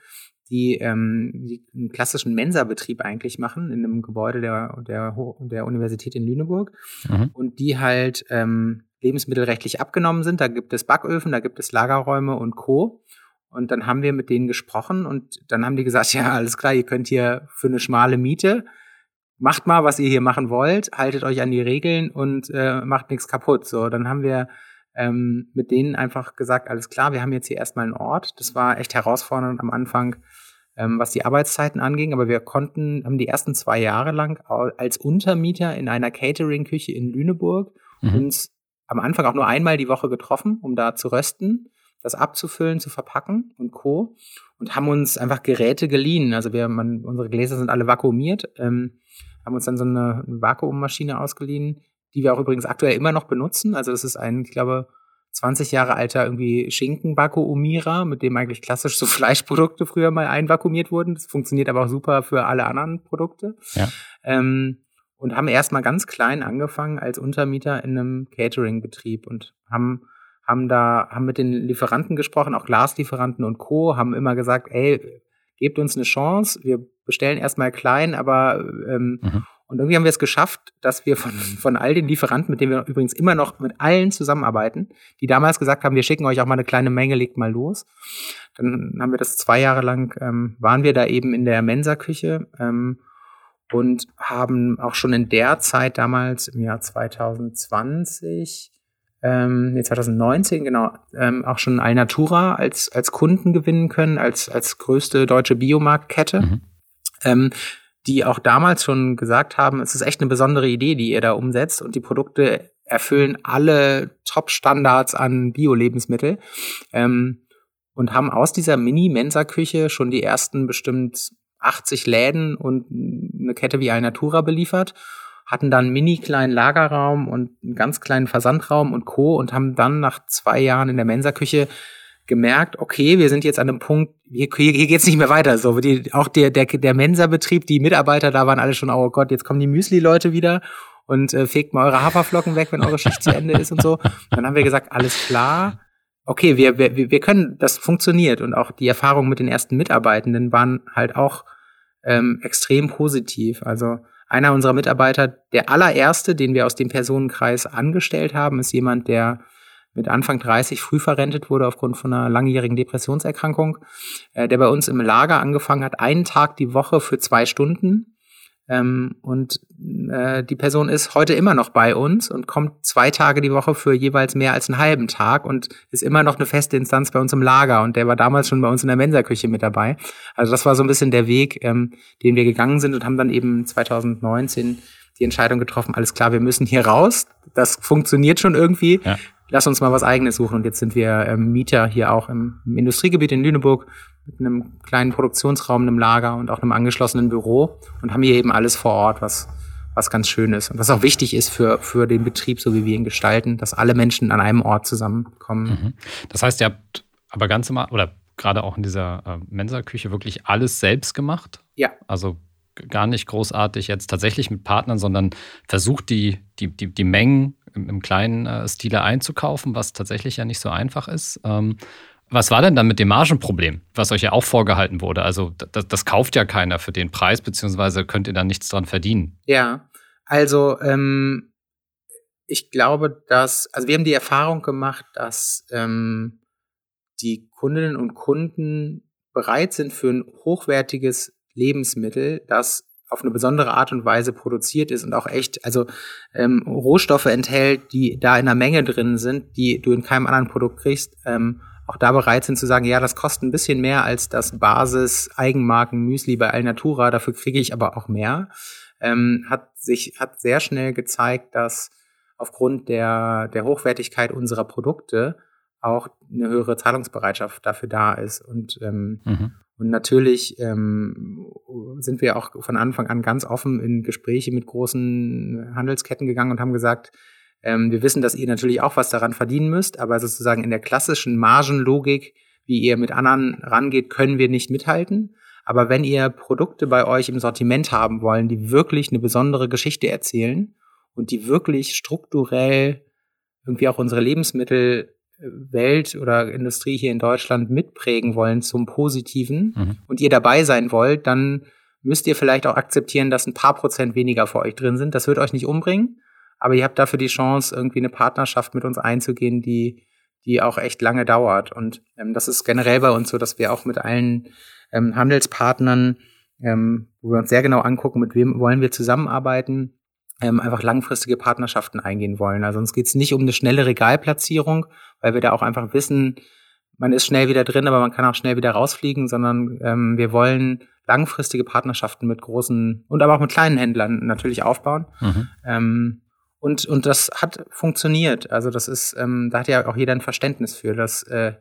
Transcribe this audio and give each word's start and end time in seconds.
die, 0.51 0.77
ähm, 0.77 1.33
die 1.35 1.65
einen 1.75 1.89
klassischen 1.89 2.35
Mensa-Betrieb 2.35 3.01
eigentlich 3.01 3.39
machen 3.39 3.71
in 3.73 3.85
einem 3.85 4.03
Gebäude 4.03 4.43
der, 4.43 4.83
der, 4.87 5.17
der 5.41 5.65
Universität 5.65 6.15
in 6.15 6.27
Lüneburg. 6.27 6.73
Mhm. 7.09 7.31
Und 7.33 7.59
die 7.59 7.79
halt 7.79 8.27
ähm, 8.29 8.83
lebensmittelrechtlich 9.01 9.81
abgenommen 9.81 10.23
sind. 10.23 10.41
Da 10.41 10.49
gibt 10.49 10.73
es 10.73 10.85
Backöfen, 10.85 11.33
da 11.33 11.41
gibt 11.41 11.59
es 11.59 11.73
Lagerräume 11.73 12.37
und 12.37 12.57
Co. 12.57 13.03
Und 13.49 13.71
dann 13.71 13.87
haben 13.87 14.03
wir 14.03 14.13
mit 14.13 14.31
denen 14.31 14.49
gesprochen 14.49 15.07
und 15.07 15.41
dann 15.49 15.65
haben 15.65 15.77
die 15.77 15.85
gesagt, 15.85 16.13
ja, 16.15 16.33
alles 16.33 16.59
klar, 16.59 16.75
ihr 16.75 16.85
könnt 16.85 17.09
hier 17.09 17.49
für 17.55 17.69
eine 17.69 17.79
schmale 17.79 18.19
Miete 18.19 18.65
macht 19.45 19.67
mal, 19.67 19.85
was 19.85 19.99
ihr 19.99 20.09
hier 20.09 20.23
machen 20.23 20.49
wollt, 20.49 20.91
haltet 20.95 21.23
euch 21.23 21.43
an 21.43 21.51
die 21.51 21.61
Regeln 21.61 22.11
und 22.11 22.49
äh, 22.49 22.81
macht 22.81 23.11
nichts 23.11 23.29
kaputt. 23.29 23.67
So, 23.67 23.91
dann 23.91 24.09
haben 24.09 24.23
wir 24.23 24.49
ähm, 24.97 25.51
mit 25.53 25.71
denen 25.71 25.95
einfach 25.97 26.35
gesagt, 26.35 26.71
alles 26.71 26.89
klar, 26.89 27.13
wir 27.13 27.21
haben 27.21 27.33
jetzt 27.35 27.49
hier 27.49 27.59
erstmal 27.59 27.85
einen 27.85 27.93
Ort. 27.93 28.33
Das 28.39 28.55
war 28.55 28.79
echt 28.79 28.95
herausfordernd 28.95 29.61
am 29.61 29.71
Anfang, 29.71 30.17
ähm, 30.79 30.99
was 30.99 31.11
die 31.11 31.27
Arbeitszeiten 31.27 31.79
anging, 31.79 32.15
aber 32.15 32.27
wir 32.27 32.41
konnten, 32.41 33.05
haben 33.05 33.19
die 33.19 33.29
ersten 33.29 33.55
zwei 33.55 33.79
Jahre 33.79 34.13
lang 34.13 34.41
als 34.79 34.97
Untermieter 34.97 35.77
in 35.77 35.91
einer 35.91 36.11
Catering-Küche 36.11 36.93
in 36.93 37.13
Lüneburg 37.13 37.75
mhm. 38.01 38.15
uns 38.15 38.51
am 38.87 38.99
Anfang 38.99 39.27
auch 39.27 39.35
nur 39.35 39.47
einmal 39.47 39.77
die 39.77 39.89
Woche 39.89 40.09
getroffen, 40.09 40.59
um 40.63 40.75
da 40.75 40.95
zu 40.95 41.09
rösten, 41.09 41.67
das 42.03 42.15
abzufüllen, 42.15 42.81
zu 42.81 42.89
verpacken 42.89 43.53
und 43.59 43.73
Co. 43.73 44.17
Und 44.59 44.75
haben 44.75 44.89
uns 44.89 45.19
einfach 45.19 45.43
Geräte 45.43 45.87
geliehen. 45.87 46.33
Also 46.33 46.55
wir, 46.55 46.69
man, 46.69 47.05
unsere 47.05 47.29
Gläser 47.29 47.59
sind 47.59 47.69
alle 47.69 47.87
vakuumiert. 47.87 48.49
Ähm, 48.57 49.01
haben 49.45 49.55
uns 49.55 49.65
dann 49.65 49.77
so 49.77 49.85
eine, 49.85 50.23
Vakuummaschine 50.27 51.21
ausgeliehen, 51.21 51.83
die 52.15 52.23
wir 52.23 52.35
auch 52.35 52.39
übrigens 52.39 52.67
aktuell 52.67 52.97
immer 52.97 53.13
noch 53.13 53.25
benutzen. 53.25 53.75
Also 53.75 53.91
das 53.91 54.05
ist 54.05 54.17
ein, 54.17 54.43
ich 54.43 54.51
glaube, 54.51 54.89
20 55.33 55.73
Jahre 55.73 55.95
alter 55.95 56.25
irgendwie 56.25 56.71
Schinken-Vakuumierer, 56.71 58.05
mit 58.05 58.23
dem 58.23 58.37
eigentlich 58.37 58.63
klassisch 58.63 58.99
so 58.99 59.07
Fleischprodukte 59.07 59.87
früher 59.87 60.11
mal 60.11 60.27
einvakuumiert 60.27 60.93
wurden. 60.93 61.15
Das 61.15 61.27
funktioniert 61.27 61.69
aber 61.69 61.85
auch 61.85 61.89
super 61.89 62.23
für 62.23 62.47
alle 62.47 62.67
anderen 62.67 63.03
Produkte. 63.03 63.57
Ja. 63.75 63.89
Ähm, 64.23 64.79
und 65.17 65.35
haben 65.35 65.49
erstmal 65.49 65.83
ganz 65.83 66.07
klein 66.07 66.43
angefangen 66.43 66.99
als 66.99 67.19
Untermieter 67.19 67.83
in 67.83 67.99
einem 67.99 68.29
Catering-Betrieb 68.31 69.27
und 69.27 69.55
haben 69.71 70.03
haben 70.47 70.69
da 70.69 71.09
haben 71.11 71.25
mit 71.25 71.39
den 71.39 71.53
Lieferanten 71.53 72.17
gesprochen, 72.17 72.55
auch 72.55 72.67
Glaslieferanten 72.67 73.45
und 73.45 73.59
Co. 73.59 73.97
haben 73.97 74.15
immer 74.15 74.35
gesagt, 74.35 74.69
ey, 74.71 75.23
gebt 75.57 75.79
uns 75.79 75.97
eine 75.97 76.05
Chance, 76.05 76.61
wir 76.63 76.79
bestellen 77.05 77.39
erstmal 77.39 77.71
klein, 77.71 78.15
aber 78.15 78.61
ähm, 78.89 79.21
mhm. 79.23 79.47
und 79.67 79.79
irgendwie 79.79 79.97
haben 79.97 80.05
wir 80.05 80.11
es 80.11 80.19
geschafft, 80.19 80.73
dass 80.81 81.07
wir 81.07 81.17
von, 81.17 81.33
von 81.33 81.77
all 81.77 81.95
den 81.95 82.09
Lieferanten, 82.09 82.51
mit 82.51 82.61
denen 82.61 82.73
wir 82.73 82.87
übrigens 82.87 83.13
immer 83.13 83.35
noch 83.35 83.59
mit 83.61 83.73
allen 83.79 84.11
zusammenarbeiten, 84.11 84.89
die 85.21 85.27
damals 85.27 85.59
gesagt 85.59 85.85
haben, 85.85 85.97
wir 85.97 86.03
schicken 86.03 86.27
euch 86.27 86.41
auch 86.41 86.47
mal 86.47 86.55
eine 86.55 86.65
kleine 86.65 86.91
Menge, 86.91 87.15
legt 87.15 87.37
mal 87.37 87.51
los. 87.51 87.87
Dann 88.57 88.97
haben 89.01 89.13
wir 89.13 89.19
das 89.19 89.37
zwei 89.37 89.61
Jahre 89.61 89.83
lang, 89.83 90.15
ähm, 90.21 90.57
waren 90.59 90.83
wir 90.85 90.93
da 90.93 91.07
eben 91.07 91.35
in 91.35 91.45
der 91.45 91.63
Mensa-Küche 91.63 92.49
ähm, 92.59 93.01
und 93.73 94.07
haben 94.19 94.79
auch 94.79 94.95
schon 94.95 95.13
in 95.13 95.29
der 95.29 95.59
Zeit 95.59 95.99
damals 95.99 96.49
im 96.49 96.61
Jahr 96.61 96.81
2020 96.81 98.74
ähm, 99.25 99.73
nee, 99.73 99.83
2019, 99.83 100.65
genau, 100.65 100.91
ähm, 101.19 101.47
auch 101.47 101.59
schon 101.59 101.81
Alnatura 101.81 102.57
als, 102.57 102.93
als 102.93 103.11
Kunden 103.11 103.55
gewinnen 103.55 103.89
können, 103.89 104.19
als, 104.19 104.51
als 104.51 104.77
größte 104.77 105.25
deutsche 105.25 105.57
Biomarktkette, 105.57 106.43
mhm. 106.43 106.61
ähm, 107.25 107.51
die 108.07 108.27
auch 108.27 108.39
damals 108.39 108.85
schon 108.85 109.17
gesagt 109.17 109.57
haben, 109.57 109.81
es 109.81 109.95
ist 109.95 110.03
echt 110.03 110.21
eine 110.21 110.29
besondere 110.29 110.69
Idee, 110.69 110.95
die 110.95 111.11
ihr 111.11 111.23
da 111.23 111.33
umsetzt 111.33 111.81
und 111.81 111.95
die 111.95 112.01
Produkte 112.01 112.71
erfüllen 112.85 113.39
alle 113.43 114.11
Top-Standards 114.27 115.15
an 115.15 115.55
Bio-Lebensmittel. 115.55 116.39
Ähm, 116.93 117.47
und 117.95 118.13
haben 118.13 118.31
aus 118.31 118.53
dieser 118.53 118.77
Mini-Mensa-Küche 118.77 119.89
schon 119.89 120.11
die 120.11 120.23
ersten 120.23 120.67
bestimmt 120.67 121.31
80 121.61 122.07
Läden 122.07 122.57
und 122.57 122.87
eine 122.91 123.55
Kette 123.55 123.81
wie 123.81 123.91
Alnatura 123.91 124.43
beliefert 124.43 124.95
hatten 125.47 125.71
dann 125.71 125.87
einen 125.87 125.93
mini 125.93 126.19
kleinen 126.19 126.53
Lagerraum 126.53 127.29
und 127.29 127.51
einen 127.63 127.75
ganz 127.75 128.01
kleinen 128.01 128.27
Versandraum 128.27 128.93
und 128.93 129.05
Co. 129.05 129.37
und 129.37 129.53
haben 129.53 129.75
dann 129.75 130.01
nach 130.01 130.27
zwei 130.27 130.61
Jahren 130.61 130.89
in 130.89 130.97
der 130.97 131.05
Mensa-Küche 131.05 131.69
gemerkt, 132.27 132.79
okay, 132.79 133.19
wir 133.19 133.29
sind 133.29 133.45
jetzt 133.45 133.59
an 133.59 133.69
einem 133.69 133.79
Punkt, 133.79 134.15
hier, 134.31 134.49
hier, 134.57 134.73
hier 134.73 134.87
geht's 134.87 135.07
nicht 135.07 135.19
mehr 135.19 135.29
weiter. 135.29 135.59
So, 135.59 135.79
die, 135.81 136.13
auch 136.15 136.29
der, 136.29 136.51
der, 136.51 136.65
der 136.65 136.95
Mensa-Betrieb, 136.95 137.67
die 137.67 137.81
Mitarbeiter 137.81 138.31
da 138.31 138.47
waren 138.47 138.59
alle 138.59 138.75
schon, 138.75 138.91
oh 138.91 139.11
Gott, 139.11 139.31
jetzt 139.31 139.45
kommen 139.45 139.61
die 139.61 139.67
Müsli-Leute 139.67 140.33
wieder 140.33 140.63
und 141.07 141.35
äh, 141.35 141.47
fegt 141.47 141.75
mal 141.75 141.85
eure 141.87 142.03
Haferflocken 142.03 142.57
weg, 142.57 142.69
wenn 142.71 142.83
eure 142.83 142.99
Schicht 142.99 143.23
zu 143.23 143.31
Ende 143.31 143.55
ist 143.55 143.73
und 143.73 143.83
so. 143.83 143.99
Dann 144.31 144.47
haben 144.47 144.55
wir 144.55 144.65
gesagt, 144.65 144.91
alles 144.93 145.27
klar, 145.27 145.81
okay, 146.25 146.57
wir, 146.57 146.79
wir, 146.79 146.97
wir 146.97 147.21
können, 147.21 147.57
das 147.59 147.77
funktioniert. 147.77 148.41
Und 148.41 148.55
auch 148.55 148.71
die 148.71 148.89
Erfahrungen 148.89 149.29
mit 149.29 149.39
den 149.39 149.49
ersten 149.49 149.77
Mitarbeitenden 149.77 150.53
waren 150.53 150.81
halt 150.95 151.17
auch 151.17 151.45
ähm, 152.05 152.41
extrem 152.43 152.89
positiv. 152.89 153.63
Also 153.63 153.99
einer 154.35 154.53
unserer 154.53 154.73
Mitarbeiter, 154.73 155.29
der 155.53 155.71
allererste, 155.71 156.35
den 156.35 156.55
wir 156.55 156.67
aus 156.67 156.75
dem 156.75 156.89
Personenkreis 156.89 157.67
angestellt 157.67 158.35
haben, 158.35 158.59
ist 158.59 158.73
jemand, 158.73 159.09
der 159.09 159.41
mit 159.95 160.09
Anfang 160.09 160.41
30 160.41 160.81
früh 160.81 160.99
verrentet 160.99 161.51
wurde 161.51 161.69
aufgrund 161.69 161.97
von 161.97 162.13
einer 162.13 162.29
langjährigen 162.29 162.77
Depressionserkrankung, 162.77 163.79
äh, 164.33 164.49
der 164.49 164.59
bei 164.59 164.69
uns 164.69 164.89
im 164.89 165.01
Lager 165.01 165.41
angefangen 165.41 165.85
hat, 165.85 166.01
einen 166.01 166.25
Tag 166.25 166.57
die 166.57 166.75
Woche 166.75 167.01
für 167.01 167.19
zwei 167.19 167.47
Stunden 167.47 168.14
ähm, 168.69 169.17
und 169.21 169.61
äh, 170.11 170.43
die 170.43 170.57
Person 170.57 170.89
ist 170.89 171.15
heute 171.15 171.35
immer 171.35 171.55
noch 171.55 171.69
bei 171.69 171.95
uns 171.95 172.31
und 172.31 172.47
kommt 172.47 172.85
zwei 172.85 173.11
Tage 173.11 173.41
die 173.43 173.53
Woche 173.53 173.75
für 173.75 173.93
jeweils 173.93 174.35
mehr 174.35 174.55
als 174.55 174.71
einen 174.71 174.79
halben 174.79 175.07
Tag 175.07 175.45
und 175.45 175.69
ist 175.91 176.03
immer 176.03 176.23
noch 176.23 176.37
eine 176.37 176.47
feste 176.47 176.77
Instanz 176.77 177.11
bei 177.11 177.21
uns 177.21 177.33
im 177.33 177.43
Lager. 177.43 177.83
Und 177.83 177.97
der 177.97 178.07
war 178.07 178.17
damals 178.17 178.49
schon 178.49 178.63
bei 178.63 178.69
uns 178.69 178.83
in 178.83 178.89
der 178.89 178.97
Mensa-Küche 178.97 179.49
mit 179.49 179.63
dabei. 179.63 179.97
Also 180.35 180.51
das 180.51 180.65
war 180.65 180.75
so 180.75 180.83
ein 180.83 180.87
bisschen 180.87 181.11
der 181.11 181.27
Weg, 181.27 181.63
ähm, 181.63 181.93
den 182.23 182.37
wir 182.37 182.45
gegangen 182.45 182.81
sind 182.81 182.95
und 182.95 183.05
haben 183.05 183.19
dann 183.19 183.31
eben 183.31 183.67
2019 183.67 184.79
die 185.19 185.25
Entscheidung 185.25 185.59
getroffen, 185.59 185.95
alles 185.95 186.15
klar, 186.15 186.33
wir 186.33 186.41
müssen 186.41 186.67
hier 186.67 186.87
raus. 186.87 187.27
Das 187.55 187.79
funktioniert 187.81 188.41
schon 188.41 188.55
irgendwie. 188.55 189.01
Ja. 189.05 189.17
lass 189.51 189.67
uns 189.67 189.81
mal 189.81 189.93
was 189.93 190.03
eigenes 190.03 190.37
suchen. 190.37 190.57
Und 190.57 190.65
jetzt 190.65 190.79
sind 190.79 190.95
wir 190.95 191.27
ähm, 191.29 191.53
Mieter 191.53 191.87
hier 191.87 192.13
auch 192.13 192.29
im, 192.29 192.61
im 192.67 192.79
Industriegebiet 192.79 193.31
in 193.31 193.45
Lüneburg 193.45 193.87
mit 194.27 194.41
einem 194.41 194.81
kleinen 194.83 195.13
Produktionsraum, 195.13 195.83
einem 195.83 195.99
Lager 195.99 196.37
und 196.37 196.51
auch 196.51 196.61
einem 196.61 196.73
angeschlossenen 196.73 197.29
Büro 197.29 197.79
und 198.03 198.13
haben 198.13 198.23
hier 198.23 198.35
eben 198.35 198.53
alles 198.53 198.77
vor 198.77 198.93
Ort, 198.93 199.23
was, 199.23 199.49
was 199.95 200.11
ganz 200.11 200.29
schön 200.29 200.53
ist 200.53 200.71
und 200.71 200.79
was 200.79 200.91
auch 200.91 201.03
wichtig 201.03 201.35
ist 201.35 201.51
für, 201.51 201.79
für 201.79 202.07
den 202.07 202.25
Betrieb, 202.25 202.61
so 202.61 202.75
wie 202.75 202.85
wir 202.85 202.95
ihn 202.95 203.05
gestalten, 203.05 203.59
dass 203.59 203.75
alle 203.75 203.95
Menschen 203.95 204.33
an 204.33 204.41
einem 204.41 204.63
Ort 204.63 204.87
zusammenkommen. 204.87 205.67
Mhm. 205.67 205.93
Das 206.31 206.43
heißt, 206.43 206.61
ihr 206.61 206.67
habt 206.67 207.05
aber 207.29 207.49
ganz 207.49 207.69
normal 207.69 207.89
oder 207.91 208.15
gerade 208.37 208.65
auch 208.65 208.77
in 208.77 208.83
dieser 208.83 209.23
äh, 209.27 209.39
Mensa-Küche 209.49 210.11
wirklich 210.11 210.47
alles 210.47 210.81
selbst 210.81 211.15
gemacht? 211.15 211.61
Ja. 211.75 211.93
Also 212.07 212.37
gar 212.89 213.07
nicht 213.07 213.27
großartig 213.27 213.87
jetzt 213.87 214.09
tatsächlich 214.09 214.51
mit 214.51 214.65
Partnern, 214.65 214.99
sondern 214.99 215.31
versucht 215.69 216.11
die, 216.11 216.39
die, 216.59 216.69
die, 216.69 216.93
die 216.93 217.05
Mengen 217.05 217.57
im, 217.75 217.89
im 217.89 218.03
kleinen 218.03 218.47
äh, 218.47 218.67
Stile 218.69 219.03
einzukaufen, 219.03 219.75
was 219.75 219.93
tatsächlich 219.93 220.37
ja 220.37 220.45
nicht 220.45 220.59
so 220.59 220.71
einfach 220.71 221.09
ist. 221.09 221.41
Ähm, 221.45 221.77
was 222.35 222.51
war 222.51 222.61
denn 222.63 222.75
dann 222.75 222.89
mit 222.89 222.99
dem 222.99 223.09
Margenproblem, 223.09 223.83
was 223.95 224.11
euch 224.11 224.23
ja 224.23 224.33
auch 224.33 224.45
vorgehalten 224.45 225.01
wurde? 225.01 225.23
Also 225.23 225.51
das, 225.51 225.87
das, 225.87 226.05
kauft 226.05 226.35
ja 226.35 226.45
keiner 226.45 226.79
für 226.79 226.93
den 226.93 227.11
Preis, 227.11 227.41
beziehungsweise 227.41 228.05
könnt 228.05 228.27
ihr 228.27 228.35
dann 228.35 228.49
nichts 228.49 228.69
dran 228.69 228.85
verdienen. 228.85 229.39
Ja, 229.47 229.89
also 230.27 230.81
ähm, 230.81 231.53
ich 232.47 232.71
glaube, 232.71 233.23
dass, 233.29 233.69
also 233.73 233.89
wir 233.89 233.95
haben 233.95 234.05
die 234.05 234.13
Erfahrung 234.13 234.63
gemacht, 234.63 235.05
dass 235.15 235.65
ähm, 235.71 236.41
die 237.23 237.49
Kundinnen 237.51 237.97
und 237.97 238.15
Kunden 238.15 239.09
bereit 239.33 239.73
sind 239.73 239.93
für 239.93 240.11
ein 240.11 240.25
hochwertiges 240.45 241.33
Lebensmittel, 241.55 242.43
das 242.49 242.85
auf 243.11 243.23
eine 243.23 243.31
besondere 243.31 243.75
Art 243.75 243.93
und 243.93 244.05
Weise 244.05 244.33
produziert 244.33 244.91
ist 244.91 245.05
und 245.05 245.15
auch 245.15 245.27
echt, 245.27 245.65
also 245.65 245.87
ähm, 246.35 246.65
Rohstoffe 246.67 247.27
enthält, 247.27 247.93
die 247.93 248.19
da 248.19 248.37
in 248.39 248.47
der 248.47 248.57
Menge 248.57 248.83
drin 248.83 249.19
sind, 249.19 249.57
die 249.57 249.81
du 249.81 249.93
in 249.93 250.03
keinem 250.03 250.27
anderen 250.27 250.49
Produkt 250.49 250.81
kriegst, 250.81 251.15
ähm, 251.25 251.61
auch 251.87 251.97
da 251.97 252.13
bereit 252.13 252.45
sind 252.45 252.57
zu 252.57 252.67
sagen, 252.67 252.85
ja, 252.85 253.01
das 253.01 253.15
kostet 253.15 253.43
ein 253.45 253.51
bisschen 253.51 253.81
mehr 253.81 254.05
als 254.05 254.29
das 254.29 254.59
Basis-Eigenmarken-Müsli 254.59 256.37
bei 256.37 256.51
Alnatura, 256.51 257.11
dafür 257.11 257.35
kriege 257.35 257.59
ich 257.59 257.73
aber 257.73 257.97
auch 257.97 258.09
mehr, 258.09 258.49
ähm, 259.01 259.45
hat 259.51 259.77
sich, 259.77 260.15
hat 260.19 260.41
sehr 260.41 260.61
schnell 260.61 260.93
gezeigt, 260.93 261.55
dass 261.55 261.91
aufgrund 262.37 262.89
der, 262.89 263.49
der 263.49 263.65
Hochwertigkeit 263.65 264.33
unserer 264.33 264.65
Produkte 264.65 265.37
auch 265.81 266.09
eine 266.33 266.49
höhere 266.49 266.77
Zahlungsbereitschaft 266.77 267.65
dafür 267.65 267.89
da 267.89 268.15
ist. 268.15 268.41
Und, 268.41 268.79
ähm, 268.81 269.21
mhm. 269.25 269.53
und 269.77 269.91
natürlich 269.91 270.59
ähm, 270.59 271.53
sind 271.99 272.23
wir 272.23 272.37
auch 272.37 272.51
von 272.63 272.77
Anfang 272.77 273.09
an 273.09 273.21
ganz 273.21 273.45
offen 273.45 273.81
in 273.81 274.03
Gespräche 274.03 274.53
mit 274.53 274.65
großen 274.65 275.73
Handelsketten 275.75 276.27
gegangen 276.27 276.53
und 276.53 276.61
haben 276.61 276.73
gesagt, 276.73 277.13
ähm, 277.65 277.91
wir 277.91 278.03
wissen, 278.03 278.23
dass 278.23 278.35
ihr 278.35 278.47
natürlich 278.47 278.83
auch 278.83 278.97
was 278.97 279.11
daran 279.11 279.33
verdienen 279.33 279.71
müsst, 279.71 279.99
aber 279.99 280.21
sozusagen 280.21 280.63
in 280.63 280.71
der 280.71 280.81
klassischen 280.81 281.37
Margenlogik, 281.37 282.35
wie 282.67 282.79
ihr 282.79 282.97
mit 282.97 283.11
anderen 283.11 283.57
rangeht, 283.63 284.11
können 284.11 284.39
wir 284.39 284.49
nicht 284.49 284.71
mithalten. 284.71 285.35
Aber 285.65 285.89
wenn 285.89 286.05
ihr 286.05 286.29
Produkte 286.29 286.87
bei 286.87 287.07
euch 287.07 287.31
im 287.31 287.41
Sortiment 287.41 287.91
haben 287.91 288.21
wollen, 288.21 288.49
die 288.49 288.71
wirklich 288.71 289.11
eine 289.11 289.19
besondere 289.19 289.69
Geschichte 289.69 290.09
erzählen 290.09 290.75
und 291.15 291.31
die 291.31 291.47
wirklich 291.47 291.97
strukturell 291.97 293.03
irgendwie 293.67 293.89
auch 293.89 293.99
unsere 293.99 294.21
Lebensmittel 294.21 295.15
Welt 295.39 296.17
oder 296.21 296.53
Industrie 296.53 296.97
hier 296.97 297.11
in 297.11 297.19
Deutschland 297.19 297.71
mitprägen 297.71 298.35
wollen 298.35 298.63
zum 298.63 298.87
Positiven 298.87 299.75
mhm. 299.77 299.97
und 300.07 300.21
ihr 300.21 300.29
dabei 300.29 300.65
sein 300.65 300.93
wollt, 300.93 301.27
dann 301.27 301.65
müsst 302.03 302.27
ihr 302.27 302.37
vielleicht 302.37 302.67
auch 302.67 302.77
akzeptieren, 302.77 303.31
dass 303.31 303.47
ein 303.47 303.55
paar 303.55 303.75
Prozent 303.75 304.15
weniger 304.15 304.47
für 304.47 304.61
euch 304.61 304.75
drin 304.75 304.97
sind. 304.97 305.15
Das 305.15 305.27
wird 305.27 305.39
euch 305.39 305.53
nicht 305.53 305.67
umbringen, 305.67 306.21
aber 306.65 306.73
ihr 306.73 306.85
habt 306.85 306.99
dafür 306.99 307.19
die 307.19 307.27
Chance, 307.27 307.77
irgendwie 307.77 307.99
eine 307.99 308.09
Partnerschaft 308.09 308.75
mit 308.75 308.87
uns 308.87 308.97
einzugehen, 308.97 309.61
die, 309.61 310.03
die 310.47 310.63
auch 310.63 310.79
echt 310.79 311.03
lange 311.03 311.27
dauert. 311.27 311.73
Und 311.73 312.01
ähm, 312.17 312.33
das 312.33 312.49
ist 312.49 312.65
generell 312.65 313.01
bei 313.01 313.11
uns 313.11 313.29
so, 313.29 313.37
dass 313.37 313.59
wir 313.59 313.71
auch 313.71 313.85
mit 313.85 313.99
allen 313.99 314.49
ähm, 314.91 315.15
Handelspartnern, 315.15 316.17
ähm, 316.63 317.09
wo 317.21 317.33
wir 317.33 317.41
uns 317.41 317.51
sehr 317.51 317.61
genau 317.61 317.81
angucken, 317.81 318.19
mit 318.19 318.35
wem 318.35 318.59
wollen 318.61 318.81
wir 318.81 318.91
zusammenarbeiten, 318.91 319.99
ähm, 320.41 320.59
einfach 320.59 320.83
langfristige 320.83 321.37
Partnerschaften 321.37 322.01
eingehen 322.01 322.39
wollen. 322.39 322.65
Also 322.65 322.79
uns 322.79 322.95
geht 322.95 323.09
es 323.09 323.15
nicht 323.15 323.35
um 323.35 323.43
eine 323.43 323.53
schnelle 323.53 323.85
Regalplatzierung, 323.85 324.87
weil 325.21 325.35
wir 325.35 325.43
da 325.43 325.53
auch 325.53 325.61
einfach 325.61 325.93
wissen, 325.93 326.37
man 326.97 327.13
ist 327.13 327.27
schnell 327.27 327.51
wieder 327.51 327.65
drin, 327.65 327.87
aber 327.87 328.01
man 328.01 328.11
kann 328.11 328.25
auch 328.25 328.35
schnell 328.35 328.57
wieder 328.57 328.71
rausfliegen, 328.71 329.29
sondern 329.29 329.79
ähm, 329.83 330.17
wir 330.17 330.33
wollen 330.33 330.85
langfristige 331.07 331.65
Partnerschaften 331.65 332.27
mit 332.27 332.41
großen 332.41 333.05
und 333.07 333.23
aber 333.23 333.35
auch 333.35 333.41
mit 333.41 333.53
kleinen 333.53 333.77
Händlern 333.77 334.25
natürlich 334.25 334.63
aufbauen. 334.63 335.05
Mhm. 335.21 335.49
Ähm, 335.67 336.21
und, 336.65 336.87
und 336.87 337.05
das 337.05 337.31
hat 337.35 337.67
funktioniert. 337.69 338.51
Also 338.51 338.71
das 338.71 338.89
ist, 338.89 339.15
ähm, 339.19 339.51
da 339.53 339.59
hat 339.59 339.69
ja 339.69 339.87
auch 339.87 339.99
jeder 339.99 340.13
ein 340.13 340.23
Verständnis 340.23 340.75
für, 340.75 340.95
dass 340.95 341.23
äh, 341.25 341.53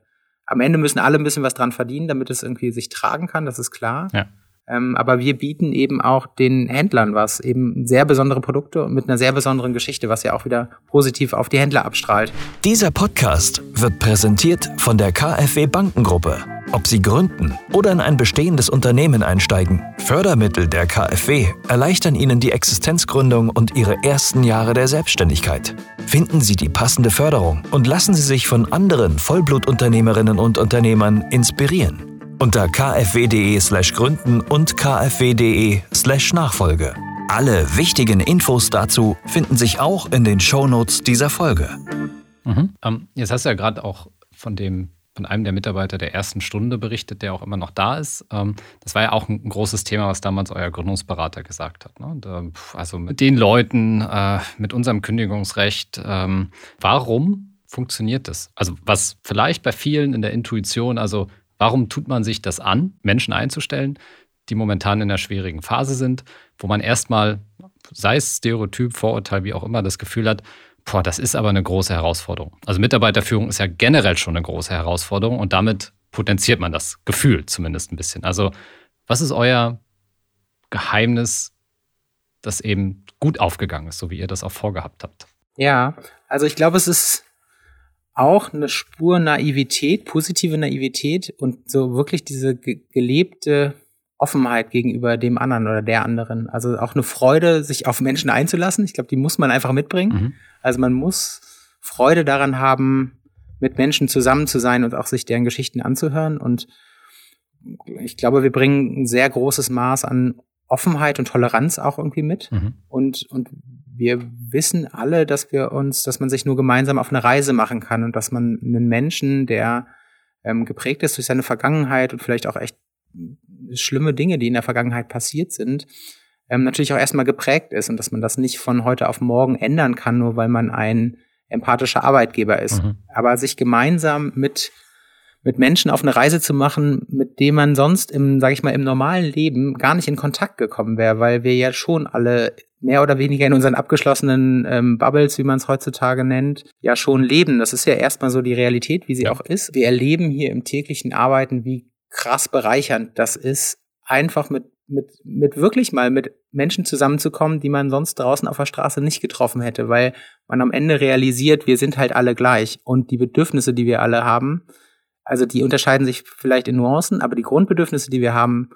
am 0.46 0.62
Ende 0.62 0.78
müssen 0.78 1.00
alle 1.00 1.18
ein 1.18 1.26
bisschen 1.26 1.44
was 1.44 1.54
dran 1.54 1.74
verdienen, 1.74 2.08
damit 2.08 2.30
es 2.30 2.42
irgendwie 2.42 2.72
sich 2.72 2.88
tragen 2.88 3.28
kann, 3.28 3.46
das 3.46 3.60
ist 3.60 3.72
klar. 3.72 4.08
Ja. 4.14 4.28
Ähm, 4.68 4.96
aber 4.96 5.20
wir 5.20 5.38
bieten 5.38 5.74
eben 5.74 6.02
auch 6.02 6.28
den 6.28 6.68
Händlern 6.68 7.14
was, 7.14 7.40
eben 7.40 7.86
sehr 7.86 8.06
besondere 8.06 8.42
Produkte 8.42 8.88
mit 8.88 9.10
einer 9.10 9.18
sehr 9.18 9.34
besonderen 9.34 9.74
Geschichte, 9.74 10.10
was 10.10 10.24
ja 10.24 10.34
auch 10.34 10.46
wieder 10.46 10.70
positiv 10.88 11.34
auf 11.34 11.50
die 11.50 11.60
Händler 11.60 11.86
abstrahlt. 11.86 12.32
Dieser 12.64 12.92
Podcast 12.92 13.62
wird 13.74 14.00
präsentiert 14.00 14.70
von 14.78 14.98
der 14.98 15.12
KfW 15.12 15.68
Bankengruppe. 15.68 16.38
Ob 16.72 16.88
Sie 16.88 17.02
gründen 17.02 17.54
oder 17.72 17.92
in 17.92 18.00
ein 18.00 18.18
bestehendes 18.18 18.68
Unternehmen 18.68 19.22
einsteigen, 19.22 19.84
Fördermittel 20.00 20.68
der 20.68 20.88
KfW 20.88 21.48
erleichtern 21.68 22.16
Ihnen 22.16 22.40
die 22.40 22.52
Existenzgründung 22.52 23.50
und 23.50 23.76
Ihre 23.76 23.98
ersten 24.04 24.44
Jahre 24.44 24.74
der 24.74 24.88
Selbstständigkeit. 24.88 25.76
Finden 26.08 26.42
Sie 26.42 26.56
die 26.56 26.70
passende 26.70 27.12
Förderung 27.12 27.62
und 27.70 27.86
lassen 27.86 28.16
Sie 28.16 28.24
sich 28.24 28.48
von 28.48 28.72
anderen 28.72 29.20
Vollblutunternehmerinnen 29.20 30.40
und 30.40 30.58
Unternehmern 30.58 31.26
inspirieren 31.30 32.13
unter 32.40 32.68
kfw.de 32.68 33.60
slash 33.60 33.94
gründen 33.94 34.42
und 34.42 34.78
kfw.de 34.78 35.82
slash 35.94 36.34
Nachfolge. 36.34 36.96
Alle 37.30 37.66
wichtigen 37.78 38.20
Infos 38.20 38.70
dazu 38.70 39.18
finden 39.26 39.58
sich 39.58 39.80
auch 39.80 40.12
in 40.12 40.24
den 40.24 40.40
Shownotes 40.40 41.04
dieser 41.04 41.30
Folge. 41.30 41.70
Mhm. 42.44 42.74
Ähm, 42.84 43.08
jetzt 43.16 43.32
hast 43.32 43.46
du 43.46 43.50
ja 43.50 43.56
gerade 43.56 43.84
auch 43.84 44.08
von 44.32 44.56
dem 44.56 44.90
von 45.16 45.26
einem 45.26 45.44
der 45.44 45.54
Mitarbeiter 45.54 45.98
der 45.98 46.14
ersten 46.14 46.42
Stunde 46.42 46.78
berichtet, 46.78 47.22
der 47.22 47.34
auch 47.34 47.44
immer 47.44 47.58
noch 47.58 47.70
da 47.70 47.98
ist. 47.98 48.26
Ähm, 48.32 48.56
das 48.82 48.96
war 48.96 49.04
ja 49.04 49.12
auch 49.12 49.30
ein 49.30 49.48
großes 49.48 49.84
Thema, 49.84 50.08
was 50.08 50.22
damals 50.22 50.52
euer 50.52 50.72
Gründungsberater 50.72 51.44
gesagt 51.44 51.86
hat. 51.86 52.00
Ne? 52.00 52.52
Also 52.74 53.00
mit 53.00 53.20
den 53.20 53.38
Leuten, 53.38 54.02
äh, 54.02 54.40
mit 54.58 54.74
unserem 54.74 55.02
Kündigungsrecht, 55.02 56.02
ähm, 56.04 56.50
warum 56.80 57.60
funktioniert 57.68 58.28
das? 58.28 58.52
Also 58.56 58.76
was 58.84 59.18
vielleicht 59.24 59.64
bei 59.64 59.72
vielen 59.72 60.14
in 60.14 60.22
der 60.22 60.32
Intuition, 60.32 60.98
also 60.98 61.28
Warum 61.64 61.88
tut 61.88 62.10
man 62.10 62.26
sich 62.26 62.42
das 62.42 62.60
an, 62.60 63.00
Menschen 63.04 63.32
einzustellen, 63.32 63.98
die 64.50 64.56
momentan 64.56 65.00
in 65.00 65.10
einer 65.10 65.18
schwierigen 65.18 65.62
Phase 65.62 65.96
sind, 65.96 66.26
wo 66.58 66.68
man 66.68 66.82
erstmal, 66.82 67.40
sei 67.90 68.18
es 68.18 68.36
Stereotyp, 68.36 68.98
Vorurteil, 68.98 69.46
wie 69.46 69.54
auch 69.54 69.64
immer, 69.64 69.82
das 69.82 69.98
Gefühl 69.98 70.28
hat, 70.28 70.44
boah, 70.84 71.02
das 71.02 71.20
ist 71.20 71.38
aber 71.38 71.48
eine 71.48 71.64
große 71.64 71.94
Herausforderung. 71.94 72.58
Also 72.66 72.82
Mitarbeiterführung 72.82 73.48
ist 73.48 73.60
ja 73.60 73.68
generell 73.68 74.18
schon 74.18 74.36
eine 74.36 74.44
große 74.44 74.74
Herausforderung 74.74 75.40
und 75.40 75.54
damit 75.54 75.94
potenziert 76.12 76.60
man 76.60 76.74
das 76.74 77.02
Gefühl 77.06 77.46
zumindest 77.46 77.94
ein 77.94 77.96
bisschen. 77.96 78.26
Also 78.26 78.52
was 79.08 79.22
ist 79.22 79.32
euer 79.32 79.80
Geheimnis, 80.70 81.54
das 82.42 82.60
eben 82.60 83.06
gut 83.22 83.40
aufgegangen 83.40 83.88
ist, 83.88 84.00
so 84.00 84.10
wie 84.10 84.20
ihr 84.20 84.28
das 84.28 84.44
auch 84.44 84.52
vorgehabt 84.52 85.02
habt? 85.02 85.28
Ja, 85.56 85.96
also 86.28 86.46
ich 86.46 86.58
glaube, 86.58 86.76
es 86.76 86.90
ist 86.90 87.24
auch 88.14 88.54
eine 88.54 88.70
Spur 88.70 89.20
Naivität, 89.20 90.06
positive 90.06 90.58
Naivität 90.58 91.34
und 91.38 91.70
so 91.70 91.96
wirklich 91.96 92.24
diese 92.24 92.56
ge 92.56 92.82
gelebte 92.92 93.74
Offenheit 94.18 94.72
gegenüber 94.72 95.18
dem 95.18 95.38
anderen 95.38 95.68
oder 95.68 95.82
der 95.82 96.06
anderen. 96.06 96.50
Also 96.50 96.78
auch 96.78 96.94
eine 96.94 97.04
Freude, 97.04 97.64
sich 97.64 97.88
auf 97.88 98.00
Menschen 98.00 98.30
einzulassen. 98.30 98.86
Ich 98.86 98.94
glaube, 98.94 99.10
die 99.10 99.18
muss 99.18 99.38
man 99.38 99.52
einfach 99.52 99.74
mitbringen. 99.74 100.14
Mhm. 100.14 100.34
Also 100.62 100.80
man 100.80 100.94
muss 100.94 101.42
Freude 101.82 102.24
daran 102.24 102.60
haben, 102.60 103.20
mit 103.60 103.78
Menschen 103.78 104.08
zusammen 104.08 104.48
zu 104.48 104.60
sein 104.60 104.84
und 104.84 104.94
auch 104.94 105.08
sich 105.08 105.26
deren 105.26 105.44
Geschichten 105.44 105.82
anzuhören. 105.82 106.38
Und 106.38 106.68
ich 108.00 108.18
glaube, 108.18 108.44
wir 108.44 108.52
bringen 108.52 109.02
ein 109.02 109.06
sehr 109.08 109.30
großes 109.30 109.70
Maß 109.70 110.06
an 110.06 110.36
Offenheit 110.74 111.20
und 111.20 111.28
Toleranz 111.28 111.78
auch 111.78 112.00
irgendwie 112.00 112.24
mit. 112.24 112.52
Mhm. 112.52 112.74
Und, 112.88 113.28
und 113.30 113.50
wir 113.96 114.28
wissen 114.50 114.88
alle, 114.88 115.28
dass 115.28 115.52
wir 115.52 115.72
uns, 115.72 116.02
dass 116.02 116.20
man 116.20 116.30
sich 116.30 116.46
nur 116.46 116.56
gemeinsam 116.56 116.98
auf 116.98 117.10
eine 117.10 117.24
Reise 117.24 117.54
machen 117.54 117.80
kann 117.80 118.04
und 118.04 118.16
dass 118.16 118.32
man 118.32 118.58
einen 118.64 118.88
Menschen, 118.88 119.46
der 119.46 119.86
ähm, 120.44 120.66
geprägt 120.66 121.04
ist 121.04 121.16
durch 121.16 121.28
seine 121.28 121.44
Vergangenheit 121.44 122.12
und 122.12 122.24
vielleicht 122.24 122.48
auch 122.48 122.56
echt 122.56 122.76
schlimme 123.76 124.16
Dinge, 124.16 124.40
die 124.40 124.48
in 124.48 124.54
der 124.54 124.64
Vergangenheit 124.64 125.10
passiert 125.10 125.52
sind, 125.52 125.86
ähm, 126.50 126.64
natürlich 126.64 126.92
auch 126.92 126.98
erstmal 126.98 127.24
geprägt 127.24 127.72
ist 127.72 127.90
und 127.90 127.98
dass 127.98 128.12
man 128.12 128.20
das 128.22 128.40
nicht 128.40 128.58
von 128.58 128.84
heute 128.84 129.08
auf 129.10 129.22
morgen 129.22 129.56
ändern 129.56 129.94
kann, 129.94 130.18
nur 130.18 130.36
weil 130.36 130.50
man 130.50 130.72
ein 130.72 131.18
empathischer 131.50 132.04
Arbeitgeber 132.04 132.62
ist. 132.64 132.84
Mhm. 132.84 132.96
Aber 133.14 133.38
sich 133.38 133.58
gemeinsam 133.58 134.32
mit 134.36 134.72
mit 135.44 135.60
Menschen 135.60 135.92
auf 135.92 136.02
eine 136.02 136.16
Reise 136.16 136.40
zu 136.40 136.54
machen, 136.54 137.06
mit 137.10 137.40
dem 137.40 137.56
man 137.56 137.76
sonst 137.76 138.12
im, 138.12 138.40
sag 138.40 138.54
ich 138.54 138.64
mal, 138.64 138.72
im 138.72 138.84
normalen 138.84 139.26
Leben 139.26 139.74
gar 139.76 139.94
nicht 139.94 140.08
in 140.08 140.16
Kontakt 140.16 140.58
gekommen 140.58 140.98
wäre, 140.98 141.20
weil 141.20 141.44
wir 141.44 141.56
ja 141.56 141.74
schon 141.74 142.08
alle 142.08 142.56
mehr 142.80 143.02
oder 143.02 143.18
weniger 143.18 143.46
in 143.46 143.54
unseren 143.54 143.76
abgeschlossenen 143.76 144.66
ähm, 144.70 144.98
Bubbles, 144.98 145.38
wie 145.38 145.44
man 145.44 145.58
es 145.58 145.68
heutzutage 145.68 146.24
nennt, 146.24 146.66
ja 146.80 146.96
schon 146.96 147.24
leben. 147.24 147.60
Das 147.60 147.74
ist 147.74 147.86
ja 147.86 147.94
erstmal 147.94 148.30
so 148.30 148.42
die 148.42 148.54
Realität, 148.54 149.08
wie 149.08 149.16
sie 149.16 149.28
auch 149.28 149.42
ist. 149.42 149.74
Wir 149.74 149.86
erleben 149.86 150.30
hier 150.30 150.52
im 150.52 150.64
täglichen 150.64 151.14
Arbeiten, 151.14 151.64
wie 151.66 151.90
krass 152.10 152.50
bereichernd 152.50 153.18
das 153.20 153.36
ist, 153.36 153.80
einfach 154.06 154.50
mit 154.50 154.66
mit, 154.86 155.06
mit 155.24 155.56
wirklich 155.56 155.94
mal 155.94 156.12
mit 156.12 156.36
Menschen 156.52 156.84
zusammenzukommen, 156.86 157.62
die 157.62 157.70
man 157.70 157.90
sonst 157.90 158.16
draußen 158.16 158.48
auf 158.48 158.58
der 158.58 158.66
Straße 158.66 159.02
nicht 159.02 159.22
getroffen 159.22 159.62
hätte, 159.62 159.88
weil 159.88 160.14
man 160.48 160.62
am 160.62 160.72
Ende 160.72 161.00
realisiert, 161.00 161.68
wir 161.68 161.78
sind 161.78 161.98
halt 161.98 162.14
alle 162.14 162.36
gleich 162.36 162.80
und 162.84 163.10
die 163.10 163.18
Bedürfnisse, 163.18 163.74
die 163.74 163.86
wir 163.86 164.02
alle 164.02 164.26
haben, 164.26 164.68
also 165.24 165.46
die 165.46 165.64
unterscheiden 165.64 166.06
sich 166.06 166.24
vielleicht 166.24 166.68
in 166.68 166.76
Nuancen, 166.76 167.22
aber 167.22 167.36
die 167.36 167.44
Grundbedürfnisse, 167.44 168.10
die 168.10 168.22
wir 168.22 168.34
haben, 168.34 168.70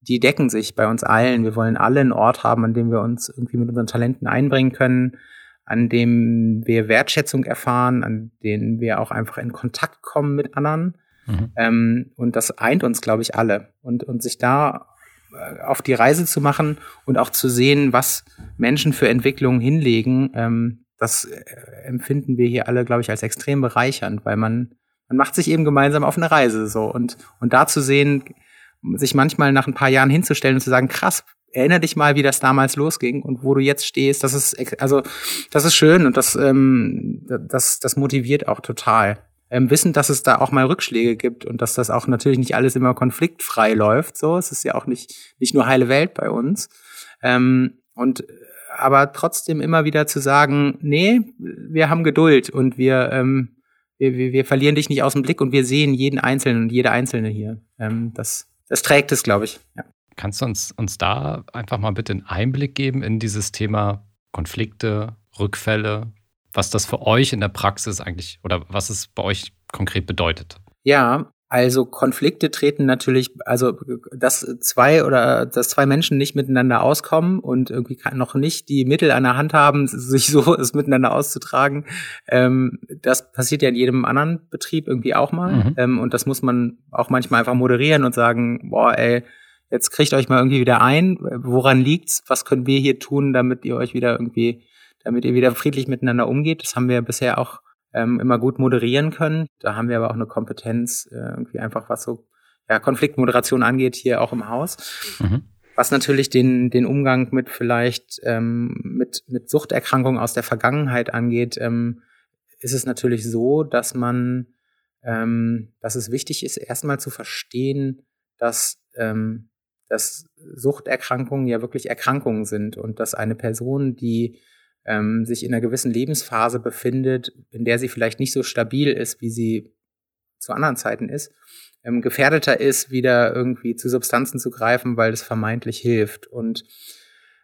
die 0.00 0.20
decken 0.20 0.48
sich 0.48 0.74
bei 0.74 0.86
uns 0.86 1.02
allen. 1.02 1.44
Wir 1.44 1.56
wollen 1.56 1.76
alle 1.76 2.00
einen 2.00 2.12
Ort 2.12 2.44
haben, 2.44 2.64
an 2.64 2.74
dem 2.74 2.90
wir 2.90 3.00
uns 3.00 3.28
irgendwie 3.28 3.56
mit 3.56 3.68
unseren 3.68 3.86
Talenten 3.86 4.26
einbringen 4.26 4.72
können, 4.72 5.16
an 5.64 5.88
dem 5.88 6.62
wir 6.66 6.88
Wertschätzung 6.88 7.44
erfahren, 7.44 8.04
an 8.04 8.30
denen 8.42 8.80
wir 8.80 9.00
auch 9.00 9.10
einfach 9.10 9.38
in 9.38 9.52
Kontakt 9.52 10.02
kommen 10.02 10.34
mit 10.34 10.56
anderen. 10.56 10.96
Mhm. 11.26 11.52
Ähm, 11.56 12.12
und 12.16 12.36
das 12.36 12.56
eint 12.56 12.84
uns, 12.84 13.00
glaube 13.00 13.22
ich, 13.22 13.34
alle. 13.34 13.74
Und, 13.82 14.04
und 14.04 14.22
sich 14.22 14.38
da 14.38 14.86
äh, 15.32 15.60
auf 15.60 15.82
die 15.82 15.92
Reise 15.92 16.24
zu 16.24 16.40
machen 16.40 16.78
und 17.04 17.18
auch 17.18 17.30
zu 17.30 17.48
sehen, 17.48 17.92
was 17.92 18.24
Menschen 18.56 18.94
für 18.94 19.08
Entwicklungen 19.08 19.60
hinlegen, 19.60 20.30
ähm, 20.34 20.84
das 20.98 21.24
äh, 21.24 21.42
empfinden 21.84 22.38
wir 22.38 22.48
hier 22.48 22.66
alle, 22.66 22.84
glaube 22.84 23.02
ich, 23.02 23.10
als 23.10 23.22
extrem 23.22 23.60
bereichernd, 23.60 24.24
weil 24.24 24.36
man, 24.36 24.74
man 25.08 25.16
macht 25.16 25.34
sich 25.34 25.48
eben 25.48 25.64
gemeinsam 25.64 26.04
auf 26.04 26.16
eine 26.16 26.30
Reise 26.30 26.68
so. 26.68 26.84
Und, 26.84 27.16
und 27.40 27.52
da 27.52 27.66
zu 27.66 27.80
sehen, 27.80 28.24
sich 28.94 29.14
manchmal 29.14 29.52
nach 29.52 29.66
ein 29.66 29.74
paar 29.74 29.88
Jahren 29.88 30.10
hinzustellen 30.10 30.56
und 30.56 30.60
zu 30.60 30.70
sagen, 30.70 30.88
krass, 30.88 31.24
erinnere 31.50 31.80
dich 31.80 31.96
mal, 31.96 32.14
wie 32.14 32.22
das 32.22 32.40
damals 32.40 32.76
losging 32.76 33.22
und 33.22 33.42
wo 33.42 33.54
du 33.54 33.60
jetzt 33.60 33.86
stehst. 33.86 34.22
Das 34.22 34.34
ist 34.34 34.80
also 34.80 35.02
das 35.50 35.64
ist 35.64 35.74
schön 35.74 36.06
und 36.06 36.16
das 36.16 36.36
ähm, 36.36 37.26
das 37.26 37.80
das 37.80 37.96
motiviert 37.96 38.48
auch 38.48 38.60
total. 38.60 39.18
Ähm, 39.50 39.70
wissen, 39.70 39.94
dass 39.94 40.10
es 40.10 40.22
da 40.22 40.36
auch 40.36 40.52
mal 40.52 40.66
Rückschläge 40.66 41.16
gibt 41.16 41.46
und 41.46 41.62
dass 41.62 41.72
das 41.72 41.88
auch 41.88 42.06
natürlich 42.06 42.38
nicht 42.38 42.54
alles 42.54 42.76
immer 42.76 42.92
konfliktfrei 42.92 43.72
läuft. 43.72 44.18
So, 44.18 44.36
es 44.36 44.52
ist 44.52 44.62
ja 44.62 44.74
auch 44.74 44.86
nicht 44.86 45.14
nicht 45.38 45.54
nur 45.54 45.66
heile 45.66 45.88
Welt 45.88 46.14
bei 46.14 46.30
uns. 46.30 46.68
Ähm, 47.22 47.78
und 47.94 48.24
aber 48.76 49.12
trotzdem 49.12 49.60
immer 49.60 49.84
wieder 49.84 50.06
zu 50.06 50.20
sagen, 50.20 50.78
nee, 50.82 51.20
wir 51.38 51.88
haben 51.88 52.04
Geduld 52.04 52.50
und 52.50 52.76
wir 52.76 53.10
ähm, 53.10 53.57
wir, 53.98 54.16
wir, 54.16 54.32
wir 54.32 54.44
verlieren 54.44 54.74
dich 54.74 54.88
nicht 54.88 55.02
aus 55.02 55.12
dem 55.12 55.22
Blick 55.22 55.40
und 55.40 55.52
wir 55.52 55.64
sehen 55.64 55.94
jeden 55.94 56.18
Einzelnen 56.18 56.62
und 56.62 56.72
jede 56.72 56.90
Einzelne 56.90 57.28
hier. 57.28 57.60
Ähm, 57.78 58.12
das 58.14 58.48
das 58.68 58.82
trägt 58.82 59.12
es, 59.12 59.22
glaube 59.22 59.46
ich. 59.46 59.60
Ja. 59.76 59.84
Kannst 60.16 60.40
du 60.40 60.46
uns, 60.46 60.72
uns 60.72 60.98
da 60.98 61.44
einfach 61.52 61.78
mal 61.78 61.92
bitte 61.92 62.12
einen 62.12 62.26
Einblick 62.26 62.74
geben 62.74 63.02
in 63.02 63.18
dieses 63.18 63.52
Thema 63.52 64.04
Konflikte, 64.32 65.16
Rückfälle, 65.38 66.12
was 66.52 66.70
das 66.70 66.86
für 66.86 67.02
euch 67.02 67.32
in 67.32 67.40
der 67.40 67.48
Praxis 67.48 68.00
eigentlich 68.00 68.40
oder 68.42 68.64
was 68.68 68.90
es 68.90 69.06
bei 69.08 69.22
euch 69.22 69.52
konkret 69.72 70.06
bedeutet? 70.06 70.56
Ja, 70.82 71.30
also 71.50 71.86
Konflikte 71.86 72.50
treten 72.50 72.84
natürlich, 72.84 73.30
also 73.46 73.72
dass 74.12 74.40
zwei 74.60 75.04
oder 75.04 75.46
dass 75.46 75.70
zwei 75.70 75.86
Menschen 75.86 76.18
nicht 76.18 76.34
miteinander 76.34 76.82
auskommen 76.82 77.38
und 77.38 77.70
irgendwie 77.70 77.98
noch 78.12 78.34
nicht 78.34 78.68
die 78.68 78.84
Mittel 78.84 79.10
an 79.10 79.22
der 79.22 79.36
Hand 79.36 79.54
haben, 79.54 79.86
sich 79.86 80.26
so 80.26 80.54
es 80.54 80.74
miteinander 80.74 81.14
auszutragen, 81.14 81.86
ähm, 82.28 82.80
das 83.00 83.32
passiert 83.32 83.62
ja 83.62 83.70
in 83.70 83.76
jedem 83.76 84.04
anderen 84.04 84.40
Betrieb 84.50 84.86
irgendwie 84.88 85.14
auch 85.14 85.32
mal. 85.32 85.52
Mhm. 85.52 85.74
Ähm, 85.78 85.98
und 85.98 86.12
das 86.12 86.26
muss 86.26 86.42
man 86.42 86.78
auch 86.90 87.08
manchmal 87.08 87.40
einfach 87.40 87.54
moderieren 87.54 88.04
und 88.04 88.14
sagen, 88.14 88.68
boah, 88.70 88.98
ey, 88.98 89.24
jetzt 89.70 89.90
kriegt 89.90 90.12
euch 90.12 90.28
mal 90.28 90.38
irgendwie 90.38 90.60
wieder 90.60 90.82
ein, 90.82 91.16
woran 91.20 91.80
liegt's? 91.80 92.22
Was 92.26 92.44
können 92.44 92.66
wir 92.66 92.78
hier 92.78 92.98
tun, 92.98 93.32
damit 93.32 93.64
ihr 93.64 93.76
euch 93.76 93.94
wieder 93.94 94.12
irgendwie, 94.12 94.64
damit 95.02 95.24
ihr 95.24 95.32
wieder 95.32 95.54
friedlich 95.54 95.88
miteinander 95.88 96.28
umgeht? 96.28 96.62
Das 96.62 96.76
haben 96.76 96.90
wir 96.90 97.00
bisher 97.00 97.38
auch 97.38 97.60
ähm, 97.92 98.20
immer 98.20 98.38
gut 98.38 98.58
moderieren 98.58 99.10
können. 99.10 99.46
Da 99.60 99.74
haben 99.74 99.88
wir 99.88 99.96
aber 99.96 100.10
auch 100.10 100.14
eine 100.14 100.26
Kompetenz, 100.26 101.08
äh, 101.10 101.16
irgendwie 101.16 101.58
einfach 101.58 101.88
was 101.88 102.02
so 102.02 102.26
ja, 102.68 102.78
Konfliktmoderation 102.78 103.62
angeht, 103.62 103.96
hier 103.96 104.20
auch 104.20 104.32
im 104.32 104.48
Haus. 104.48 104.76
Mhm. 105.20 105.44
Was 105.74 105.90
natürlich 105.90 106.28
den, 106.28 106.70
den 106.70 106.86
Umgang 106.86 107.28
mit 107.30 107.48
vielleicht 107.48 108.20
ähm, 108.24 108.80
mit, 108.82 109.22
mit 109.28 109.48
Suchterkrankungen 109.48 110.20
aus 110.20 110.34
der 110.34 110.42
Vergangenheit 110.42 111.14
angeht, 111.14 111.56
ähm, 111.60 112.02
ist 112.58 112.74
es 112.74 112.84
natürlich 112.84 113.24
so, 113.24 113.62
dass 113.62 113.94
man, 113.94 114.48
ähm, 115.04 115.72
dass 115.80 115.94
es 115.94 116.10
wichtig 116.10 116.44
ist, 116.44 116.56
erstmal 116.56 116.98
zu 116.98 117.10
verstehen, 117.10 118.02
dass, 118.38 118.82
ähm, 118.96 119.50
dass 119.88 120.26
Suchterkrankungen 120.36 121.46
ja 121.46 121.62
wirklich 121.62 121.88
Erkrankungen 121.88 122.44
sind 122.44 122.76
und 122.76 122.98
dass 122.98 123.14
eine 123.14 123.36
Person, 123.36 123.94
die 123.94 124.40
ähm, 124.88 125.26
sich 125.26 125.44
in 125.44 125.52
einer 125.52 125.60
gewissen 125.60 125.92
Lebensphase 125.92 126.58
befindet, 126.58 127.32
in 127.50 127.64
der 127.64 127.78
sie 127.78 127.88
vielleicht 127.88 128.18
nicht 128.18 128.32
so 128.32 128.42
stabil 128.42 128.88
ist, 128.88 129.20
wie 129.20 129.30
sie 129.30 129.74
zu 130.38 130.52
anderen 130.52 130.76
Zeiten 130.76 131.10
ist, 131.10 131.32
ähm, 131.84 132.00
gefährdeter 132.00 132.58
ist, 132.58 132.90
wieder 132.90 133.34
irgendwie 133.34 133.76
zu 133.76 133.88
Substanzen 133.88 134.38
zu 134.38 134.50
greifen, 134.50 134.96
weil 134.96 135.10
das 135.10 135.22
vermeintlich 135.22 135.78
hilft. 135.78 136.26
Und 136.26 136.64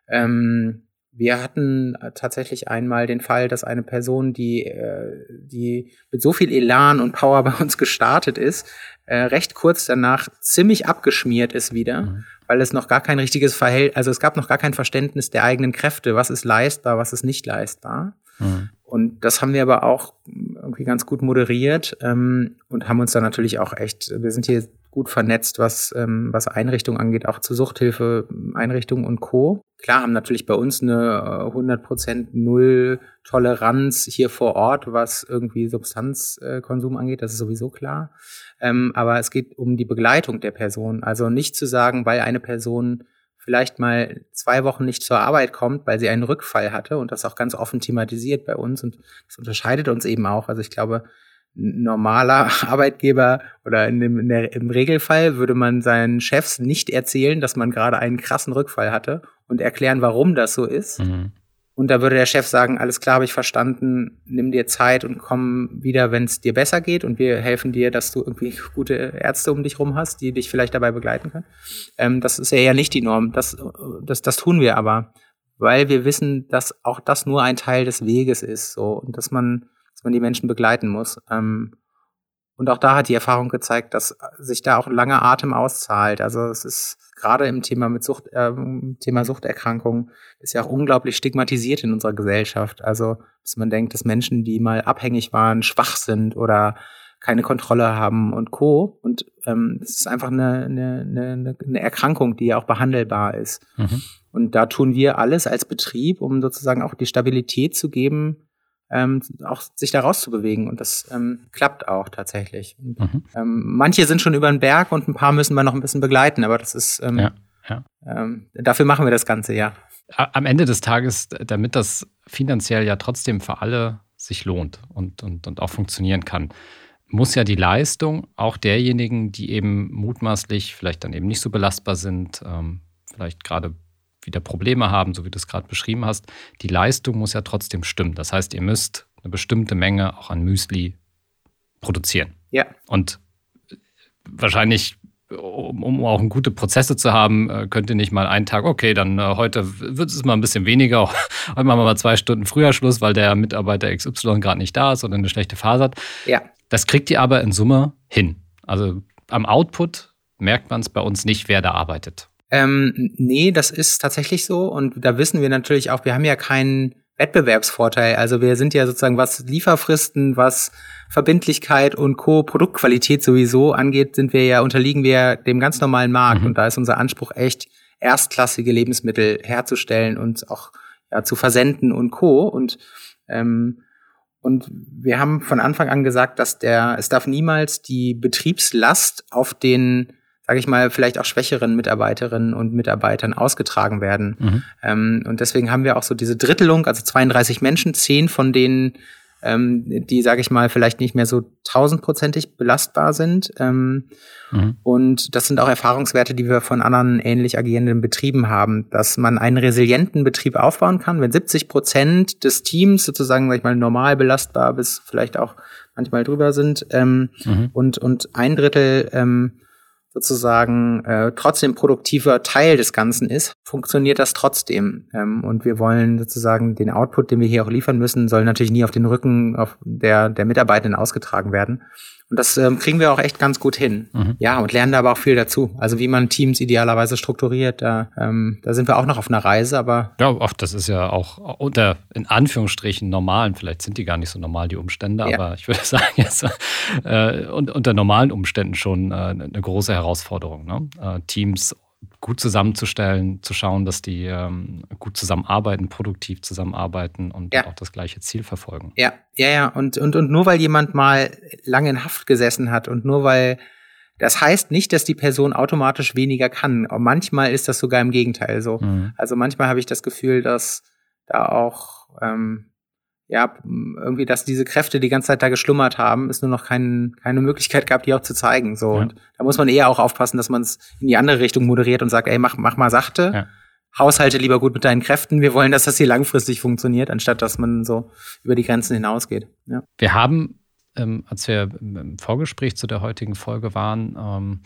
ähm, 0.09 0.89
wir 1.17 1.43
hatten 1.43 1.97
tatsächlich 2.15 2.69
einmal 2.69 3.07
den 3.07 3.21
Fall, 3.21 3.49
dass 3.49 3.65
eine 3.65 3.83
Person, 3.83 4.33
die, 4.33 4.67
äh, 4.67 5.13
die 5.31 5.93
mit 6.11 6.21
so 6.21 6.33
viel 6.33 6.53
Elan 6.53 7.01
und 7.01 7.13
Power 7.13 7.43
bei 7.45 7.53
uns 7.53 7.79
gestartet 7.79 8.39
ist, 8.39 8.67
äh, 9.07 9.17
recht 9.17 9.55
kurz 9.55 9.87
danach 9.87 10.29
ziemlich 10.41 10.87
abgeschmiert 10.87 11.53
ist 11.53 11.73
wieder. 11.73 12.03
Mhm 12.03 12.25
weil 12.47 12.61
es 12.61 12.73
noch 12.73 12.89
gar 12.89 13.01
kein 13.01 13.19
richtiges 13.19 13.55
Verhältnis, 13.55 13.97
also 13.97 14.11
es 14.11 14.21
gab 14.21 14.37
noch 14.37 14.49
gar 14.49 14.59
kein 14.59 14.75
Verständnis 14.75 15.31
der 15.31 15.45
eigenen 15.45 15.73
Kräfte, 15.73 16.15
was 16.15 16.31
ist 16.31 16.45
leistbar, 16.45 16.99
was 16.99 17.13
ist 17.13 17.25
nicht 17.25 17.47
leistbar. 17.47 18.17
Mhm. 18.39 18.71
Und 18.85 19.25
das 19.25 19.41
haben 19.41 19.55
wir 19.55 19.63
aber 19.63 19.83
auch 19.83 20.15
irgendwie 20.27 20.85
ganz 20.85 21.07
gut 21.07 21.23
moderiert 21.23 21.97
ähm, 22.01 22.57
und 22.69 22.89
haben 22.89 23.01
uns 23.01 23.13
dann 23.13 23.23
natürlich 23.23 23.59
auch 23.59 23.77
echt, 23.77 24.13
wir 24.17 24.31
sind 24.31 24.47
hier 24.47 24.65
gut 24.95 25.11
vernetzt, 25.11 25.59
was, 25.59 25.93
ähm, 25.97 26.29
was 26.33 26.47
Einrichtungen 26.47 27.01
angeht, 27.01 27.27
auch 27.27 27.41
zu 27.41 27.53
Suchthilfe, 27.53 28.29
Einrichtungen 28.55 29.05
und 29.05 29.19
Co. 29.21 29.61
Klar 29.83 30.03
haben 30.03 30.13
natürlich 30.13 30.47
bei 30.47 30.55
uns 30.55 30.83
eine 30.83 31.43
100% 31.53 32.29
Null 32.33 33.01
Toleranz 33.25 34.05
hier 34.05 34.31
vor 34.31 34.55
Ort, 34.55 34.93
was 34.93 35.27
irgendwie 35.29 35.67
Substanzkonsum 35.67 36.97
angeht, 36.97 37.23
das 37.23 37.33
ist 37.33 37.39
sowieso 37.39 37.71
klar. 37.71 38.13
Ähm, 38.61 38.93
aber 38.95 39.19
es 39.19 39.33
geht 39.33 39.59
um 39.59 39.77
die 39.77 39.85
Begleitung 39.85 40.41
der 40.41 40.53
Person. 40.53 41.03
Also 41.03 41.29
nicht 41.29 41.57
zu 41.57 41.67
sagen, 41.67 42.07
weil 42.07 42.21
eine 42.21 42.39
Person 42.39 43.03
vielleicht 43.39 43.81
mal 43.81 44.21
zwei 44.31 44.63
Wochen 44.63 44.85
nicht 44.85 45.03
zur 45.03 45.19
Arbeit 45.19 45.53
kommt, 45.53 45.89
weil 45.89 45.99
sie 45.99 46.09
einen 46.09 46.23
Rückfall 46.23 46.71
hatte 46.71 46.99
und 46.99 47.11
das 47.11 47.25
auch 47.25 47.35
ganz 47.35 47.57
offen 47.57 47.81
thematisiert 47.81 48.47
bei 48.47 48.55
uns 48.55 48.85
und 48.85 48.99
das 49.27 49.39
unterscheidet 49.39 49.89
uns 49.89 50.05
eben 50.05 50.25
auch. 50.27 50.49
Also 50.49 50.61
ich 50.61 50.71
glaube, 50.71 51.03
normaler 51.55 52.51
Arbeitgeber 52.67 53.41
oder 53.65 53.89
in 53.89 54.01
dem, 54.01 54.19
in 54.19 54.29
der, 54.29 54.53
im 54.55 54.71
Regelfall 54.71 55.37
würde 55.37 55.55
man 55.55 55.83
seinen 55.83 56.21
Chefs 56.21 56.59
nicht 56.59 56.91
erzählen, 56.91 57.41
dass 57.41 57.57
man 57.57 57.71
gerade 57.71 57.99
einen 57.99 58.17
krassen 58.17 58.53
Rückfall 58.53 58.91
hatte 58.91 59.23
und 59.49 59.61
erklären, 59.61 60.01
warum 60.01 60.35
das 60.35 60.55
so 60.55 60.65
ist. 60.65 61.01
Mhm. 61.01 61.33
Und 61.77 61.89
da 61.89 62.01
würde 62.01 62.15
der 62.15 62.27
Chef 62.27 62.47
sagen, 62.47 62.79
alles 62.79 63.01
klar, 63.01 63.15
habe 63.15 63.25
ich 63.25 63.33
verstanden, 63.33 64.21
nimm 64.25 64.53
dir 64.53 64.69
Zeit 64.69 65.05
und 65.05 65.19
komm 65.19 65.71
wieder, 65.73 66.13
wenn 66.13 66.25
es 66.25 66.41
dir 66.41 66.55
besser 66.55 66.81
geht 66.81 67.03
und 67.03 67.19
wir 67.19 67.39
helfen 67.39 67.73
dir, 67.73 67.91
dass 67.91 68.13
du 68.13 68.21
irgendwie 68.21 68.55
gute 68.75 68.95
Ärzte 68.95 69.53
um 69.53 69.63
dich 69.63 69.79
rum 69.79 69.97
hast, 69.97 70.21
die 70.21 70.33
dich 70.33 70.51
vielleicht 70.51 70.75
dabei 70.75 70.93
begleiten 70.93 71.31
können. 71.31 71.45
Ähm, 71.99 72.21
das 72.21 72.39
ist 72.39 72.53
ja 72.53 72.59
eher 72.59 72.75
nicht 72.75 72.95
die 72.95 73.03
Norm. 73.03 73.33
Das, 73.33 73.57
das, 74.03 74.23
das 74.23 74.37
tun 74.37 74.61
wir 74.61 74.77
aber, 74.77 75.13
weil 75.59 75.89
wir 75.89 76.05
wissen, 76.05 76.47
dass 76.49 76.75
auch 76.85 77.01
das 77.01 77.27
nur 77.27 77.43
ein 77.43 77.57
Teil 77.57 77.85
des 77.85 78.07
Weges 78.07 78.45
ist 78.45 78.73
so 78.73 78.93
und 78.93 79.17
dass 79.17 79.33
man 79.33 79.67
man 80.03 80.13
die 80.13 80.21
Menschen 80.21 80.49
begleiten 80.49 80.89
muss. 80.89 81.21
Ähm, 81.31 81.75
und 82.57 82.71
auch 82.71 82.79
da 82.79 82.97
hat 82.97 83.09
die 83.09 83.15
Erfahrung 83.15 83.49
gezeigt, 83.49 83.95
dass 83.95 84.17
sich 84.39 84.63
da 84.63 84.77
auch 84.77 84.87
ein 84.87 84.95
langer 84.95 85.23
Atem 85.23 85.53
auszahlt. 85.53 86.21
Also 86.21 86.47
es 86.47 86.65
ist 86.65 86.97
gerade 87.17 87.47
im 87.47 87.63
Thema 87.63 87.89
mit 87.89 88.05
Sucht, 88.05 88.29
äh, 88.33 88.53
Thema 89.01 89.25
Suchterkrankung 89.25 90.11
ist 90.39 90.53
ja 90.53 90.63
auch 90.63 90.69
unglaublich 90.69 91.17
stigmatisiert 91.17 91.83
in 91.83 91.93
unserer 91.93 92.13
Gesellschaft. 92.13 92.83
Also 92.85 93.17
dass 93.43 93.57
man 93.57 93.71
denkt, 93.71 93.93
dass 93.93 94.05
Menschen, 94.05 94.45
die 94.45 94.61
mal 94.61 94.83
abhängig 94.83 95.33
waren, 95.33 95.63
schwach 95.63 95.97
sind 95.97 96.37
oder 96.37 96.77
keine 97.21 97.43
Kontrolle 97.43 97.97
haben 97.97 98.33
und 98.33 98.51
Co. 98.51 98.99
Und 99.03 99.25
ähm, 99.47 99.81
es 99.83 99.99
ist 99.99 100.07
einfach 100.07 100.31
eine, 100.31 100.67
eine, 100.67 101.01
eine, 101.01 101.57
eine 101.67 101.81
Erkrankung, 101.81 102.37
die 102.37 102.47
ja 102.47 102.59
auch 102.59 102.65
behandelbar 102.65 103.35
ist. 103.35 103.67
Mhm. 103.77 104.03
Und 104.31 104.55
da 104.55 104.67
tun 104.67 104.95
wir 104.95 105.19
alles 105.19 105.47
als 105.47 105.65
Betrieb, 105.65 106.21
um 106.21 106.43
sozusagen 106.43 106.83
auch 106.83 106.95
die 106.95 107.07
Stabilität 107.07 107.77
zu 107.77 107.89
geben, 107.89 108.49
ähm, 108.91 109.23
auch 109.45 109.63
sich 109.75 109.91
da 109.91 110.01
rauszubewegen. 110.01 110.69
Und 110.69 110.81
das 110.81 111.09
ähm, 111.11 111.41
klappt 111.53 111.89
auch 111.89 112.09
tatsächlich. 112.09 112.77
Und, 112.79 113.01
mhm. 113.01 113.25
ähm, 113.35 113.63
manche 113.77 114.07
sind 114.07 114.21
schon 114.21 114.35
über 114.35 114.51
den 114.51 114.61
Berg 114.61 114.93
und 114.93 115.09
ein 115.09 115.15
paar 115.15 115.33
müssen 115.33 115.55
wir 115.55 115.63
noch 115.63 115.75
ein 115.75 115.81
bisschen 115.81 116.01
begleiten, 116.01 116.45
aber 116.45 116.59
das 116.59 116.75
ist 116.75 117.01
ähm, 117.03 117.19
ja, 117.19 117.33
ja. 117.69 117.85
Ähm, 118.07 118.47
dafür 118.55 118.87
machen 118.87 119.07
wir 119.07 119.11
das 119.11 119.27
Ganze, 119.27 119.55
ja. 119.55 119.73
Am 120.17 120.45
Ende 120.45 120.67
des 120.67 120.81
Tages, 120.81 121.29
damit 121.29 121.75
das 121.77 122.07
finanziell 122.27 122.85
ja 122.85 122.97
trotzdem 122.97 123.41
für 123.41 123.63
alle 123.63 124.01
sich 124.17 124.45
lohnt 124.45 124.81
und, 124.89 125.23
und, 125.23 125.47
und 125.47 125.61
auch 125.61 125.71
funktionieren 125.71 126.25
kann. 126.25 126.51
muss 127.09 127.35
ja 127.35 127.45
die 127.45 127.55
Leistung 127.55 128.27
auch 128.37 128.57
derjenigen, 128.57 129.33
die 129.33 129.51
eben 129.51 129.91
mutmaßlich 129.93 130.75
vielleicht 130.75 131.05
dann 131.05 131.13
eben 131.13 131.27
nicht 131.27 131.41
so 131.41 131.51
belastbar 131.51 131.97
sind, 131.97 132.43
ähm, 132.45 132.81
vielleicht 133.13 133.45
gerade 133.45 133.75
wieder 134.27 134.41
Probleme 134.41 134.91
haben, 134.91 135.15
so 135.15 135.25
wie 135.25 135.31
du 135.31 135.37
es 135.37 135.47
gerade 135.47 135.67
beschrieben 135.69 136.05
hast, 136.05 136.27
die 136.63 136.69
Leistung 136.69 137.19
muss 137.19 137.33
ja 137.33 137.43
trotzdem 137.43 137.85
stimmen. 137.85 138.15
Das 138.15 138.33
heißt, 138.33 138.55
ihr 138.55 138.63
müsst 138.63 139.07
eine 139.23 139.31
bestimmte 139.31 139.75
Menge 139.75 140.19
auch 140.19 140.31
an 140.31 140.43
Müsli 140.43 140.95
produzieren. 141.81 142.35
Ja. 142.51 142.67
Und 142.87 143.21
wahrscheinlich, 144.29 144.97
um, 145.31 145.83
um 145.83 146.05
auch 146.05 146.21
gute 146.29 146.51
Prozesse 146.51 146.97
zu 146.97 147.13
haben, 147.13 147.51
äh, 147.51 147.67
könnt 147.69 147.91
ihr 147.91 147.97
nicht 147.97 148.13
mal 148.13 148.27
einen 148.27 148.47
Tag, 148.47 148.65
okay, 148.65 148.95
dann 148.95 149.19
äh, 149.19 149.35
heute 149.37 149.81
wird 149.81 150.11
es 150.11 150.25
mal 150.25 150.35
ein 150.35 150.41
bisschen 150.41 150.67
weniger, 150.67 151.09
heute 151.49 151.65
machen 151.65 151.79
wir 151.79 151.85
mal 151.85 151.97
zwei 151.97 152.17
Stunden 152.17 152.47
früher 152.47 152.73
Schluss, 152.73 153.01
weil 153.01 153.13
der 153.13 153.35
Mitarbeiter 153.35 153.95
XY 153.95 154.41
gerade 154.41 154.59
nicht 154.59 154.77
da 154.77 154.93
ist 154.93 155.05
oder 155.05 155.15
eine 155.15 155.29
schlechte 155.29 155.57
Phase 155.57 155.85
hat. 155.85 156.01
Ja. 156.27 156.43
Das 156.69 156.87
kriegt 156.87 157.11
ihr 157.11 157.21
aber 157.21 157.41
in 157.43 157.53
Summe 157.53 157.93
hin. 158.09 158.37
Also 158.63 159.03
am 159.29 159.47
Output 159.47 160.15
merkt 160.39 160.71
man 160.71 160.81
es 160.81 160.89
bei 160.89 161.01
uns 161.01 161.25
nicht, 161.25 161.49
wer 161.49 161.63
da 161.63 161.73
arbeitet. 161.73 162.29
Ähm, 162.51 162.93
nee, 163.17 163.51
das 163.51 163.71
ist 163.71 164.01
tatsächlich 164.01 164.45
so. 164.45 164.69
Und 164.69 164.95
da 164.97 165.19
wissen 165.19 165.41
wir 165.41 165.49
natürlich 165.49 165.91
auch, 165.91 166.05
wir 166.05 166.15
haben 166.15 166.25
ja 166.25 166.37
keinen 166.37 166.95
Wettbewerbsvorteil. 167.17 168.17
Also 168.17 168.41
wir 168.41 168.57
sind 168.57 168.75
ja 168.75 168.87
sozusagen, 168.87 169.17
was 169.17 169.41
Lieferfristen, 169.41 170.37
was 170.37 170.73
Verbindlichkeit 171.11 171.95
und 171.95 172.17
Co. 172.17 172.43
Produktqualität 172.43 173.23
sowieso 173.23 173.73
angeht, 173.73 174.17
sind 174.17 174.33
wir 174.33 174.47
ja, 174.47 174.61
unterliegen 174.61 175.05
wir 175.05 175.37
dem 175.37 175.61
ganz 175.61 175.81
normalen 175.81 176.13
Markt. 176.13 176.41
Mhm. 176.41 176.49
Und 176.49 176.59
da 176.59 176.67
ist 176.67 176.79
unser 176.79 176.99
Anspruch 176.99 177.33
echt, 177.35 177.69
erstklassige 178.01 178.71
Lebensmittel 178.71 179.39
herzustellen 179.43 180.19
und 180.19 180.51
auch 180.51 180.73
ja, 181.11 181.23
zu 181.23 181.37
versenden 181.37 181.93
und 181.93 182.11
Co. 182.11 182.43
Und 182.43 182.79
ähm, 183.29 183.81
und 184.41 184.71
wir 184.71 185.19
haben 185.19 185.41
von 185.41 185.59
Anfang 185.59 185.89
an 185.89 186.05
gesagt, 186.05 186.39
dass 186.39 186.59
der, 186.59 186.97
es 186.99 187.09
darf 187.09 187.27
niemals 187.27 187.81
die 187.81 188.13
Betriebslast 188.13 189.25
auf 189.31 189.55
den, 189.55 190.13
sage 190.47 190.59
ich 190.59 190.67
mal, 190.67 190.91
vielleicht 190.91 191.19
auch 191.19 191.25
schwächeren 191.25 191.75
Mitarbeiterinnen 191.75 192.55
und 192.55 192.75
Mitarbeitern 192.75 193.33
ausgetragen 193.33 194.01
werden. 194.01 194.37
Mhm. 194.39 194.63
Ähm, 194.83 195.25
und 195.27 195.41
deswegen 195.41 195.71
haben 195.71 195.85
wir 195.85 195.97
auch 195.97 196.03
so 196.03 196.15
diese 196.15 196.37
Drittelung, 196.37 196.87
also 196.87 197.03
32 197.03 197.63
Menschen, 197.63 197.95
zehn 197.95 198.29
von 198.29 198.53
denen 198.53 198.95
ähm, 199.45 199.85
die, 200.07 200.23
sage 200.23 200.41
ich 200.41 200.51
mal, 200.51 200.71
vielleicht 200.71 201.01
nicht 201.01 201.15
mehr 201.15 201.27
so 201.27 201.43
tausendprozentig 201.65 202.57
belastbar 202.57 203.13
sind. 203.13 203.53
Ähm, 203.59 204.05
mhm. 204.51 204.77
Und 204.83 205.35
das 205.35 205.47
sind 205.47 205.61
auch 205.61 205.69
Erfahrungswerte, 205.69 206.35
die 206.35 206.49
wir 206.49 206.63
von 206.63 206.81
anderen 206.81 207.21
ähnlich 207.21 207.59
agierenden 207.59 208.01
Betrieben 208.01 208.49
haben, 208.49 208.89
dass 208.91 209.19
man 209.19 209.39
einen 209.39 209.59
resilienten 209.59 210.25
Betrieb 210.25 210.57
aufbauen 210.57 210.99
kann, 210.99 211.21
wenn 211.21 211.31
70 211.31 211.69
Prozent 211.69 212.43
des 212.43 212.63
Teams 212.63 213.05
sozusagen, 213.05 213.51
sag 213.51 213.59
ich 213.59 213.65
mal, 213.65 213.77
normal 213.77 214.17
belastbar 214.17 214.73
bis 214.73 215.03
vielleicht 215.05 215.39
auch 215.39 215.57
manchmal 215.95 216.25
drüber 216.25 216.53
sind 216.53 216.87
ähm, 216.91 217.29
mhm. 217.45 217.71
und, 217.73 217.99
und 217.99 218.35
ein 218.35 218.57
Drittel 218.57 219.11
ähm, 219.13 219.53
sozusagen 220.15 221.05
äh, 221.05 221.33
trotzdem 221.35 221.75
produktiver 221.75 222.43
Teil 222.43 222.77
des 222.77 222.93
Ganzen 222.93 223.29
ist, 223.29 223.53
funktioniert 223.65 224.19
das 224.21 224.33
trotzdem. 224.33 225.09
Ähm, 225.13 225.43
und 225.45 225.65
wir 225.65 225.79
wollen 225.79 226.19
sozusagen 226.19 226.77
den 226.77 226.91
Output, 226.91 227.33
den 227.33 227.41
wir 227.41 227.49
hier 227.49 227.65
auch 227.65 227.71
liefern 227.71 227.99
müssen, 227.99 228.29
soll 228.29 228.45
natürlich 228.45 228.73
nie 228.73 228.85
auf 228.85 228.93
den 228.93 229.07
Rücken 229.07 229.57
auf 229.57 229.77
der, 229.85 230.29
der 230.29 230.45
Mitarbeitenden 230.45 230.99
ausgetragen 230.99 231.53
werden. 231.53 231.83
Und 232.31 232.39
das 232.39 232.57
ähm, 232.57 232.79
kriegen 232.79 233.01
wir 233.01 233.13
auch 233.13 233.19
echt 233.19 233.39
ganz 233.39 233.61
gut 233.61 233.77
hin. 233.77 234.09
Mhm. 234.13 234.37
Ja, 234.39 234.59
und 234.59 234.73
lernen 234.73 234.93
da 234.93 234.99
aber 235.01 235.13
auch 235.13 235.19
viel 235.19 235.37
dazu. 235.37 235.75
Also 235.79 235.99
wie 235.99 236.09
man 236.09 236.31
Teams 236.31 236.61
idealerweise 236.61 237.17
strukturiert, 237.17 237.83
da, 237.83 238.11
ähm, 238.19 238.61
da 238.63 238.73
sind 238.73 238.89
wir 238.89 238.97
auch 238.97 239.05
noch 239.05 239.19
auf 239.19 239.29
einer 239.29 239.45
Reise, 239.45 239.79
aber. 239.79 240.13
Ja, 240.19 240.35
ach, 240.41 240.55
das 240.55 240.73
ist 240.73 240.89
ja 240.89 241.11
auch 241.11 241.39
unter, 241.59 241.97
in 242.15 242.27
Anführungsstrichen, 242.27 243.11
normalen, 243.11 243.55
vielleicht 243.55 243.83
sind 243.83 243.99
die 243.99 244.05
gar 244.05 244.17
nicht 244.17 244.31
so 244.31 244.39
normal, 244.39 244.69
die 244.69 244.77
Umstände, 244.77 245.29
ja. 245.29 245.39
aber 245.39 245.55
ich 245.55 245.69
würde 245.69 245.81
sagen, 245.85 246.05
jetzt 246.17 246.47
äh, 247.05 247.45
unter 247.47 247.93
normalen 247.93 248.33
Umständen 248.33 248.75
schon 248.75 249.13
äh, 249.13 249.15
eine 249.15 249.61
große 249.61 249.93
Herausforderung. 249.93 250.65
Ne? 250.65 250.89
Äh, 251.01 251.21
Teams 251.27 251.77
gut 252.25 252.41
zusammenzustellen, 252.41 253.43
zu 253.43 253.53
schauen, 253.53 253.85
dass 253.85 254.01
die 254.01 254.25
ähm, 254.25 254.85
gut 254.99 255.15
zusammenarbeiten, 255.15 255.91
produktiv 255.91 256.41
zusammenarbeiten 256.41 257.31
und 257.31 257.53
ja. 257.53 257.67
auch 257.67 257.75
das 257.75 257.93
gleiche 257.93 258.19
Ziel 258.21 258.43
verfolgen. 258.43 258.95
Ja, 258.97 259.13
ja, 259.35 259.49
ja. 259.49 259.67
Und, 259.69 259.99
und, 259.99 260.17
und 260.17 260.31
nur 260.31 260.47
weil 260.47 260.59
jemand 260.59 260.95
mal 260.95 261.31
lange 261.65 261.91
in 261.91 262.03
Haft 262.03 262.27
gesessen 262.27 262.71
hat 262.71 262.89
und 262.89 263.05
nur 263.05 263.25
weil 263.25 263.59
das 264.17 264.41
heißt 264.41 264.71
nicht, 264.71 264.95
dass 264.95 265.05
die 265.05 265.15
Person 265.15 265.53
automatisch 265.53 266.15
weniger 266.17 266.49
kann. 266.49 266.87
manchmal 266.97 267.53
ist 267.53 267.69
das 267.69 267.79
sogar 267.79 268.01
im 268.01 268.11
Gegenteil 268.11 268.63
so. 268.63 268.79
Mhm. 268.79 269.13
Also 269.19 269.37
manchmal 269.37 269.69
habe 269.69 269.81
ich 269.81 269.87
das 269.87 270.03
Gefühl, 270.03 270.41
dass 270.41 270.83
da 271.27 271.45
auch 271.45 272.09
ähm, 272.23 272.71
ja, 273.27 273.55
irgendwie, 273.65 274.27
dass 274.27 274.45
diese 274.45 274.65
Kräfte 274.65 275.01
die 275.01 275.09
ganze 275.09 275.29
Zeit 275.29 275.43
da 275.43 275.49
geschlummert 275.49 275.97
haben, 275.97 276.29
ist 276.29 276.43
nur 276.43 276.51
noch 276.51 276.65
kein, 276.65 277.17
keine 277.23 277.41
Möglichkeit 277.41 277.87
gab, 277.87 278.03
die 278.03 278.13
auch 278.13 278.21
zu 278.21 278.35
zeigen. 278.35 278.77
So. 278.77 278.95
Ja. 278.95 279.03
Und 279.03 279.15
da 279.39 279.45
muss 279.45 279.57
man 279.57 279.69
eher 279.69 279.89
auch 279.89 279.99
aufpassen, 279.99 280.37
dass 280.37 280.51
man 280.51 280.63
es 280.63 280.79
in 281.01 281.09
die 281.09 281.17
andere 281.17 281.41
Richtung 281.41 281.65
moderiert 281.65 282.03
und 282.03 282.11
sagt, 282.11 282.29
ey, 282.29 282.39
mach, 282.39 282.57
mach 282.59 282.77
mal 282.77 282.91
sachte. 282.91 283.31
Ja. 283.35 283.47
Haushalte 283.99 284.39
lieber 284.39 284.61
gut 284.61 284.75
mit 284.75 284.85
deinen 284.85 285.01
Kräften. 285.01 285.41
Wir 285.41 285.55
wollen, 285.55 285.73
dass 285.73 285.85
das 285.85 285.97
hier 285.97 286.07
langfristig 286.07 286.61
funktioniert, 286.61 287.11
anstatt 287.11 287.41
dass 287.41 287.59
man 287.59 287.85
so 287.85 288.11
über 288.43 288.57
die 288.57 288.65
Grenzen 288.65 288.95
hinausgeht. 288.95 289.47
Ja. 289.67 289.85
Wir 289.99 290.13
haben, 290.13 290.59
ähm, 290.97 291.25
als 291.29 291.49
wir 291.49 291.71
im 291.81 292.19
Vorgespräch 292.19 292.77
zu 292.77 292.87
der 292.87 293.01
heutigen 293.01 293.37
Folge 293.37 293.75
waren, 293.75 294.17
ähm, 294.19 294.61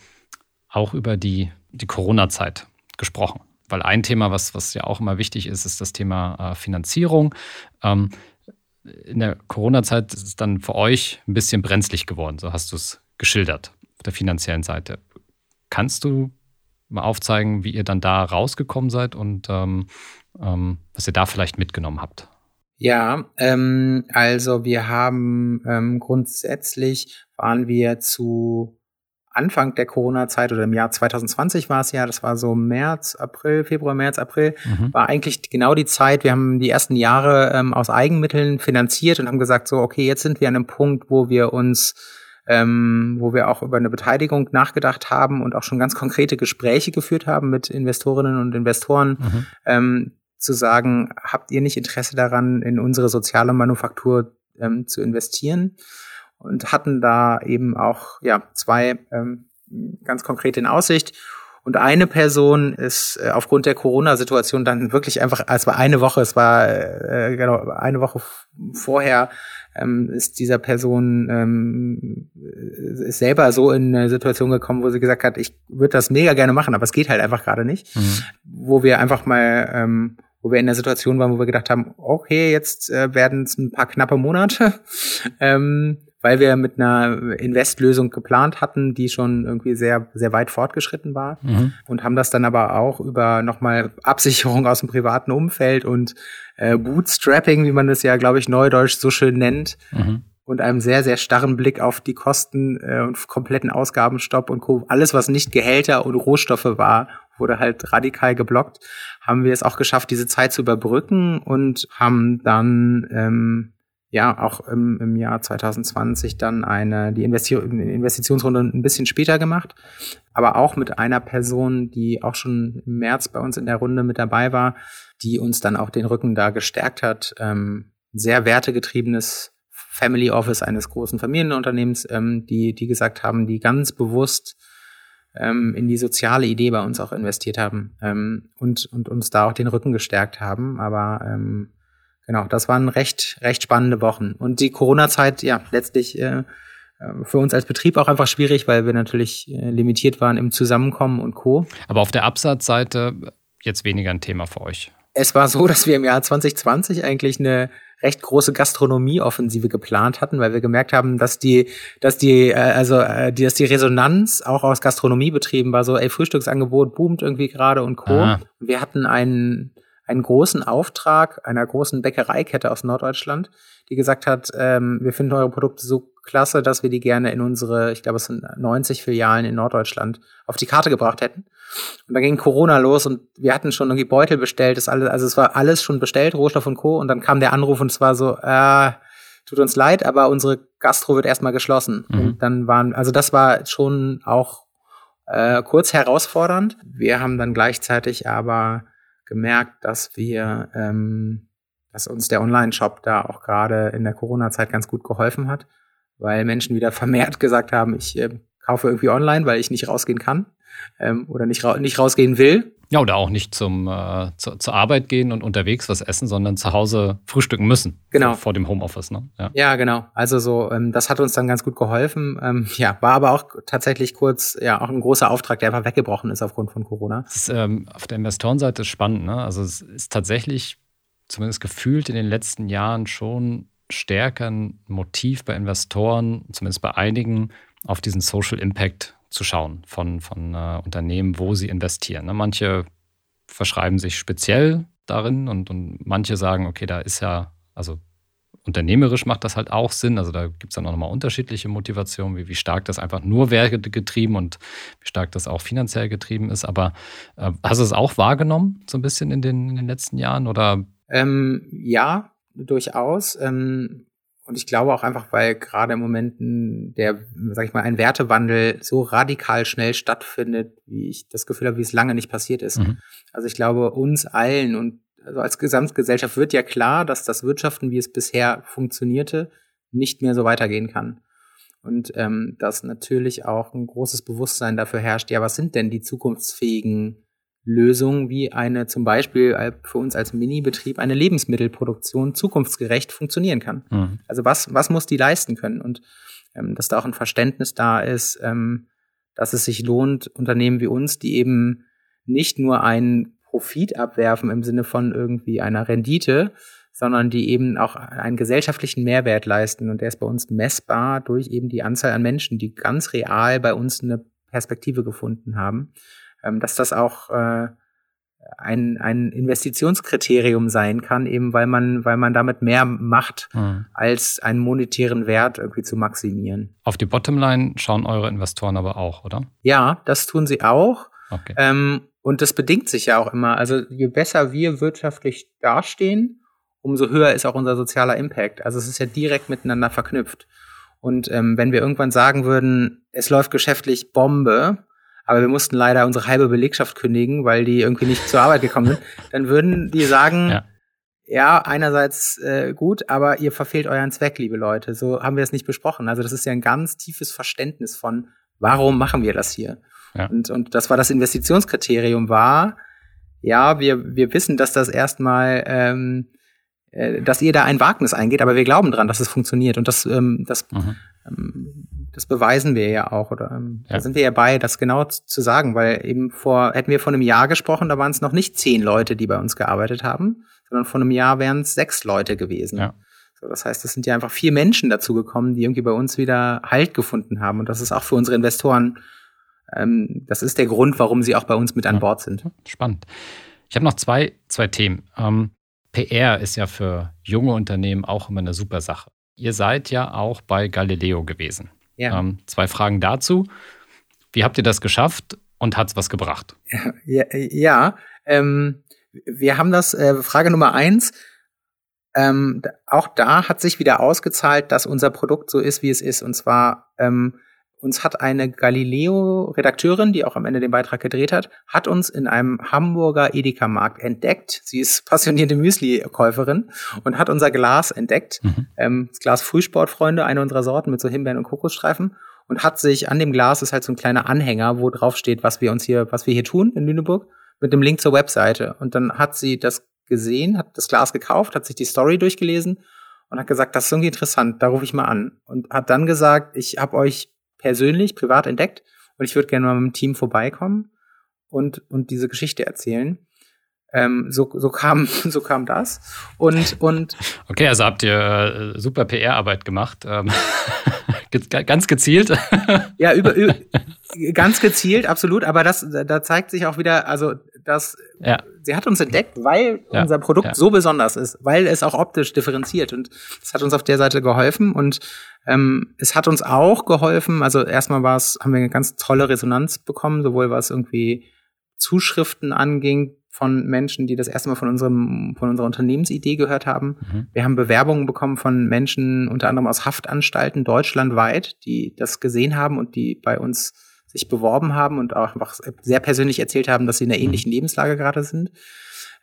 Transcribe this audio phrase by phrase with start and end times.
[0.67, 3.41] auch über die, die Corona-Zeit gesprochen.
[3.69, 7.35] Weil ein Thema, was, was ja auch immer wichtig ist, ist das Thema äh, Finanzierung.
[7.83, 8.09] Ähm,
[8.83, 12.75] in der Corona-Zeit ist es dann für euch ein bisschen brenzlig geworden, so hast du
[12.75, 14.99] es geschildert, auf der finanziellen Seite.
[15.69, 16.31] Kannst du
[16.87, 19.87] mal aufzeigen, wie ihr dann da rausgekommen seid und ähm,
[20.39, 22.27] ähm, was ihr da vielleicht mitgenommen habt?
[22.77, 28.78] Ja, ähm, also wir haben ähm, grundsätzlich waren wir zu
[29.31, 33.63] Anfang der Corona-Zeit oder im Jahr 2020 war es ja, das war so März, April,
[33.63, 34.93] Februar, März, April, mhm.
[34.93, 36.23] war eigentlich genau die Zeit.
[36.23, 40.23] Wir haben die ersten Jahre ähm, aus Eigenmitteln finanziert und haben gesagt, so, okay, jetzt
[40.23, 41.93] sind wir an einem Punkt, wo wir uns
[42.49, 46.91] ähm, wo wir auch über eine Beteiligung nachgedacht haben und auch schon ganz konkrete Gespräche
[46.91, 49.45] geführt haben mit Investorinnen und Investoren, mhm.
[49.67, 55.75] ähm, zu sagen, habt ihr nicht Interesse daran, in unsere soziale Manufaktur ähm, zu investieren?
[56.39, 59.49] Und hatten da eben auch ja zwei ähm,
[60.03, 61.13] ganz konkret in Aussicht.
[61.63, 66.21] Und eine Person ist äh, aufgrund der Corona-Situation dann wirklich einfach, es war eine Woche,
[66.21, 68.21] es war äh, genau eine Woche
[68.73, 69.29] vorher,
[69.75, 72.31] ähm, ist dieser Person ähm,
[73.05, 76.33] ist selber so in eine Situation gekommen, wo sie gesagt hat, ich würde das mega
[76.33, 77.95] gerne machen, aber es geht halt einfach gerade nicht.
[77.95, 78.23] Mhm.
[78.45, 81.93] Wo wir einfach mal ähm, wo wir in der Situation waren, wo wir gedacht haben,
[81.97, 84.79] okay, jetzt äh, werden es ein paar knappe Monate.
[85.39, 91.15] ähm, weil wir mit einer Investlösung geplant hatten, die schon irgendwie sehr, sehr weit fortgeschritten
[91.15, 91.73] war mhm.
[91.87, 96.15] und haben das dann aber auch über nochmal Absicherung aus dem privaten Umfeld und
[96.57, 100.23] äh, Bootstrapping, wie man das ja, glaube ich, neudeutsch so schön nennt, mhm.
[100.43, 104.85] und einem sehr, sehr starren Blick auf die Kosten äh, und kompletten Ausgabenstopp und Co.
[104.89, 107.07] Alles, was nicht Gehälter und Rohstoffe war,
[107.37, 108.79] wurde halt radikal geblockt,
[109.21, 113.73] haben wir es auch geschafft, diese Zeit zu überbrücken und haben dann ähm,
[114.11, 119.75] ja auch im, im Jahr 2020 dann eine die Investi Investitionsrunde ein bisschen später gemacht,
[120.33, 124.03] aber auch mit einer Person, die auch schon im März bei uns in der Runde
[124.03, 124.75] mit dabei war,
[125.21, 127.33] die uns dann auch den Rücken da gestärkt hat.
[127.37, 133.91] Ähm, sehr wertegetriebenes Family Office eines großen Familienunternehmens, ähm, die, die gesagt haben, die ganz
[133.91, 134.55] bewusst
[135.35, 139.45] ähm, in die soziale Idee bei uns auch investiert haben ähm, und, und uns da
[139.45, 140.79] auch den Rücken gestärkt haben.
[140.79, 141.73] Aber ähm,
[142.29, 144.33] genau, das waren recht, recht spannende Wochen.
[144.33, 146.43] Und die Corona-Zeit, ja, letztlich äh, äh,
[147.23, 151.21] für uns als Betrieb auch einfach schwierig, weil wir natürlich äh, limitiert waren im Zusammenkommen
[151.21, 151.65] und Co.
[151.87, 153.15] Aber auf der Absatzseite
[153.63, 154.91] jetzt weniger ein Thema für euch.
[155.15, 157.71] Es war so, dass wir im Jahr 2020 eigentlich eine
[158.03, 161.67] recht große Gastronomieoffensive geplant hatten, weil wir gemerkt haben, dass die,
[161.99, 166.09] dass die, äh, also äh, die, dass die Resonanz auch aus Gastronomiebetrieben war so, ey,
[166.09, 168.13] Frühstücksangebot boomt irgendwie gerade und Co.
[168.13, 168.39] Ah.
[168.59, 169.73] Wir hatten einen
[170.09, 173.51] einen großen Auftrag einer großen Bäckereikette aus Norddeutschland,
[173.89, 177.41] die gesagt hat, ähm, wir finden eure Produkte so klasse, dass wir die gerne in
[177.41, 181.45] unsere, ich glaube, es sind 90 Filialen in Norddeutschland auf die Karte gebracht hätten.
[182.07, 185.27] Und da ging Corona los und wir hatten schon irgendwie Beutel bestellt, das alles, also
[185.27, 186.97] es war alles schon bestellt, Rohstoff und Co.
[186.97, 188.91] Und dann kam der Anruf und es war so, äh,
[189.45, 192.05] tut uns leid, aber unsere Gastro wird erstmal geschlossen.
[192.09, 192.19] Mhm.
[192.19, 194.65] Und dann waren, also das war schon auch
[195.27, 196.77] äh, kurz herausfordernd.
[196.83, 198.83] Wir haben dann gleichzeitig aber
[199.29, 201.47] gemerkt, dass wir, ähm,
[201.93, 205.67] dass uns der Online-Shop da auch gerade in der Corona-Zeit ganz gut geholfen hat,
[206.17, 208.29] weil Menschen wieder vermehrt gesagt haben, ich äh,
[208.65, 210.47] kaufe irgendwie online, weil ich nicht rausgehen kann
[210.99, 212.75] ähm, oder nicht, ra nicht rausgehen will.
[212.91, 216.57] Ja, oder auch nicht zum, äh, zu, zur Arbeit gehen und unterwegs was essen, sondern
[216.57, 217.99] zu Hause frühstücken müssen.
[218.09, 218.33] Genau.
[218.33, 219.29] Vor dem Homeoffice, ne?
[219.37, 220.07] Ja, ja genau.
[220.15, 222.39] Also so, ähm, das hat uns dann ganz gut geholfen.
[222.41, 226.31] Ähm, ja, war aber auch tatsächlich kurz, ja, auch ein großer Auftrag, der einfach weggebrochen
[226.31, 227.21] ist aufgrund von Corona.
[227.21, 229.35] Das ist, ähm, auf der Investorenseite spannend, ne?
[229.35, 230.79] Also es ist tatsächlich,
[231.27, 237.49] zumindest gefühlt in den letzten Jahren schon stärker ein Motiv bei Investoren, zumindest bei einigen,
[237.85, 242.25] auf diesen Social Impact zu schauen von, von äh, Unternehmen, wo sie investieren.
[242.25, 242.33] Ne?
[242.33, 242.85] Manche
[243.47, 247.99] verschreiben sich speziell darin und, und manche sagen, okay, da ist ja, also
[248.63, 250.17] unternehmerisch macht das halt auch Sinn.
[250.17, 253.51] Also da gibt es dann auch nochmal unterschiedliche Motivationen, wie, wie stark das einfach nur
[253.51, 254.59] wertegetrieben und
[254.99, 256.65] wie stark das auch finanziell getrieben ist.
[256.65, 256.93] Aber
[257.35, 260.47] äh, hast du es auch wahrgenommen, so ein bisschen in den, in den letzten Jahren?
[260.47, 260.85] Oder?
[261.09, 263.37] Ähm, ja, durchaus.
[263.39, 264.05] Ähm,
[264.49, 267.19] und ich glaube auch einfach, weil gerade im Moment der,
[267.51, 271.83] sag ich mal, ein Wertewandel so radikal schnell stattfindet, wie ich das Gefühl habe, wie
[271.83, 272.79] es lange nicht passiert ist.
[272.79, 272.97] Mhm.
[273.31, 277.91] Also ich glaube, uns allen und also als Gesamtgesellschaft wird ja klar, dass das Wirtschaften,
[277.91, 279.51] wie es bisher funktionierte,
[279.91, 281.21] nicht mehr so weitergehen kann.
[281.83, 286.01] Und ähm, dass natürlich auch ein großes Bewusstsein dafür herrscht, ja, was sind denn die
[286.01, 287.23] zukunftsfähigen
[287.69, 293.83] Lösungen wie eine zum Beispiel äh, für uns als Mini-Betrieb eine Lebensmittelproduktion zukunftsgerecht funktionieren kann.
[293.91, 294.19] Mhm.
[294.27, 295.79] Also was, was muss die leisten können?
[295.79, 296.01] Und
[296.55, 298.87] ähm, dass da auch ein Verständnis da ist, ähm,
[299.35, 301.85] dass es sich lohnt, Unternehmen wie uns, die eben
[302.25, 306.51] nicht nur einen Profit abwerfen im Sinne von irgendwie einer Rendite,
[306.91, 309.91] sondern die eben auch einen gesellschaftlichen Mehrwert leisten.
[309.91, 313.59] Und der ist bei uns messbar durch eben die Anzahl an Menschen, die ganz real
[313.59, 315.93] bei uns eine Perspektive gefunden haben
[316.59, 317.67] dass das auch äh,
[318.57, 323.85] ein, ein Investitionskriterium sein kann, eben weil man, weil man damit mehr macht, mhm.
[323.93, 326.75] als einen monetären Wert irgendwie zu maximieren.
[326.83, 329.43] Auf die Bottomline schauen eure Investoren aber auch, oder?
[329.61, 331.09] Ja, das tun sie auch.
[331.29, 331.53] Okay.
[331.57, 333.57] Ähm, und das bedingt sich ja auch immer.
[333.57, 336.41] Also je besser wir wirtschaftlich dastehen,
[336.81, 338.65] umso höher ist auch unser sozialer Impact.
[338.65, 340.47] Also es ist ja direkt miteinander verknüpft.
[341.01, 344.85] Und ähm, wenn wir irgendwann sagen würden, es läuft geschäftlich Bombe,
[345.29, 348.87] aber wir mussten leider unsere halbe Belegschaft kündigen, weil die irgendwie nicht zur Arbeit gekommen
[348.87, 348.99] sind,
[349.31, 350.65] dann würden die sagen, ja,
[351.27, 354.95] ja einerseits äh, gut, aber ihr verfehlt euren Zweck, liebe Leute.
[354.95, 356.09] So haben wir es nicht besprochen.
[356.09, 359.77] Also das ist ja ein ganz tiefes Verständnis von, warum machen wir das hier?
[360.15, 360.25] Ja.
[360.25, 362.77] Und, und das war das Investitionskriterium war,
[363.41, 366.29] ja, wir, wir wissen, dass das erstmal, ähm,
[366.89, 369.77] äh, dass ihr da ein Wagnis eingeht, aber wir glauben dran, dass es funktioniert.
[369.77, 370.95] Und das, ähm, das mhm.
[371.27, 371.78] ähm,
[372.19, 373.95] das beweisen wir ja auch, oder ähm, ja.
[373.95, 377.13] da sind wir ja bei, das genau zu sagen, weil eben vor, hätten wir vor
[377.13, 380.43] einem Jahr gesprochen, da waren es noch nicht zehn Leute, die bei uns gearbeitet haben,
[380.67, 382.77] sondern vor einem Jahr wären es sechs Leute gewesen.
[382.77, 382.93] Ja.
[383.39, 386.17] So, das heißt, es sind ja einfach vier Menschen dazu gekommen, die irgendwie bei uns
[386.17, 387.61] wieder Halt gefunden haben.
[387.61, 388.99] Und das ist auch für unsere Investoren,
[389.73, 392.43] ähm, das ist der Grund, warum sie auch bei uns mit an Bord sind.
[392.67, 393.05] Spannend.
[393.69, 395.03] Ich habe noch zwei, zwei Themen.
[395.15, 395.51] Ähm,
[395.93, 399.09] PR ist ja für junge Unternehmen auch immer eine super Sache.
[399.37, 401.69] Ihr seid ja auch bei Galileo gewesen.
[401.99, 402.17] Ja.
[402.17, 403.45] Ähm, zwei Fragen dazu.
[404.31, 406.55] Wie habt ihr das geschafft und hat es was gebracht?
[407.05, 408.83] Ja, ja ähm,
[409.25, 411.11] wir haben das, äh, Frage Nummer eins,
[412.15, 416.21] ähm, auch da hat sich wieder ausgezahlt, dass unser Produkt so ist, wie es ist.
[416.21, 417.39] Und zwar ähm,
[417.81, 422.27] uns hat eine Galileo-Redakteurin, die auch am Ende den Beitrag gedreht hat, hat uns in
[422.27, 424.61] einem Hamburger Edeka-Markt entdeckt.
[424.65, 426.71] Sie ist passionierte Müsli-Käuferin
[427.03, 428.41] und hat unser Glas entdeckt.
[428.43, 428.67] Mhm.
[428.77, 432.15] Ähm, das Glas Frühsportfreunde, eine unserer Sorten mit so Himbeeren und Kokosstreifen.
[432.47, 435.43] Und hat sich an dem Glas ist halt so ein kleiner Anhänger, wo drauf steht,
[435.43, 437.27] was wir uns hier, was wir hier tun in Lüneburg,
[437.59, 438.75] mit dem Link zur Webseite.
[438.79, 442.79] Und dann hat sie das gesehen, hat das Glas gekauft, hat sich die Story durchgelesen
[443.29, 445.39] und hat gesagt, das ist irgendwie interessant, da rufe ich mal an.
[445.45, 447.29] Und hat dann gesagt, ich habe euch
[447.59, 448.83] persönlich, privat entdeckt.
[449.17, 450.91] Und ich würde gerne mal mit dem Team vorbeikommen
[451.49, 453.19] und, und diese Geschichte erzählen.
[453.93, 455.99] Ähm, so, so kam so kam das.
[456.37, 460.29] Und und okay also habt ihr äh, super PR-Arbeit gemacht ähm,
[461.31, 462.37] ganz gezielt
[462.97, 463.55] ja über, über
[464.33, 467.35] ganz gezielt absolut aber das da zeigt sich auch wieder also
[467.69, 468.37] dass ja.
[468.63, 470.01] sie hat uns entdeckt, weil ja.
[470.01, 470.55] unser Produkt ja.
[470.55, 473.09] so besonders ist, weil es auch optisch differenziert und
[473.39, 474.99] das hat uns auf der Seite geholfen und
[475.45, 479.29] ähm, es hat uns auch geholfen, also erstmal war es, haben wir eine ganz tolle
[479.29, 481.25] Resonanz bekommen, sowohl was irgendwie
[481.77, 486.97] Zuschriften anging von Menschen, die das erste Mal von unserem, von unserer Unternehmensidee gehört haben.
[486.99, 487.27] Mhm.
[487.31, 492.77] Wir haben Bewerbungen bekommen von Menschen, unter anderem aus Haftanstalten deutschlandweit, die das gesehen haben
[492.77, 493.71] und die bei uns
[494.07, 497.27] sich beworben haben und auch einfach sehr persönlich erzählt haben, dass sie in einer mhm.
[497.27, 498.51] ähnlichen Lebenslage gerade sind.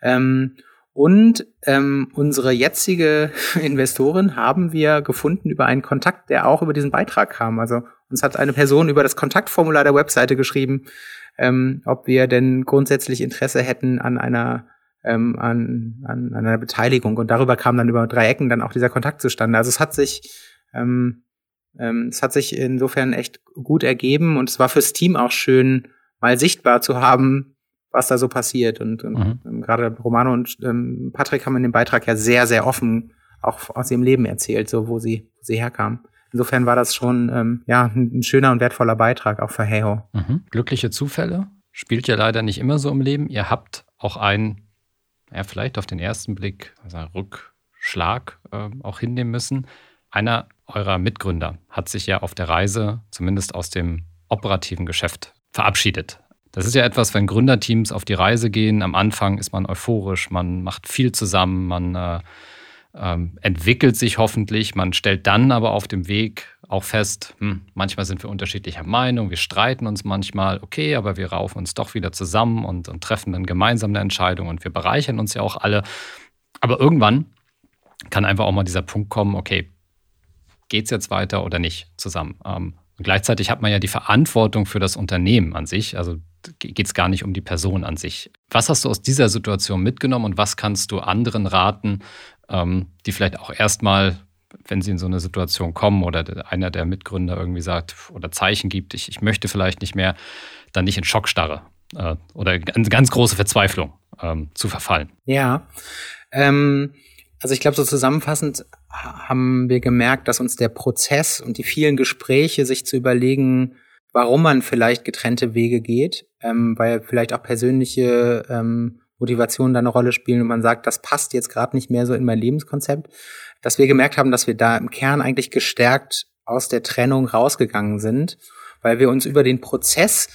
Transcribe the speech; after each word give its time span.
Ähm, 0.00 0.56
und 0.94 1.46
ähm, 1.66 2.08
unsere 2.14 2.52
jetzige 2.52 3.32
Investorin 3.60 4.34
haben 4.34 4.72
wir 4.72 5.02
gefunden 5.02 5.50
über 5.50 5.66
einen 5.66 5.82
Kontakt, 5.82 6.30
der 6.30 6.48
auch 6.48 6.62
über 6.62 6.72
diesen 6.72 6.90
Beitrag 6.90 7.28
kam. 7.28 7.58
Also 7.58 7.82
uns 8.10 8.22
hat 8.22 8.36
eine 8.36 8.52
Person 8.52 8.88
über 8.88 9.02
das 9.02 9.16
Kontaktformular 9.16 9.84
der 9.84 9.94
Webseite 9.94 10.36
geschrieben, 10.36 10.86
ähm, 11.38 11.82
ob 11.84 12.06
wir 12.06 12.26
denn 12.26 12.64
grundsätzlich 12.64 13.20
Interesse 13.20 13.62
hätten 13.62 13.98
an 13.98 14.18
einer 14.18 14.68
ähm, 15.04 15.38
an, 15.38 16.02
an, 16.04 16.32
an 16.34 16.46
einer 16.46 16.58
Beteiligung. 16.58 17.16
Und 17.16 17.30
darüber 17.30 17.56
kam 17.56 17.76
dann 17.76 17.88
über 17.88 18.06
drei 18.06 18.28
Ecken 18.28 18.48
dann 18.48 18.62
auch 18.62 18.72
dieser 18.72 18.88
Kontakt 18.88 19.20
zustande. 19.20 19.56
Also 19.56 19.68
es 19.68 19.78
hat 19.78 19.94
sich 19.94 20.32
ähm, 20.74 21.22
ähm, 21.78 22.08
es 22.10 22.22
hat 22.22 22.32
sich 22.32 22.56
insofern 22.56 23.12
echt 23.12 23.40
gut 23.54 23.82
ergeben 23.82 24.36
und 24.36 24.48
es 24.48 24.58
war 24.58 24.68
fürs 24.68 24.92
Team 24.92 25.16
auch 25.16 25.30
schön, 25.30 25.88
mal 26.20 26.38
sichtbar 26.38 26.80
zu 26.80 26.96
haben, 26.96 27.56
was 27.90 28.08
da 28.08 28.18
so 28.18 28.28
passiert. 28.28 28.80
Und, 28.80 29.04
und 29.04 29.14
mhm. 29.14 29.40
ähm, 29.44 29.60
gerade 29.60 29.96
Romano 29.98 30.32
und 30.32 30.56
ähm, 30.62 31.10
Patrick 31.12 31.46
haben 31.46 31.56
in 31.56 31.62
dem 31.62 31.72
Beitrag 31.72 32.06
ja 32.06 32.16
sehr, 32.16 32.46
sehr 32.46 32.66
offen 32.66 33.12
auch 33.42 33.70
aus 33.70 33.90
ihrem 33.90 34.02
Leben 34.02 34.24
erzählt, 34.24 34.68
so 34.68 34.88
wo 34.88 34.98
sie, 34.98 35.30
wo 35.36 35.42
sie 35.42 35.56
herkamen. 35.56 36.00
Insofern 36.36 36.66
war 36.66 36.76
das 36.76 36.94
schon 36.94 37.30
ähm, 37.32 37.62
ja 37.66 37.86
ein, 37.86 38.22
schöner 38.22 38.52
und 38.52 38.60
wertvoller 38.60 38.94
Beitrag 38.94 39.40
auch 39.40 39.50
für 39.50 39.64
Heyo. 39.64 40.02
Mhm. 40.12 40.44
Glückliche 40.50 40.90
Zufälle 40.90 41.46
spielt 41.72 42.06
ja 42.08 42.14
leider 42.14 42.42
nicht 42.42 42.58
immer 42.58 42.78
so 42.78 42.90
im 42.90 43.00
Leben. 43.00 43.26
Ihr 43.30 43.48
habt 43.48 43.86
auch 43.96 44.18
einen, 44.18 44.68
ja 45.32 45.44
vielleicht 45.44 45.78
auf 45.78 45.86
den 45.86 45.98
ersten 45.98 46.34
Blick, 46.34 46.74
also 46.84 46.98
Rückschlag 47.14 48.38
äh, 48.52 48.68
auch 48.82 49.00
hinnehmen 49.00 49.30
müssen. 49.30 49.66
Einer 50.10 50.46
eurer 50.66 50.98
Mitgründer 50.98 51.56
hat 51.70 51.88
sich 51.88 52.06
ja 52.06 52.20
auf 52.20 52.34
der 52.34 52.50
Reise 52.50 53.00
zumindest 53.10 53.54
aus 53.54 53.70
dem 53.70 54.04
operativen 54.28 54.84
Geschäft 54.84 55.32
verabschiedet. 55.54 56.20
Das 56.52 56.66
ist 56.66 56.74
ja 56.74 56.84
etwas, 56.84 57.14
wenn 57.14 57.26
Gründerteams 57.26 57.92
auf 57.92 58.04
die 58.04 58.12
Reise 58.12 58.50
gehen. 58.50 58.82
Am 58.82 58.94
Anfang 58.94 59.38
ist 59.38 59.52
man 59.52 59.64
euphorisch, 59.64 60.30
man 60.30 60.62
macht 60.62 60.86
viel 60.86 61.12
zusammen, 61.12 61.66
man 61.66 61.94
äh, 61.94 62.20
ähm, 62.98 63.38
entwickelt 63.42 63.96
sich 63.96 64.18
hoffentlich. 64.18 64.74
Man 64.74 64.92
stellt 64.92 65.26
dann 65.26 65.52
aber 65.52 65.72
auf 65.72 65.86
dem 65.88 66.08
Weg 66.08 66.56
auch 66.68 66.84
fest, 66.84 67.34
hm, 67.38 67.62
manchmal 67.74 68.06
sind 68.06 68.22
wir 68.22 68.30
unterschiedlicher 68.30 68.82
Meinung, 68.82 69.30
wir 69.30 69.36
streiten 69.36 69.86
uns 69.86 70.04
manchmal, 70.04 70.58
okay, 70.62 70.96
aber 70.96 71.16
wir 71.16 71.32
raufen 71.32 71.58
uns 71.58 71.74
doch 71.74 71.94
wieder 71.94 72.12
zusammen 72.12 72.64
und, 72.64 72.88
und 72.88 73.02
treffen 73.04 73.32
dann 73.32 73.46
gemeinsam 73.46 73.90
eine 73.90 74.00
Entscheidung 74.00 74.48
und 74.48 74.64
wir 74.64 74.72
bereichern 74.72 75.20
uns 75.20 75.34
ja 75.34 75.42
auch 75.42 75.56
alle. 75.56 75.82
Aber 76.60 76.80
irgendwann 76.80 77.26
kann 78.10 78.24
einfach 78.24 78.44
auch 78.44 78.52
mal 78.52 78.64
dieser 78.64 78.82
Punkt 78.82 79.10
kommen, 79.10 79.36
okay, 79.36 79.70
geht 80.68 80.86
es 80.86 80.90
jetzt 80.90 81.10
weiter 81.10 81.44
oder 81.44 81.58
nicht 81.58 81.88
zusammen. 81.96 82.36
Ähm, 82.44 82.74
und 82.98 83.04
gleichzeitig 83.04 83.50
hat 83.50 83.60
man 83.60 83.70
ja 83.70 83.78
die 83.78 83.88
Verantwortung 83.88 84.64
für 84.64 84.80
das 84.80 84.96
Unternehmen 84.96 85.54
an 85.54 85.66
sich. 85.66 85.98
Also 85.98 86.16
geht 86.58 86.86
es 86.86 86.94
gar 86.94 87.08
nicht 87.08 87.24
um 87.24 87.32
die 87.32 87.40
Person 87.40 87.84
an 87.84 87.96
sich. 87.96 88.30
Was 88.50 88.68
hast 88.68 88.84
du 88.84 88.88
aus 88.88 89.02
dieser 89.02 89.28
Situation 89.28 89.82
mitgenommen 89.82 90.24
und 90.24 90.38
was 90.38 90.56
kannst 90.56 90.92
du 90.92 91.00
anderen 91.00 91.46
raten, 91.46 92.00
ähm, 92.48 92.86
die 93.04 93.12
vielleicht 93.12 93.38
auch 93.38 93.50
erstmal, 93.50 94.18
wenn 94.68 94.82
sie 94.82 94.90
in 94.90 94.98
so 94.98 95.06
eine 95.06 95.20
Situation 95.20 95.74
kommen 95.74 96.02
oder 96.02 96.50
einer 96.50 96.70
der 96.70 96.84
Mitgründer 96.84 97.36
irgendwie 97.36 97.60
sagt 97.60 97.94
oder 98.10 98.30
Zeichen 98.30 98.68
gibt, 98.68 98.94
ich, 98.94 99.08
ich 99.08 99.20
möchte 99.20 99.48
vielleicht 99.48 99.80
nicht 99.80 99.94
mehr, 99.94 100.14
dann 100.72 100.84
nicht 100.84 100.98
in 100.98 101.04
Schockstarre 101.04 101.62
äh, 101.94 102.16
oder 102.34 102.52
eine 102.52 102.88
ganz 102.88 103.10
große 103.10 103.36
Verzweiflung 103.36 103.92
ähm, 104.20 104.50
zu 104.54 104.68
verfallen? 104.68 105.10
Ja, 105.24 105.66
ähm, 106.32 106.94
also 107.40 107.52
ich 107.52 107.60
glaube, 107.60 107.76
so 107.76 107.84
zusammenfassend 107.84 108.64
haben 108.88 109.68
wir 109.68 109.80
gemerkt, 109.80 110.26
dass 110.28 110.40
uns 110.40 110.56
der 110.56 110.68
Prozess 110.68 111.40
und 111.40 111.58
die 111.58 111.64
vielen 111.64 111.96
Gespräche, 111.96 112.64
sich 112.64 112.86
zu 112.86 112.96
überlegen, 112.96 113.76
warum 114.12 114.42
man 114.42 114.62
vielleicht 114.62 115.04
getrennte 115.04 115.54
Wege 115.54 115.80
geht, 115.80 116.26
ähm, 116.40 116.74
weil 116.78 117.02
vielleicht 117.02 117.32
auch 117.32 117.42
persönliche 117.42 118.44
ähm, 118.48 119.00
Motivationen 119.18 119.74
da 119.74 119.78
eine 119.78 119.88
Rolle 119.88 120.12
spielen 120.12 120.42
und 120.42 120.48
man 120.48 120.62
sagt, 120.62 120.86
das 120.86 121.00
passt 121.00 121.32
jetzt 121.32 121.48
gerade 121.48 121.76
nicht 121.76 121.90
mehr 121.90 122.06
so 122.06 122.14
in 122.14 122.24
mein 122.24 122.38
Lebenskonzept, 122.38 123.08
dass 123.62 123.78
wir 123.78 123.86
gemerkt 123.86 124.18
haben, 124.18 124.30
dass 124.30 124.46
wir 124.46 124.54
da 124.54 124.76
im 124.76 124.90
Kern 124.90 125.20
eigentlich 125.20 125.50
gestärkt 125.50 126.26
aus 126.44 126.68
der 126.68 126.82
Trennung 126.82 127.26
rausgegangen 127.26 127.98
sind, 127.98 128.38
weil 128.82 128.98
wir 128.98 129.08
uns 129.08 129.26
über 129.26 129.42
den 129.42 129.60
Prozess 129.60 130.28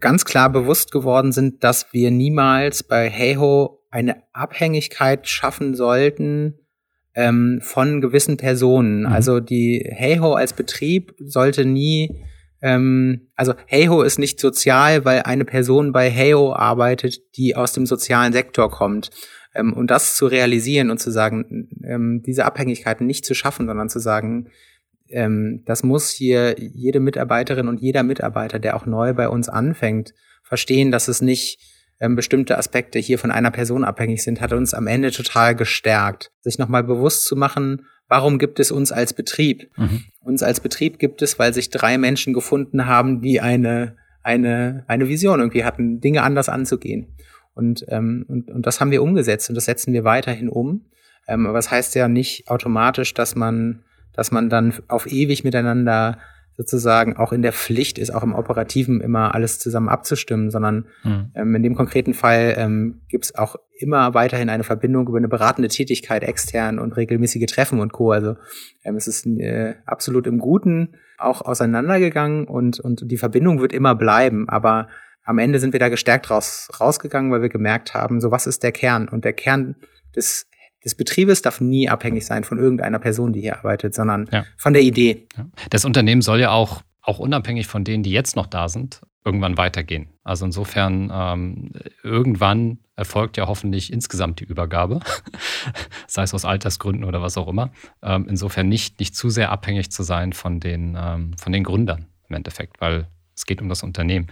ganz 0.00 0.24
klar 0.24 0.50
bewusst 0.50 0.90
geworden 0.90 1.32
sind, 1.32 1.62
dass 1.62 1.92
wir 1.92 2.10
niemals 2.10 2.82
bei 2.82 3.08
Heyho 3.08 3.82
eine 3.90 4.22
Abhängigkeit 4.32 5.28
schaffen 5.28 5.74
sollten 5.74 6.58
ähm, 7.14 7.60
von 7.62 8.00
gewissen 8.00 8.36
Personen. 8.36 9.00
Mhm. 9.00 9.06
Also 9.06 9.40
die 9.40 9.88
Heyho 9.88 10.34
als 10.34 10.52
Betrieb 10.52 11.14
sollte 11.18 11.64
nie 11.64 12.24
ähm, 12.66 13.28
also 13.36 13.54
Heyho 13.66 14.02
ist 14.02 14.18
nicht 14.18 14.40
sozial, 14.40 15.04
weil 15.04 15.22
eine 15.22 15.44
Person 15.44 15.92
bei 15.92 16.10
Heyho 16.10 16.52
arbeitet, 16.52 17.20
die 17.36 17.54
aus 17.54 17.72
dem 17.72 17.86
sozialen 17.86 18.32
Sektor 18.32 18.72
kommt. 18.72 19.10
Ähm, 19.54 19.72
und 19.72 19.88
das 19.92 20.16
zu 20.16 20.26
realisieren 20.26 20.90
und 20.90 20.98
zu 20.98 21.12
sagen, 21.12 21.68
ähm, 21.84 22.24
diese 22.26 22.44
Abhängigkeiten 22.44 23.06
nicht 23.06 23.24
zu 23.24 23.34
schaffen, 23.34 23.68
sondern 23.68 23.88
zu 23.88 24.00
sagen, 24.00 24.48
ähm, 25.08 25.62
das 25.64 25.84
muss 25.84 26.10
hier 26.10 26.56
jede 26.58 26.98
Mitarbeiterin 26.98 27.68
und 27.68 27.80
jeder 27.80 28.02
Mitarbeiter, 28.02 28.58
der 28.58 28.74
auch 28.74 28.84
neu 28.84 29.14
bei 29.14 29.28
uns 29.28 29.48
anfängt, 29.48 30.12
verstehen, 30.42 30.90
dass 30.90 31.06
es 31.06 31.22
nicht 31.22 31.60
ähm, 32.00 32.16
bestimmte 32.16 32.58
Aspekte 32.58 32.98
hier 32.98 33.20
von 33.20 33.30
einer 33.30 33.52
Person 33.52 33.84
abhängig 33.84 34.24
sind, 34.24 34.40
hat 34.40 34.52
uns 34.52 34.74
am 34.74 34.88
Ende 34.88 35.12
total 35.12 35.54
gestärkt. 35.54 36.32
Sich 36.40 36.58
nochmal 36.58 36.82
bewusst 36.82 37.26
zu 37.26 37.36
machen, 37.36 37.86
warum 38.08 38.38
gibt 38.38 38.60
es 38.60 38.70
uns 38.70 38.92
als 38.92 39.12
Betrieb? 39.12 39.70
Mhm. 39.76 40.04
Uns 40.20 40.42
als 40.42 40.60
Betrieb 40.60 40.98
gibt 40.98 41.22
es, 41.22 41.38
weil 41.38 41.54
sich 41.54 41.70
drei 41.70 41.98
Menschen 41.98 42.32
gefunden 42.32 42.86
haben, 42.86 43.20
die 43.20 43.40
eine, 43.40 43.96
eine, 44.22 44.84
eine 44.86 45.08
Vision 45.08 45.40
irgendwie 45.40 45.64
hatten, 45.64 46.00
Dinge 46.00 46.22
anders 46.22 46.48
anzugehen. 46.48 47.08
Und, 47.54 47.86
ähm, 47.88 48.24
und, 48.28 48.50
und 48.50 48.66
das 48.66 48.80
haben 48.80 48.90
wir 48.90 49.02
umgesetzt 49.02 49.48
und 49.48 49.54
das 49.54 49.64
setzen 49.64 49.92
wir 49.92 50.04
weiterhin 50.04 50.48
um. 50.48 50.84
Ähm, 51.26 51.46
aber 51.46 51.58
es 51.58 51.66
das 51.66 51.72
heißt 51.72 51.94
ja 51.94 52.08
nicht 52.08 52.48
automatisch, 52.48 53.14
dass 53.14 53.34
man, 53.34 53.82
dass 54.12 54.30
man 54.30 54.50
dann 54.50 54.74
auf 54.88 55.06
ewig 55.06 55.42
miteinander 55.42 56.18
sozusagen 56.56 57.16
auch 57.16 57.32
in 57.32 57.42
der 57.42 57.52
Pflicht 57.52 57.98
ist, 57.98 58.14
auch 58.14 58.22
im 58.22 58.34
Operativen 58.34 59.00
immer 59.00 59.34
alles 59.34 59.58
zusammen 59.58 59.88
abzustimmen, 59.88 60.50
sondern 60.50 60.86
mhm. 61.04 61.30
ähm, 61.34 61.54
in 61.54 61.62
dem 61.62 61.74
konkreten 61.74 62.14
Fall 62.14 62.54
ähm, 62.56 63.02
gibt 63.08 63.26
es 63.26 63.34
auch 63.34 63.56
immer 63.78 64.14
weiterhin 64.14 64.48
eine 64.48 64.64
Verbindung 64.64 65.06
über 65.06 65.18
eine 65.18 65.28
beratende 65.28 65.68
Tätigkeit 65.68 66.22
extern 66.22 66.78
und 66.78 66.96
regelmäßige 66.96 67.46
Treffen 67.46 67.80
und 67.80 67.92
Co. 67.92 68.12
Also 68.12 68.36
ähm, 68.84 68.96
es 68.96 69.06
ist 69.06 69.26
äh, 69.26 69.74
absolut 69.84 70.26
im 70.26 70.38
Guten 70.38 70.94
auch 71.18 71.42
auseinandergegangen 71.42 72.46
und, 72.46 72.80
und 72.80 73.10
die 73.10 73.18
Verbindung 73.18 73.60
wird 73.60 73.72
immer 73.72 73.94
bleiben, 73.94 74.48
aber 74.48 74.88
am 75.24 75.38
Ende 75.38 75.58
sind 75.58 75.72
wir 75.72 75.80
da 75.80 75.88
gestärkt 75.88 76.30
raus, 76.30 76.68
rausgegangen, 76.80 77.32
weil 77.32 77.42
wir 77.42 77.48
gemerkt 77.48 77.94
haben, 77.94 78.20
so 78.20 78.30
was 78.30 78.46
ist 78.46 78.62
der 78.62 78.72
Kern? 78.72 79.08
Und 79.08 79.24
der 79.24 79.32
Kern 79.32 79.74
des 80.14 80.46
des 80.86 80.94
Betriebes 80.94 81.42
darf 81.42 81.60
nie 81.60 81.90
abhängig 81.90 82.24
sein 82.24 82.44
von 82.44 82.58
irgendeiner 82.58 82.98
Person, 82.98 83.34
die 83.34 83.40
hier 83.42 83.58
arbeitet, 83.58 83.94
sondern 83.94 84.28
ja. 84.32 84.46
von 84.56 84.72
der 84.72 84.82
Idee. 84.82 85.26
Das 85.68 85.84
Unternehmen 85.84 86.22
soll 86.22 86.40
ja 86.40 86.52
auch 86.52 86.82
auch 87.06 87.20
unabhängig 87.20 87.68
von 87.68 87.84
denen, 87.84 88.02
die 88.02 88.10
jetzt 88.10 88.34
noch 88.34 88.46
da 88.46 88.68
sind, 88.68 89.00
irgendwann 89.24 89.56
weitergehen. 89.56 90.08
Also 90.24 90.44
insofern, 90.44 91.10
ähm, 91.14 91.70
irgendwann 92.02 92.80
erfolgt 92.96 93.36
ja 93.36 93.46
hoffentlich 93.46 93.92
insgesamt 93.92 94.40
die 94.40 94.44
Übergabe, 94.44 95.00
sei 96.08 96.22
es 96.22 96.34
aus 96.34 96.44
Altersgründen 96.44 97.04
oder 97.04 97.22
was 97.22 97.36
auch 97.36 97.46
immer. 97.46 97.70
Ähm, 98.02 98.26
insofern 98.28 98.68
nicht, 98.68 98.98
nicht 98.98 99.14
zu 99.14 99.30
sehr 99.30 99.52
abhängig 99.52 99.92
zu 99.92 100.02
sein 100.02 100.32
von 100.32 100.58
den, 100.58 100.96
ähm, 101.00 101.36
von 101.38 101.52
den 101.52 101.62
Gründern 101.62 102.06
im 102.28 102.34
Endeffekt, 102.34 102.80
weil 102.80 103.06
es 103.36 103.46
geht 103.46 103.62
um 103.62 103.68
das 103.68 103.84
Unternehmen. 103.84 104.26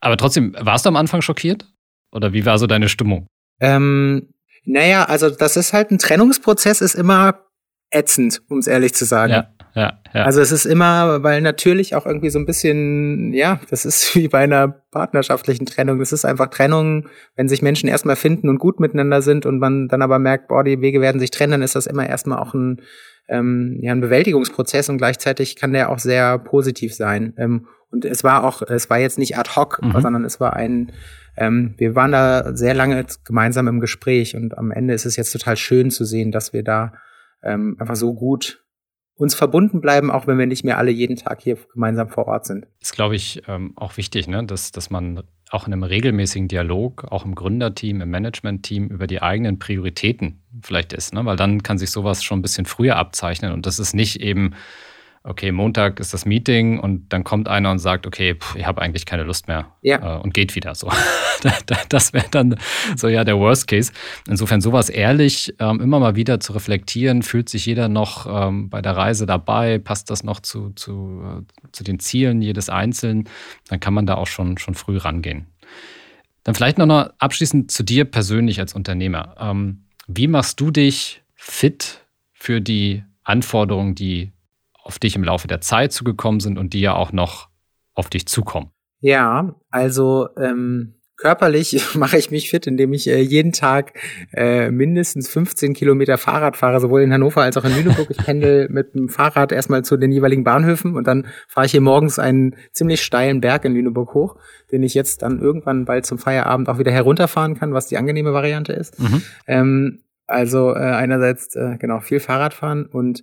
Aber 0.00 0.16
trotzdem, 0.16 0.56
warst 0.58 0.86
du 0.86 0.88
am 0.88 0.96
Anfang 0.96 1.22
schockiert? 1.22 1.72
Oder 2.10 2.32
wie 2.32 2.44
war 2.44 2.58
so 2.58 2.66
deine 2.66 2.88
Stimmung? 2.88 3.28
Ähm, 3.60 4.33
naja, 4.64 5.04
also 5.04 5.30
das 5.30 5.56
ist 5.56 5.72
halt 5.72 5.90
ein 5.90 5.98
Trennungsprozess, 5.98 6.80
ist 6.80 6.94
immer 6.94 7.40
ätzend, 7.90 8.42
um 8.48 8.58
es 8.58 8.66
ehrlich 8.66 8.94
zu 8.94 9.04
sagen. 9.04 9.32
Ja, 9.32 9.48
ja, 9.74 9.98
ja. 10.12 10.24
Also 10.24 10.40
es 10.40 10.52
ist 10.52 10.66
immer, 10.66 11.22
weil 11.22 11.40
natürlich 11.40 11.94
auch 11.94 12.06
irgendwie 12.06 12.30
so 12.30 12.38
ein 12.38 12.46
bisschen, 12.46 13.32
ja, 13.32 13.60
das 13.70 13.84
ist 13.84 14.14
wie 14.14 14.28
bei 14.28 14.40
einer 14.40 14.68
partnerschaftlichen 14.68 15.66
Trennung. 15.66 15.98
Das 15.98 16.12
ist 16.12 16.24
einfach 16.24 16.48
Trennung, 16.48 17.08
wenn 17.36 17.48
sich 17.48 17.62
Menschen 17.62 17.88
erstmal 17.88 18.16
finden 18.16 18.48
und 18.48 18.58
gut 18.58 18.80
miteinander 18.80 19.22
sind 19.22 19.46
und 19.46 19.58
man 19.58 19.88
dann 19.88 20.02
aber 20.02 20.18
merkt, 20.18 20.48
boah, 20.48 20.64
die 20.64 20.80
Wege 20.80 21.00
werden 21.00 21.20
sich 21.20 21.30
trennen, 21.30 21.52
dann 21.52 21.62
ist 21.62 21.76
das 21.76 21.86
immer 21.86 22.08
erstmal 22.08 22.38
auch 22.38 22.54
ein, 22.54 22.80
ähm, 23.28 23.78
ja, 23.80 23.92
ein 23.92 24.00
Bewältigungsprozess 24.00 24.88
und 24.88 24.98
gleichzeitig 24.98 25.56
kann 25.56 25.72
der 25.72 25.90
auch 25.90 25.98
sehr 25.98 26.38
positiv 26.38 26.94
sein. 26.94 27.34
Ähm, 27.36 27.66
und 27.90 28.04
es 28.04 28.24
war 28.24 28.44
auch, 28.44 28.62
es 28.62 28.90
war 28.90 28.98
jetzt 28.98 29.18
nicht 29.18 29.38
ad 29.38 29.50
hoc, 29.54 29.80
mhm. 29.82 30.00
sondern 30.00 30.24
es 30.24 30.40
war 30.40 30.54
ein, 30.54 30.92
ähm, 31.36 31.74
wir 31.78 31.94
waren 31.94 32.12
da 32.12 32.56
sehr 32.56 32.74
lange 32.74 33.04
gemeinsam 33.24 33.68
im 33.68 33.80
Gespräch 33.80 34.36
und 34.36 34.56
am 34.56 34.70
Ende 34.70 34.94
ist 34.94 35.06
es 35.06 35.16
jetzt 35.16 35.32
total 35.32 35.56
schön 35.56 35.90
zu 35.90 36.04
sehen, 36.04 36.30
dass 36.30 36.52
wir 36.52 36.62
da 36.62 36.94
ähm, 37.42 37.76
einfach 37.78 37.96
so 37.96 38.14
gut 38.14 38.64
uns 39.16 39.34
verbunden 39.34 39.80
bleiben, 39.80 40.10
auch 40.10 40.26
wenn 40.26 40.38
wir 40.38 40.46
nicht 40.46 40.64
mehr 40.64 40.78
alle 40.78 40.90
jeden 40.90 41.16
Tag 41.16 41.40
hier 41.40 41.56
gemeinsam 41.72 42.08
vor 42.08 42.26
Ort 42.26 42.46
sind. 42.46 42.66
Ist, 42.80 42.94
glaube 42.94 43.14
ich, 43.14 43.42
ähm, 43.46 43.72
auch 43.76 43.96
wichtig, 43.96 44.26
ne? 44.26 44.44
dass, 44.44 44.72
dass 44.72 44.90
man 44.90 45.22
auch 45.50 45.68
in 45.68 45.72
einem 45.72 45.84
regelmäßigen 45.84 46.48
Dialog, 46.48 47.04
auch 47.04 47.24
im 47.24 47.36
Gründerteam, 47.36 48.00
im 48.00 48.10
Managementteam 48.10 48.88
über 48.88 49.06
die 49.06 49.22
eigenen 49.22 49.60
Prioritäten 49.60 50.42
vielleicht 50.62 50.92
ist, 50.92 51.14
ne? 51.14 51.24
weil 51.24 51.36
dann 51.36 51.62
kann 51.62 51.78
sich 51.78 51.90
sowas 51.90 52.24
schon 52.24 52.40
ein 52.40 52.42
bisschen 52.42 52.66
früher 52.66 52.96
abzeichnen 52.96 53.52
und 53.52 53.66
das 53.66 53.78
ist 53.78 53.94
nicht 53.94 54.20
eben 54.20 54.54
okay, 55.24 55.52
Montag 55.52 56.00
ist 56.00 56.12
das 56.12 56.26
Meeting 56.26 56.78
und 56.78 57.08
dann 57.08 57.24
kommt 57.24 57.48
einer 57.48 57.70
und 57.70 57.78
sagt, 57.78 58.06
okay, 58.06 58.34
pff, 58.34 58.56
ich 58.56 58.66
habe 58.66 58.82
eigentlich 58.82 59.06
keine 59.06 59.22
Lust 59.22 59.48
mehr 59.48 59.72
ja. 59.80 60.18
äh, 60.18 60.20
und 60.20 60.34
geht 60.34 60.54
wieder 60.54 60.74
so. 60.74 60.90
das 61.88 62.12
wäre 62.12 62.26
dann 62.30 62.56
so 62.94 63.08
ja 63.08 63.24
der 63.24 63.38
Worst 63.38 63.66
Case. 63.66 63.90
Insofern 64.28 64.60
sowas 64.60 64.90
ehrlich 64.90 65.54
ähm, 65.58 65.80
immer 65.80 65.98
mal 65.98 66.14
wieder 66.14 66.40
zu 66.40 66.52
reflektieren, 66.52 67.22
fühlt 67.22 67.48
sich 67.48 67.64
jeder 67.64 67.88
noch 67.88 68.26
ähm, 68.28 68.68
bei 68.68 68.82
der 68.82 68.96
Reise 68.96 69.24
dabei, 69.24 69.78
passt 69.78 70.10
das 70.10 70.24
noch 70.24 70.40
zu, 70.40 70.70
zu, 70.70 71.22
äh, 71.24 71.68
zu 71.72 71.84
den 71.84 71.98
Zielen 71.98 72.42
jedes 72.42 72.68
Einzelnen, 72.68 73.28
dann 73.68 73.80
kann 73.80 73.94
man 73.94 74.04
da 74.04 74.16
auch 74.16 74.26
schon, 74.26 74.58
schon 74.58 74.74
früh 74.74 74.98
rangehen. 74.98 75.46
Dann 76.42 76.54
vielleicht 76.54 76.76
noch 76.76 76.86
mal 76.86 77.14
abschließend 77.18 77.70
zu 77.70 77.82
dir 77.82 78.04
persönlich 78.04 78.60
als 78.60 78.74
Unternehmer. 78.74 79.34
Ähm, 79.40 79.84
wie 80.06 80.28
machst 80.28 80.60
du 80.60 80.70
dich 80.70 81.22
fit 81.34 82.04
für 82.34 82.60
die 82.60 83.02
Anforderungen, 83.22 83.94
die 83.94 84.33
auf 84.84 84.98
dich 84.98 85.16
im 85.16 85.24
Laufe 85.24 85.48
der 85.48 85.60
Zeit 85.60 85.92
zugekommen 85.92 86.40
sind 86.40 86.58
und 86.58 86.74
die 86.74 86.80
ja 86.80 86.94
auch 86.94 87.12
noch 87.12 87.48
auf 87.94 88.10
dich 88.10 88.26
zukommen? 88.26 88.70
Ja, 89.00 89.54
also 89.70 90.28
ähm, 90.38 90.94
körperlich 91.16 91.94
mache 91.94 92.18
ich 92.18 92.30
mich 92.30 92.50
fit, 92.50 92.66
indem 92.66 92.92
ich 92.92 93.08
äh, 93.08 93.20
jeden 93.20 93.52
Tag 93.52 93.92
äh, 94.32 94.70
mindestens 94.70 95.28
15 95.30 95.74
Kilometer 95.74 96.18
Fahrrad 96.18 96.56
fahre, 96.56 96.80
sowohl 96.80 97.02
in 97.02 97.12
Hannover 97.12 97.42
als 97.42 97.56
auch 97.56 97.64
in 97.64 97.74
Lüneburg. 97.74 98.08
Ich 98.10 98.18
pendel 98.18 98.68
mit 98.70 98.94
dem 98.94 99.08
Fahrrad 99.08 99.52
erstmal 99.52 99.84
zu 99.84 99.96
den 99.96 100.12
jeweiligen 100.12 100.44
Bahnhöfen 100.44 100.96
und 100.96 101.06
dann 101.06 101.26
fahre 101.48 101.66
ich 101.66 101.72
hier 101.72 101.80
morgens 101.80 102.18
einen 102.18 102.56
ziemlich 102.72 103.02
steilen 103.02 103.40
Berg 103.40 103.64
in 103.64 103.74
Lüneburg 103.74 104.12
hoch, 104.14 104.36
den 104.70 104.82
ich 104.82 104.94
jetzt 104.94 105.22
dann 105.22 105.40
irgendwann 105.40 105.86
bald 105.86 106.04
zum 106.04 106.18
Feierabend 106.18 106.68
auch 106.68 106.78
wieder 106.78 106.92
herunterfahren 106.92 107.54
kann, 107.54 107.72
was 107.72 107.86
die 107.86 107.96
angenehme 107.96 108.32
Variante 108.32 108.72
ist. 108.72 109.00
Mhm. 109.00 109.22
Ähm, 109.46 110.00
also 110.26 110.70
äh, 110.74 110.78
einerseits 110.78 111.54
äh, 111.54 111.76
genau 111.78 112.00
viel 112.00 112.20
Fahrradfahren 112.20 112.86
und 112.86 113.22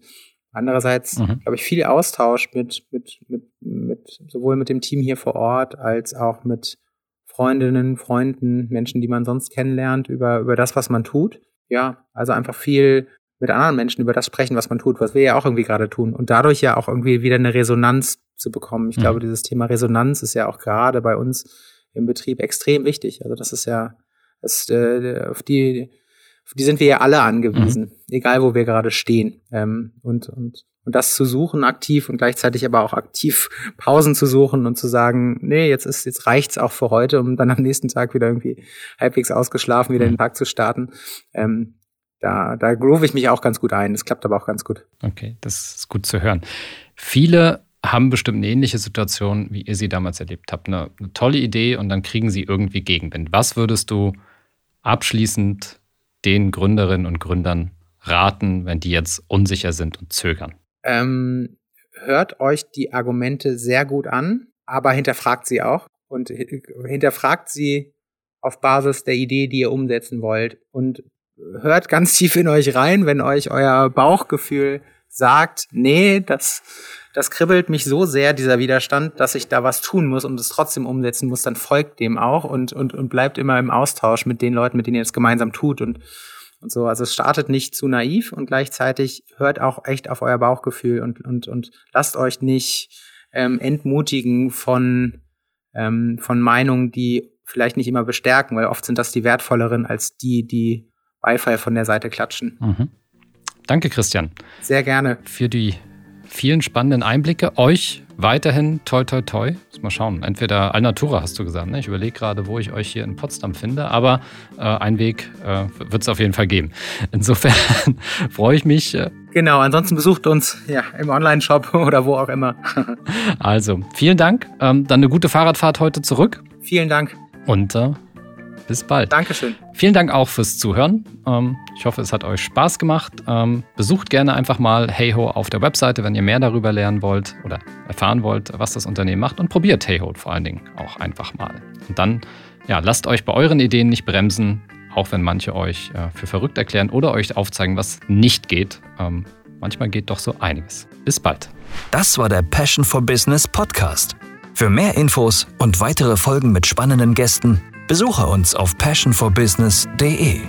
Andererseits, 0.52 1.18
mhm. 1.18 1.40
glaube 1.40 1.56
ich, 1.56 1.64
viel 1.64 1.84
Austausch 1.84 2.50
mit, 2.54 2.84
mit, 2.92 3.20
mit, 3.28 3.44
mit, 3.62 4.20
sowohl 4.28 4.56
mit 4.56 4.70
dem 4.70 4.82
Team 4.82 5.02
hier 5.02 5.18
vor 5.18 5.36
Ort 5.36 5.78
als 5.78 6.14
auch 6.14 6.44
mit 6.44 6.78
Freundinnen, 7.26 7.98
Freunden, 7.98 8.68
Menschen, 8.70 9.02
die 9.02 9.08
man 9.08 9.24
sonst 9.24 9.52
kennenlernt, 9.52 10.10
über, 10.10 10.40
über 10.40 10.56
das, 10.56 10.76
was 10.76 10.90
man 10.90 11.04
tut. 11.04 11.40
Ja, 11.70 12.06
also 12.14 12.34
einfach 12.34 12.56
viel 12.56 13.08
mit 13.40 13.50
anderen 13.50 13.78
Menschen 13.78 14.02
über 14.02 14.14
das 14.14 14.26
sprechen, 14.26 14.56
was 14.56 14.70
man 14.70 14.78
tut, 14.78 15.00
was 15.00 15.16
wir 15.16 15.22
ja 15.22 15.36
auch 15.36 15.46
irgendwie 15.46 15.64
gerade 15.64 15.90
tun. 15.90 16.14
Und 16.14 16.30
dadurch 16.30 16.62
ja 16.62 16.76
auch 16.78 16.88
irgendwie 16.88 17.22
wieder 17.22 17.36
eine 17.36 17.54
Resonanz 17.54 18.20
zu 18.36 18.52
bekommen. 18.52 18.90
Ich 18.90 18.98
mhm. 18.98 19.02
glaube, 19.02 19.20
dieses 19.20 19.42
Thema 19.42 19.66
Resonanz 19.66 20.22
ist 20.22 20.34
ja 20.34 20.48
auch 20.48 20.60
gerade 20.60 21.02
bei 21.02 21.16
uns 21.16 21.80
im 21.94 22.06
Betrieb 22.06 22.40
extrem 22.40 22.86
wichtig. 22.86 23.24
Also 23.24 23.36
das 23.36 23.54
ist 23.54 23.66
ja, 23.66 23.96
das, 24.42 24.70
äh, 24.70 25.26
auf 25.30 25.44
die, 25.44 25.90
auf 26.52 26.56
die 26.58 26.64
sind 26.64 26.82
wir 26.82 26.88
ja 26.88 26.98
alle 26.98 27.22
angewiesen, 27.22 27.84
mhm. 27.84 27.92
egal 28.10 28.42
wo 28.42 28.54
wir 28.54 28.66
gerade 28.66 28.92
stehen. 28.92 29.40
Ähm, 29.54 29.94
und, 30.02 30.28
und, 30.28 30.66
und 30.84 30.96
das 30.96 31.16
zu 31.16 31.24
suchen 31.24 31.64
aktiv 31.64 32.10
und 32.10 32.18
gleichzeitig 32.18 32.66
aber 32.66 32.82
auch 32.82 32.92
aktiv 32.92 33.50
Pausen 33.78 34.16
zu 34.16 34.26
suchen 34.26 34.66
und 34.66 34.78
zu 34.78 34.90
sagen, 34.90 35.38
nee, 35.42 35.70
jetzt 35.70 35.86
ist, 35.86 36.06
jetzt 36.06 36.28
reicht's 36.28 36.58
auch 36.58 36.74
für 36.74 36.90
heute, 36.90 37.22
um 37.22 37.38
dann 37.38 37.52
am 37.52 37.62
nächsten 37.62 37.88
Tag 37.88 38.14
wieder 38.14 38.28
irgendwie 38.28 38.66
halbwegs 39.00 39.32
ausgeschlafen 39.32 39.96
wieder 39.96 40.06
mhm. 40.06 40.12
den 40.12 40.18
Tag 40.18 40.36
zu 40.36 40.44
starten. 40.44 40.90
Ähm, 41.34 41.76
da, 42.20 42.58
da 42.58 42.76
groove 42.76 43.04
ich 43.04 43.14
mich 43.14 43.30
auch 43.30 43.42
ganz 43.42 43.62
gut 43.62 43.72
ein. 43.72 43.94
Das 43.94 44.04
klappt 44.04 44.26
aber 44.26 44.36
auch 44.36 44.46
ganz 44.46 44.66
gut. 44.66 44.86
Okay, 45.02 45.38
das 45.40 45.76
ist 45.76 45.88
gut 45.88 46.06
zu 46.06 46.22
hören. 46.22 46.42
Viele 46.96 47.64
haben 47.84 48.10
bestimmt 48.10 48.38
eine 48.38 48.48
ähnliche 48.48 48.78
Situation, 48.78 49.48
wie 49.52 49.62
ihr 49.62 49.76
sie 49.76 49.88
damals 49.88 50.20
erlebt 50.20 50.52
habt. 50.52 50.68
Eine, 50.68 50.92
eine 51.00 51.14
tolle 51.14 51.38
Idee 51.38 51.78
und 51.78 51.88
dann 51.88 52.04
kriegen 52.04 52.30
sie 52.30 52.44
irgendwie 52.44 52.82
Gegenwind. 52.82 53.30
Was 53.32 53.56
würdest 53.56 53.90
du 53.90 54.12
abschließend 54.84 55.81
den 56.26 56.52
Gründerinnen 56.52 57.06
und 57.06 57.20
Gründern 57.20 57.72
raten, 58.02 58.66
wenn 58.66 58.80
die 58.80 58.92
jetzt 58.92 59.24
unsicher 59.28 59.74
sind 59.74 60.00
und 60.00 60.14
zögern? 60.14 60.56
Ähm, 60.84 61.58
hört 61.94 62.40
euch 62.40 62.70
die 62.72 62.94
Argumente 62.94 63.58
sehr 63.58 63.86
gut 63.86 64.08
an, 64.08 64.48
aber 64.66 64.92
hinterfragt 64.92 65.48
sie 65.48 65.62
auch 65.62 65.88
und 66.08 66.30
hinterfragt 66.30 67.50
sie 67.50 67.94
auf 68.42 68.60
Basis 68.60 69.04
der 69.04 69.16
Idee, 69.16 69.48
die 69.48 69.60
ihr 69.60 69.72
umsetzen 69.72 70.22
wollt 70.22 70.58
und 70.72 71.04
hört 71.62 71.90
ganz 71.90 72.14
tief 72.18 72.36
in 72.36 72.48
euch 72.48 72.76
rein, 72.76 73.06
wenn 73.06 73.22
euch 73.22 73.52
euer 73.52 73.90
Bauchgefühl 73.90 74.82
sagt, 75.08 75.66
nee, 75.72 76.22
das, 76.22 76.64
das 77.14 77.32
kribbelt 77.32 77.70
mich 77.70 77.86
so 77.86 78.06
sehr, 78.06 78.34
dieser 78.34 78.60
Widerstand, 78.60 79.20
dass 79.20 79.36
ich 79.36 79.48
da 79.48 79.64
was 79.64 79.82
tun 79.82 80.08
muss 80.08 80.26
und 80.26 80.40
es 80.40 80.50
trotzdem 80.50 80.86
umsetzen 80.86 81.28
muss, 81.28 81.42
dann 81.42 81.56
folgt 81.56 82.00
dem 82.00 82.18
auch 82.18 82.44
und, 82.44 82.74
und, 82.74 82.94
und 82.94 83.10
bleibt 83.10 83.38
immer 83.38 83.60
im 83.60 83.70
Austausch 83.70 84.26
mit 84.26 84.42
den 84.42 84.54
Leuten, 84.54 84.78
mit 84.78 84.88
denen 84.88 84.96
ihr 84.96 85.02
es 85.02 85.14
gemeinsam 85.14 85.52
tut 85.52 85.82
und, 85.82 86.00
und 86.62 86.72
so. 86.72 86.86
Also 86.86 87.04
es 87.04 87.14
startet 87.14 87.50
nicht 87.50 87.76
zu 87.76 87.88
naiv 87.88 88.32
und 88.32 88.46
gleichzeitig 88.46 89.24
hört 89.38 89.60
auch 89.60 89.86
echt 89.86 90.10
auf 90.10 90.22
euer 90.22 90.38
Bauchgefühl 90.38 91.02
und, 91.02 91.26
und, 91.26 91.48
und 91.48 91.72
lasst 91.94 92.16
euch 92.16 92.42
nicht 92.42 92.90
ähm, 93.34 93.60
entmutigen 93.60 94.50
von, 94.50 95.22
ähm, 95.74 96.18
von 96.20 96.40
Meinungen, 96.40 96.92
die 96.92 97.32
vielleicht 97.44 97.76
nicht 97.76 97.88
immer 97.88 98.06
bestärken, 98.06 98.56
weil 98.56 98.68
oft 98.68 98.86
sind 98.86 98.98
das 98.98 99.12
die 99.12 99.24
wertvolleren 99.26 99.86
als 99.86 100.16
die, 100.16 100.48
die 100.48 100.90
Beifall 101.22 101.58
von 101.58 101.76
der 101.76 101.86
Seite 101.86 102.10
klatschen. 102.10 102.58
Mhm. 102.60 102.90
Danke, 103.68 103.90
Christian. 103.90 104.32
Sehr 104.62 104.84
gerne. 104.84 105.18
Für 105.26 105.50
die 105.50 105.76
vielen 106.32 106.62
spannenden 106.62 107.04
Einblicke. 107.04 107.58
Euch 107.58 108.04
weiterhin 108.18 108.80
toi 108.86 109.04
toi 109.04 109.22
toi. 109.22 109.52
Muss 109.52 109.82
mal 109.82 109.90
schauen. 109.90 110.24
Entweder 110.24 110.74
Alnatura 110.74 111.22
hast 111.22 111.38
du 111.38 111.44
gesagt. 111.44 111.70
Ne? 111.70 111.80
Ich 111.80 111.88
überlege 111.88 112.12
gerade, 112.12 112.48
wo 112.48 112.58
ich 112.58 112.72
euch 112.72 112.92
hier 112.92 113.04
in 113.04 113.16
Potsdam 113.16 113.54
finde. 113.54 113.90
Aber 113.90 114.22
äh, 114.58 114.62
einen 114.62 114.98
Weg 114.98 115.30
äh, 115.46 115.66
wird 115.92 116.02
es 116.02 116.10
auf 116.10 116.20
jeden 116.20 116.34
Fall 116.34 116.48
geben. 116.48 116.72
Insofern 117.12 117.54
freue 118.30 118.56
ich 118.56 118.66
mich. 118.66 118.96
Äh, 118.96 119.12
genau, 119.32 119.60
ansonsten 119.60 119.96
besucht 119.96 120.26
uns 120.26 120.58
ja, 120.68 120.84
im 120.98 121.10
Online-Shop 121.10 121.74
oder 121.74 122.06
wo 122.06 122.16
auch 122.16 122.30
immer. 122.30 122.56
also, 123.40 123.82
vielen 123.94 124.18
Dank. 124.18 124.48
Ähm, 124.60 124.88
dann 124.88 125.02
eine 125.02 125.10
gute 125.10 125.30
Fahrradfahrt 125.30 125.80
heute 125.80 126.02
zurück. 126.02 126.44
Vielen 126.62 126.90
Dank. 126.90 127.16
Und 127.46 127.76
äh, 127.76 127.92
bis 128.68 128.84
bald. 128.84 129.12
Dankeschön. 129.12 129.56
Vielen 129.74 129.94
Dank 129.94 130.12
auch 130.12 130.28
fürs 130.28 130.58
Zuhören. 130.58 131.06
Ähm, 131.26 131.58
ich 131.78 131.86
hoffe, 131.86 132.02
es 132.02 132.14
hat 132.14 132.24
euch 132.24 132.42
Spaß 132.42 132.80
gemacht. 132.80 133.14
Ähm, 133.28 133.64
besucht 133.76 134.10
gerne 134.10 134.34
einfach 134.34 134.60
mal 134.60 134.90
Heyho 134.92 135.30
auf 135.30 135.50
der 135.50 135.62
Webseite, 135.62 136.04
wenn 136.04 136.16
ihr 136.16 136.22
mehr 136.22 136.40
darüber 136.40 136.72
lernen 136.72 137.02
wollt 137.02 137.36
oder 137.44 137.60
erfahren 137.88 138.24
wollt, 138.24 138.52
was 138.58 138.74
das 138.74 138.86
Unternehmen 138.86 139.20
macht. 139.20 139.40
Und 139.40 139.50
probiert 139.50 139.88
Heyho 139.88 140.14
vor 140.16 140.34
allen 140.34 140.44
Dingen 140.44 140.62
auch 140.78 140.98
einfach 140.98 141.34
mal. 141.34 141.62
Und 141.88 141.98
dann, 142.00 142.22
ja, 142.68 142.80
lasst 142.80 143.08
euch 143.08 143.26
bei 143.26 143.34
euren 143.34 143.60
Ideen 143.60 143.90
nicht 143.90 144.06
bremsen, 144.06 144.62
auch 144.96 145.12
wenn 145.12 145.22
manche 145.22 145.56
euch 145.56 145.92
äh, 145.94 146.10
für 146.14 146.28
verrückt 146.28 146.58
erklären 146.58 146.90
oder 146.90 147.12
euch 147.12 147.36
aufzeigen, 147.36 147.78
was 147.78 148.00
nicht 148.08 148.48
geht. 148.48 148.82
Ähm, 149.00 149.26
manchmal 149.60 149.90
geht 149.90 150.10
doch 150.10 150.20
so 150.20 150.36
einiges. 150.40 150.88
Bis 151.06 151.20
bald. 151.20 151.50
Das 151.92 152.18
war 152.18 152.30
der 152.30 152.42
Passion 152.42 152.84
for 152.84 153.02
Business 153.02 153.48
Podcast. 153.48 154.16
Für 154.54 154.70
mehr 154.70 154.96
Infos 154.96 155.48
und 155.60 155.80
weitere 155.80 156.18
Folgen 156.18 156.52
mit 156.52 156.68
spannenden 156.68 157.14
Gästen 157.14 157.62
Besuche 157.92 158.26
uns 158.26 158.56
auf 158.56 158.78
passionforbusiness.de. 158.78 160.44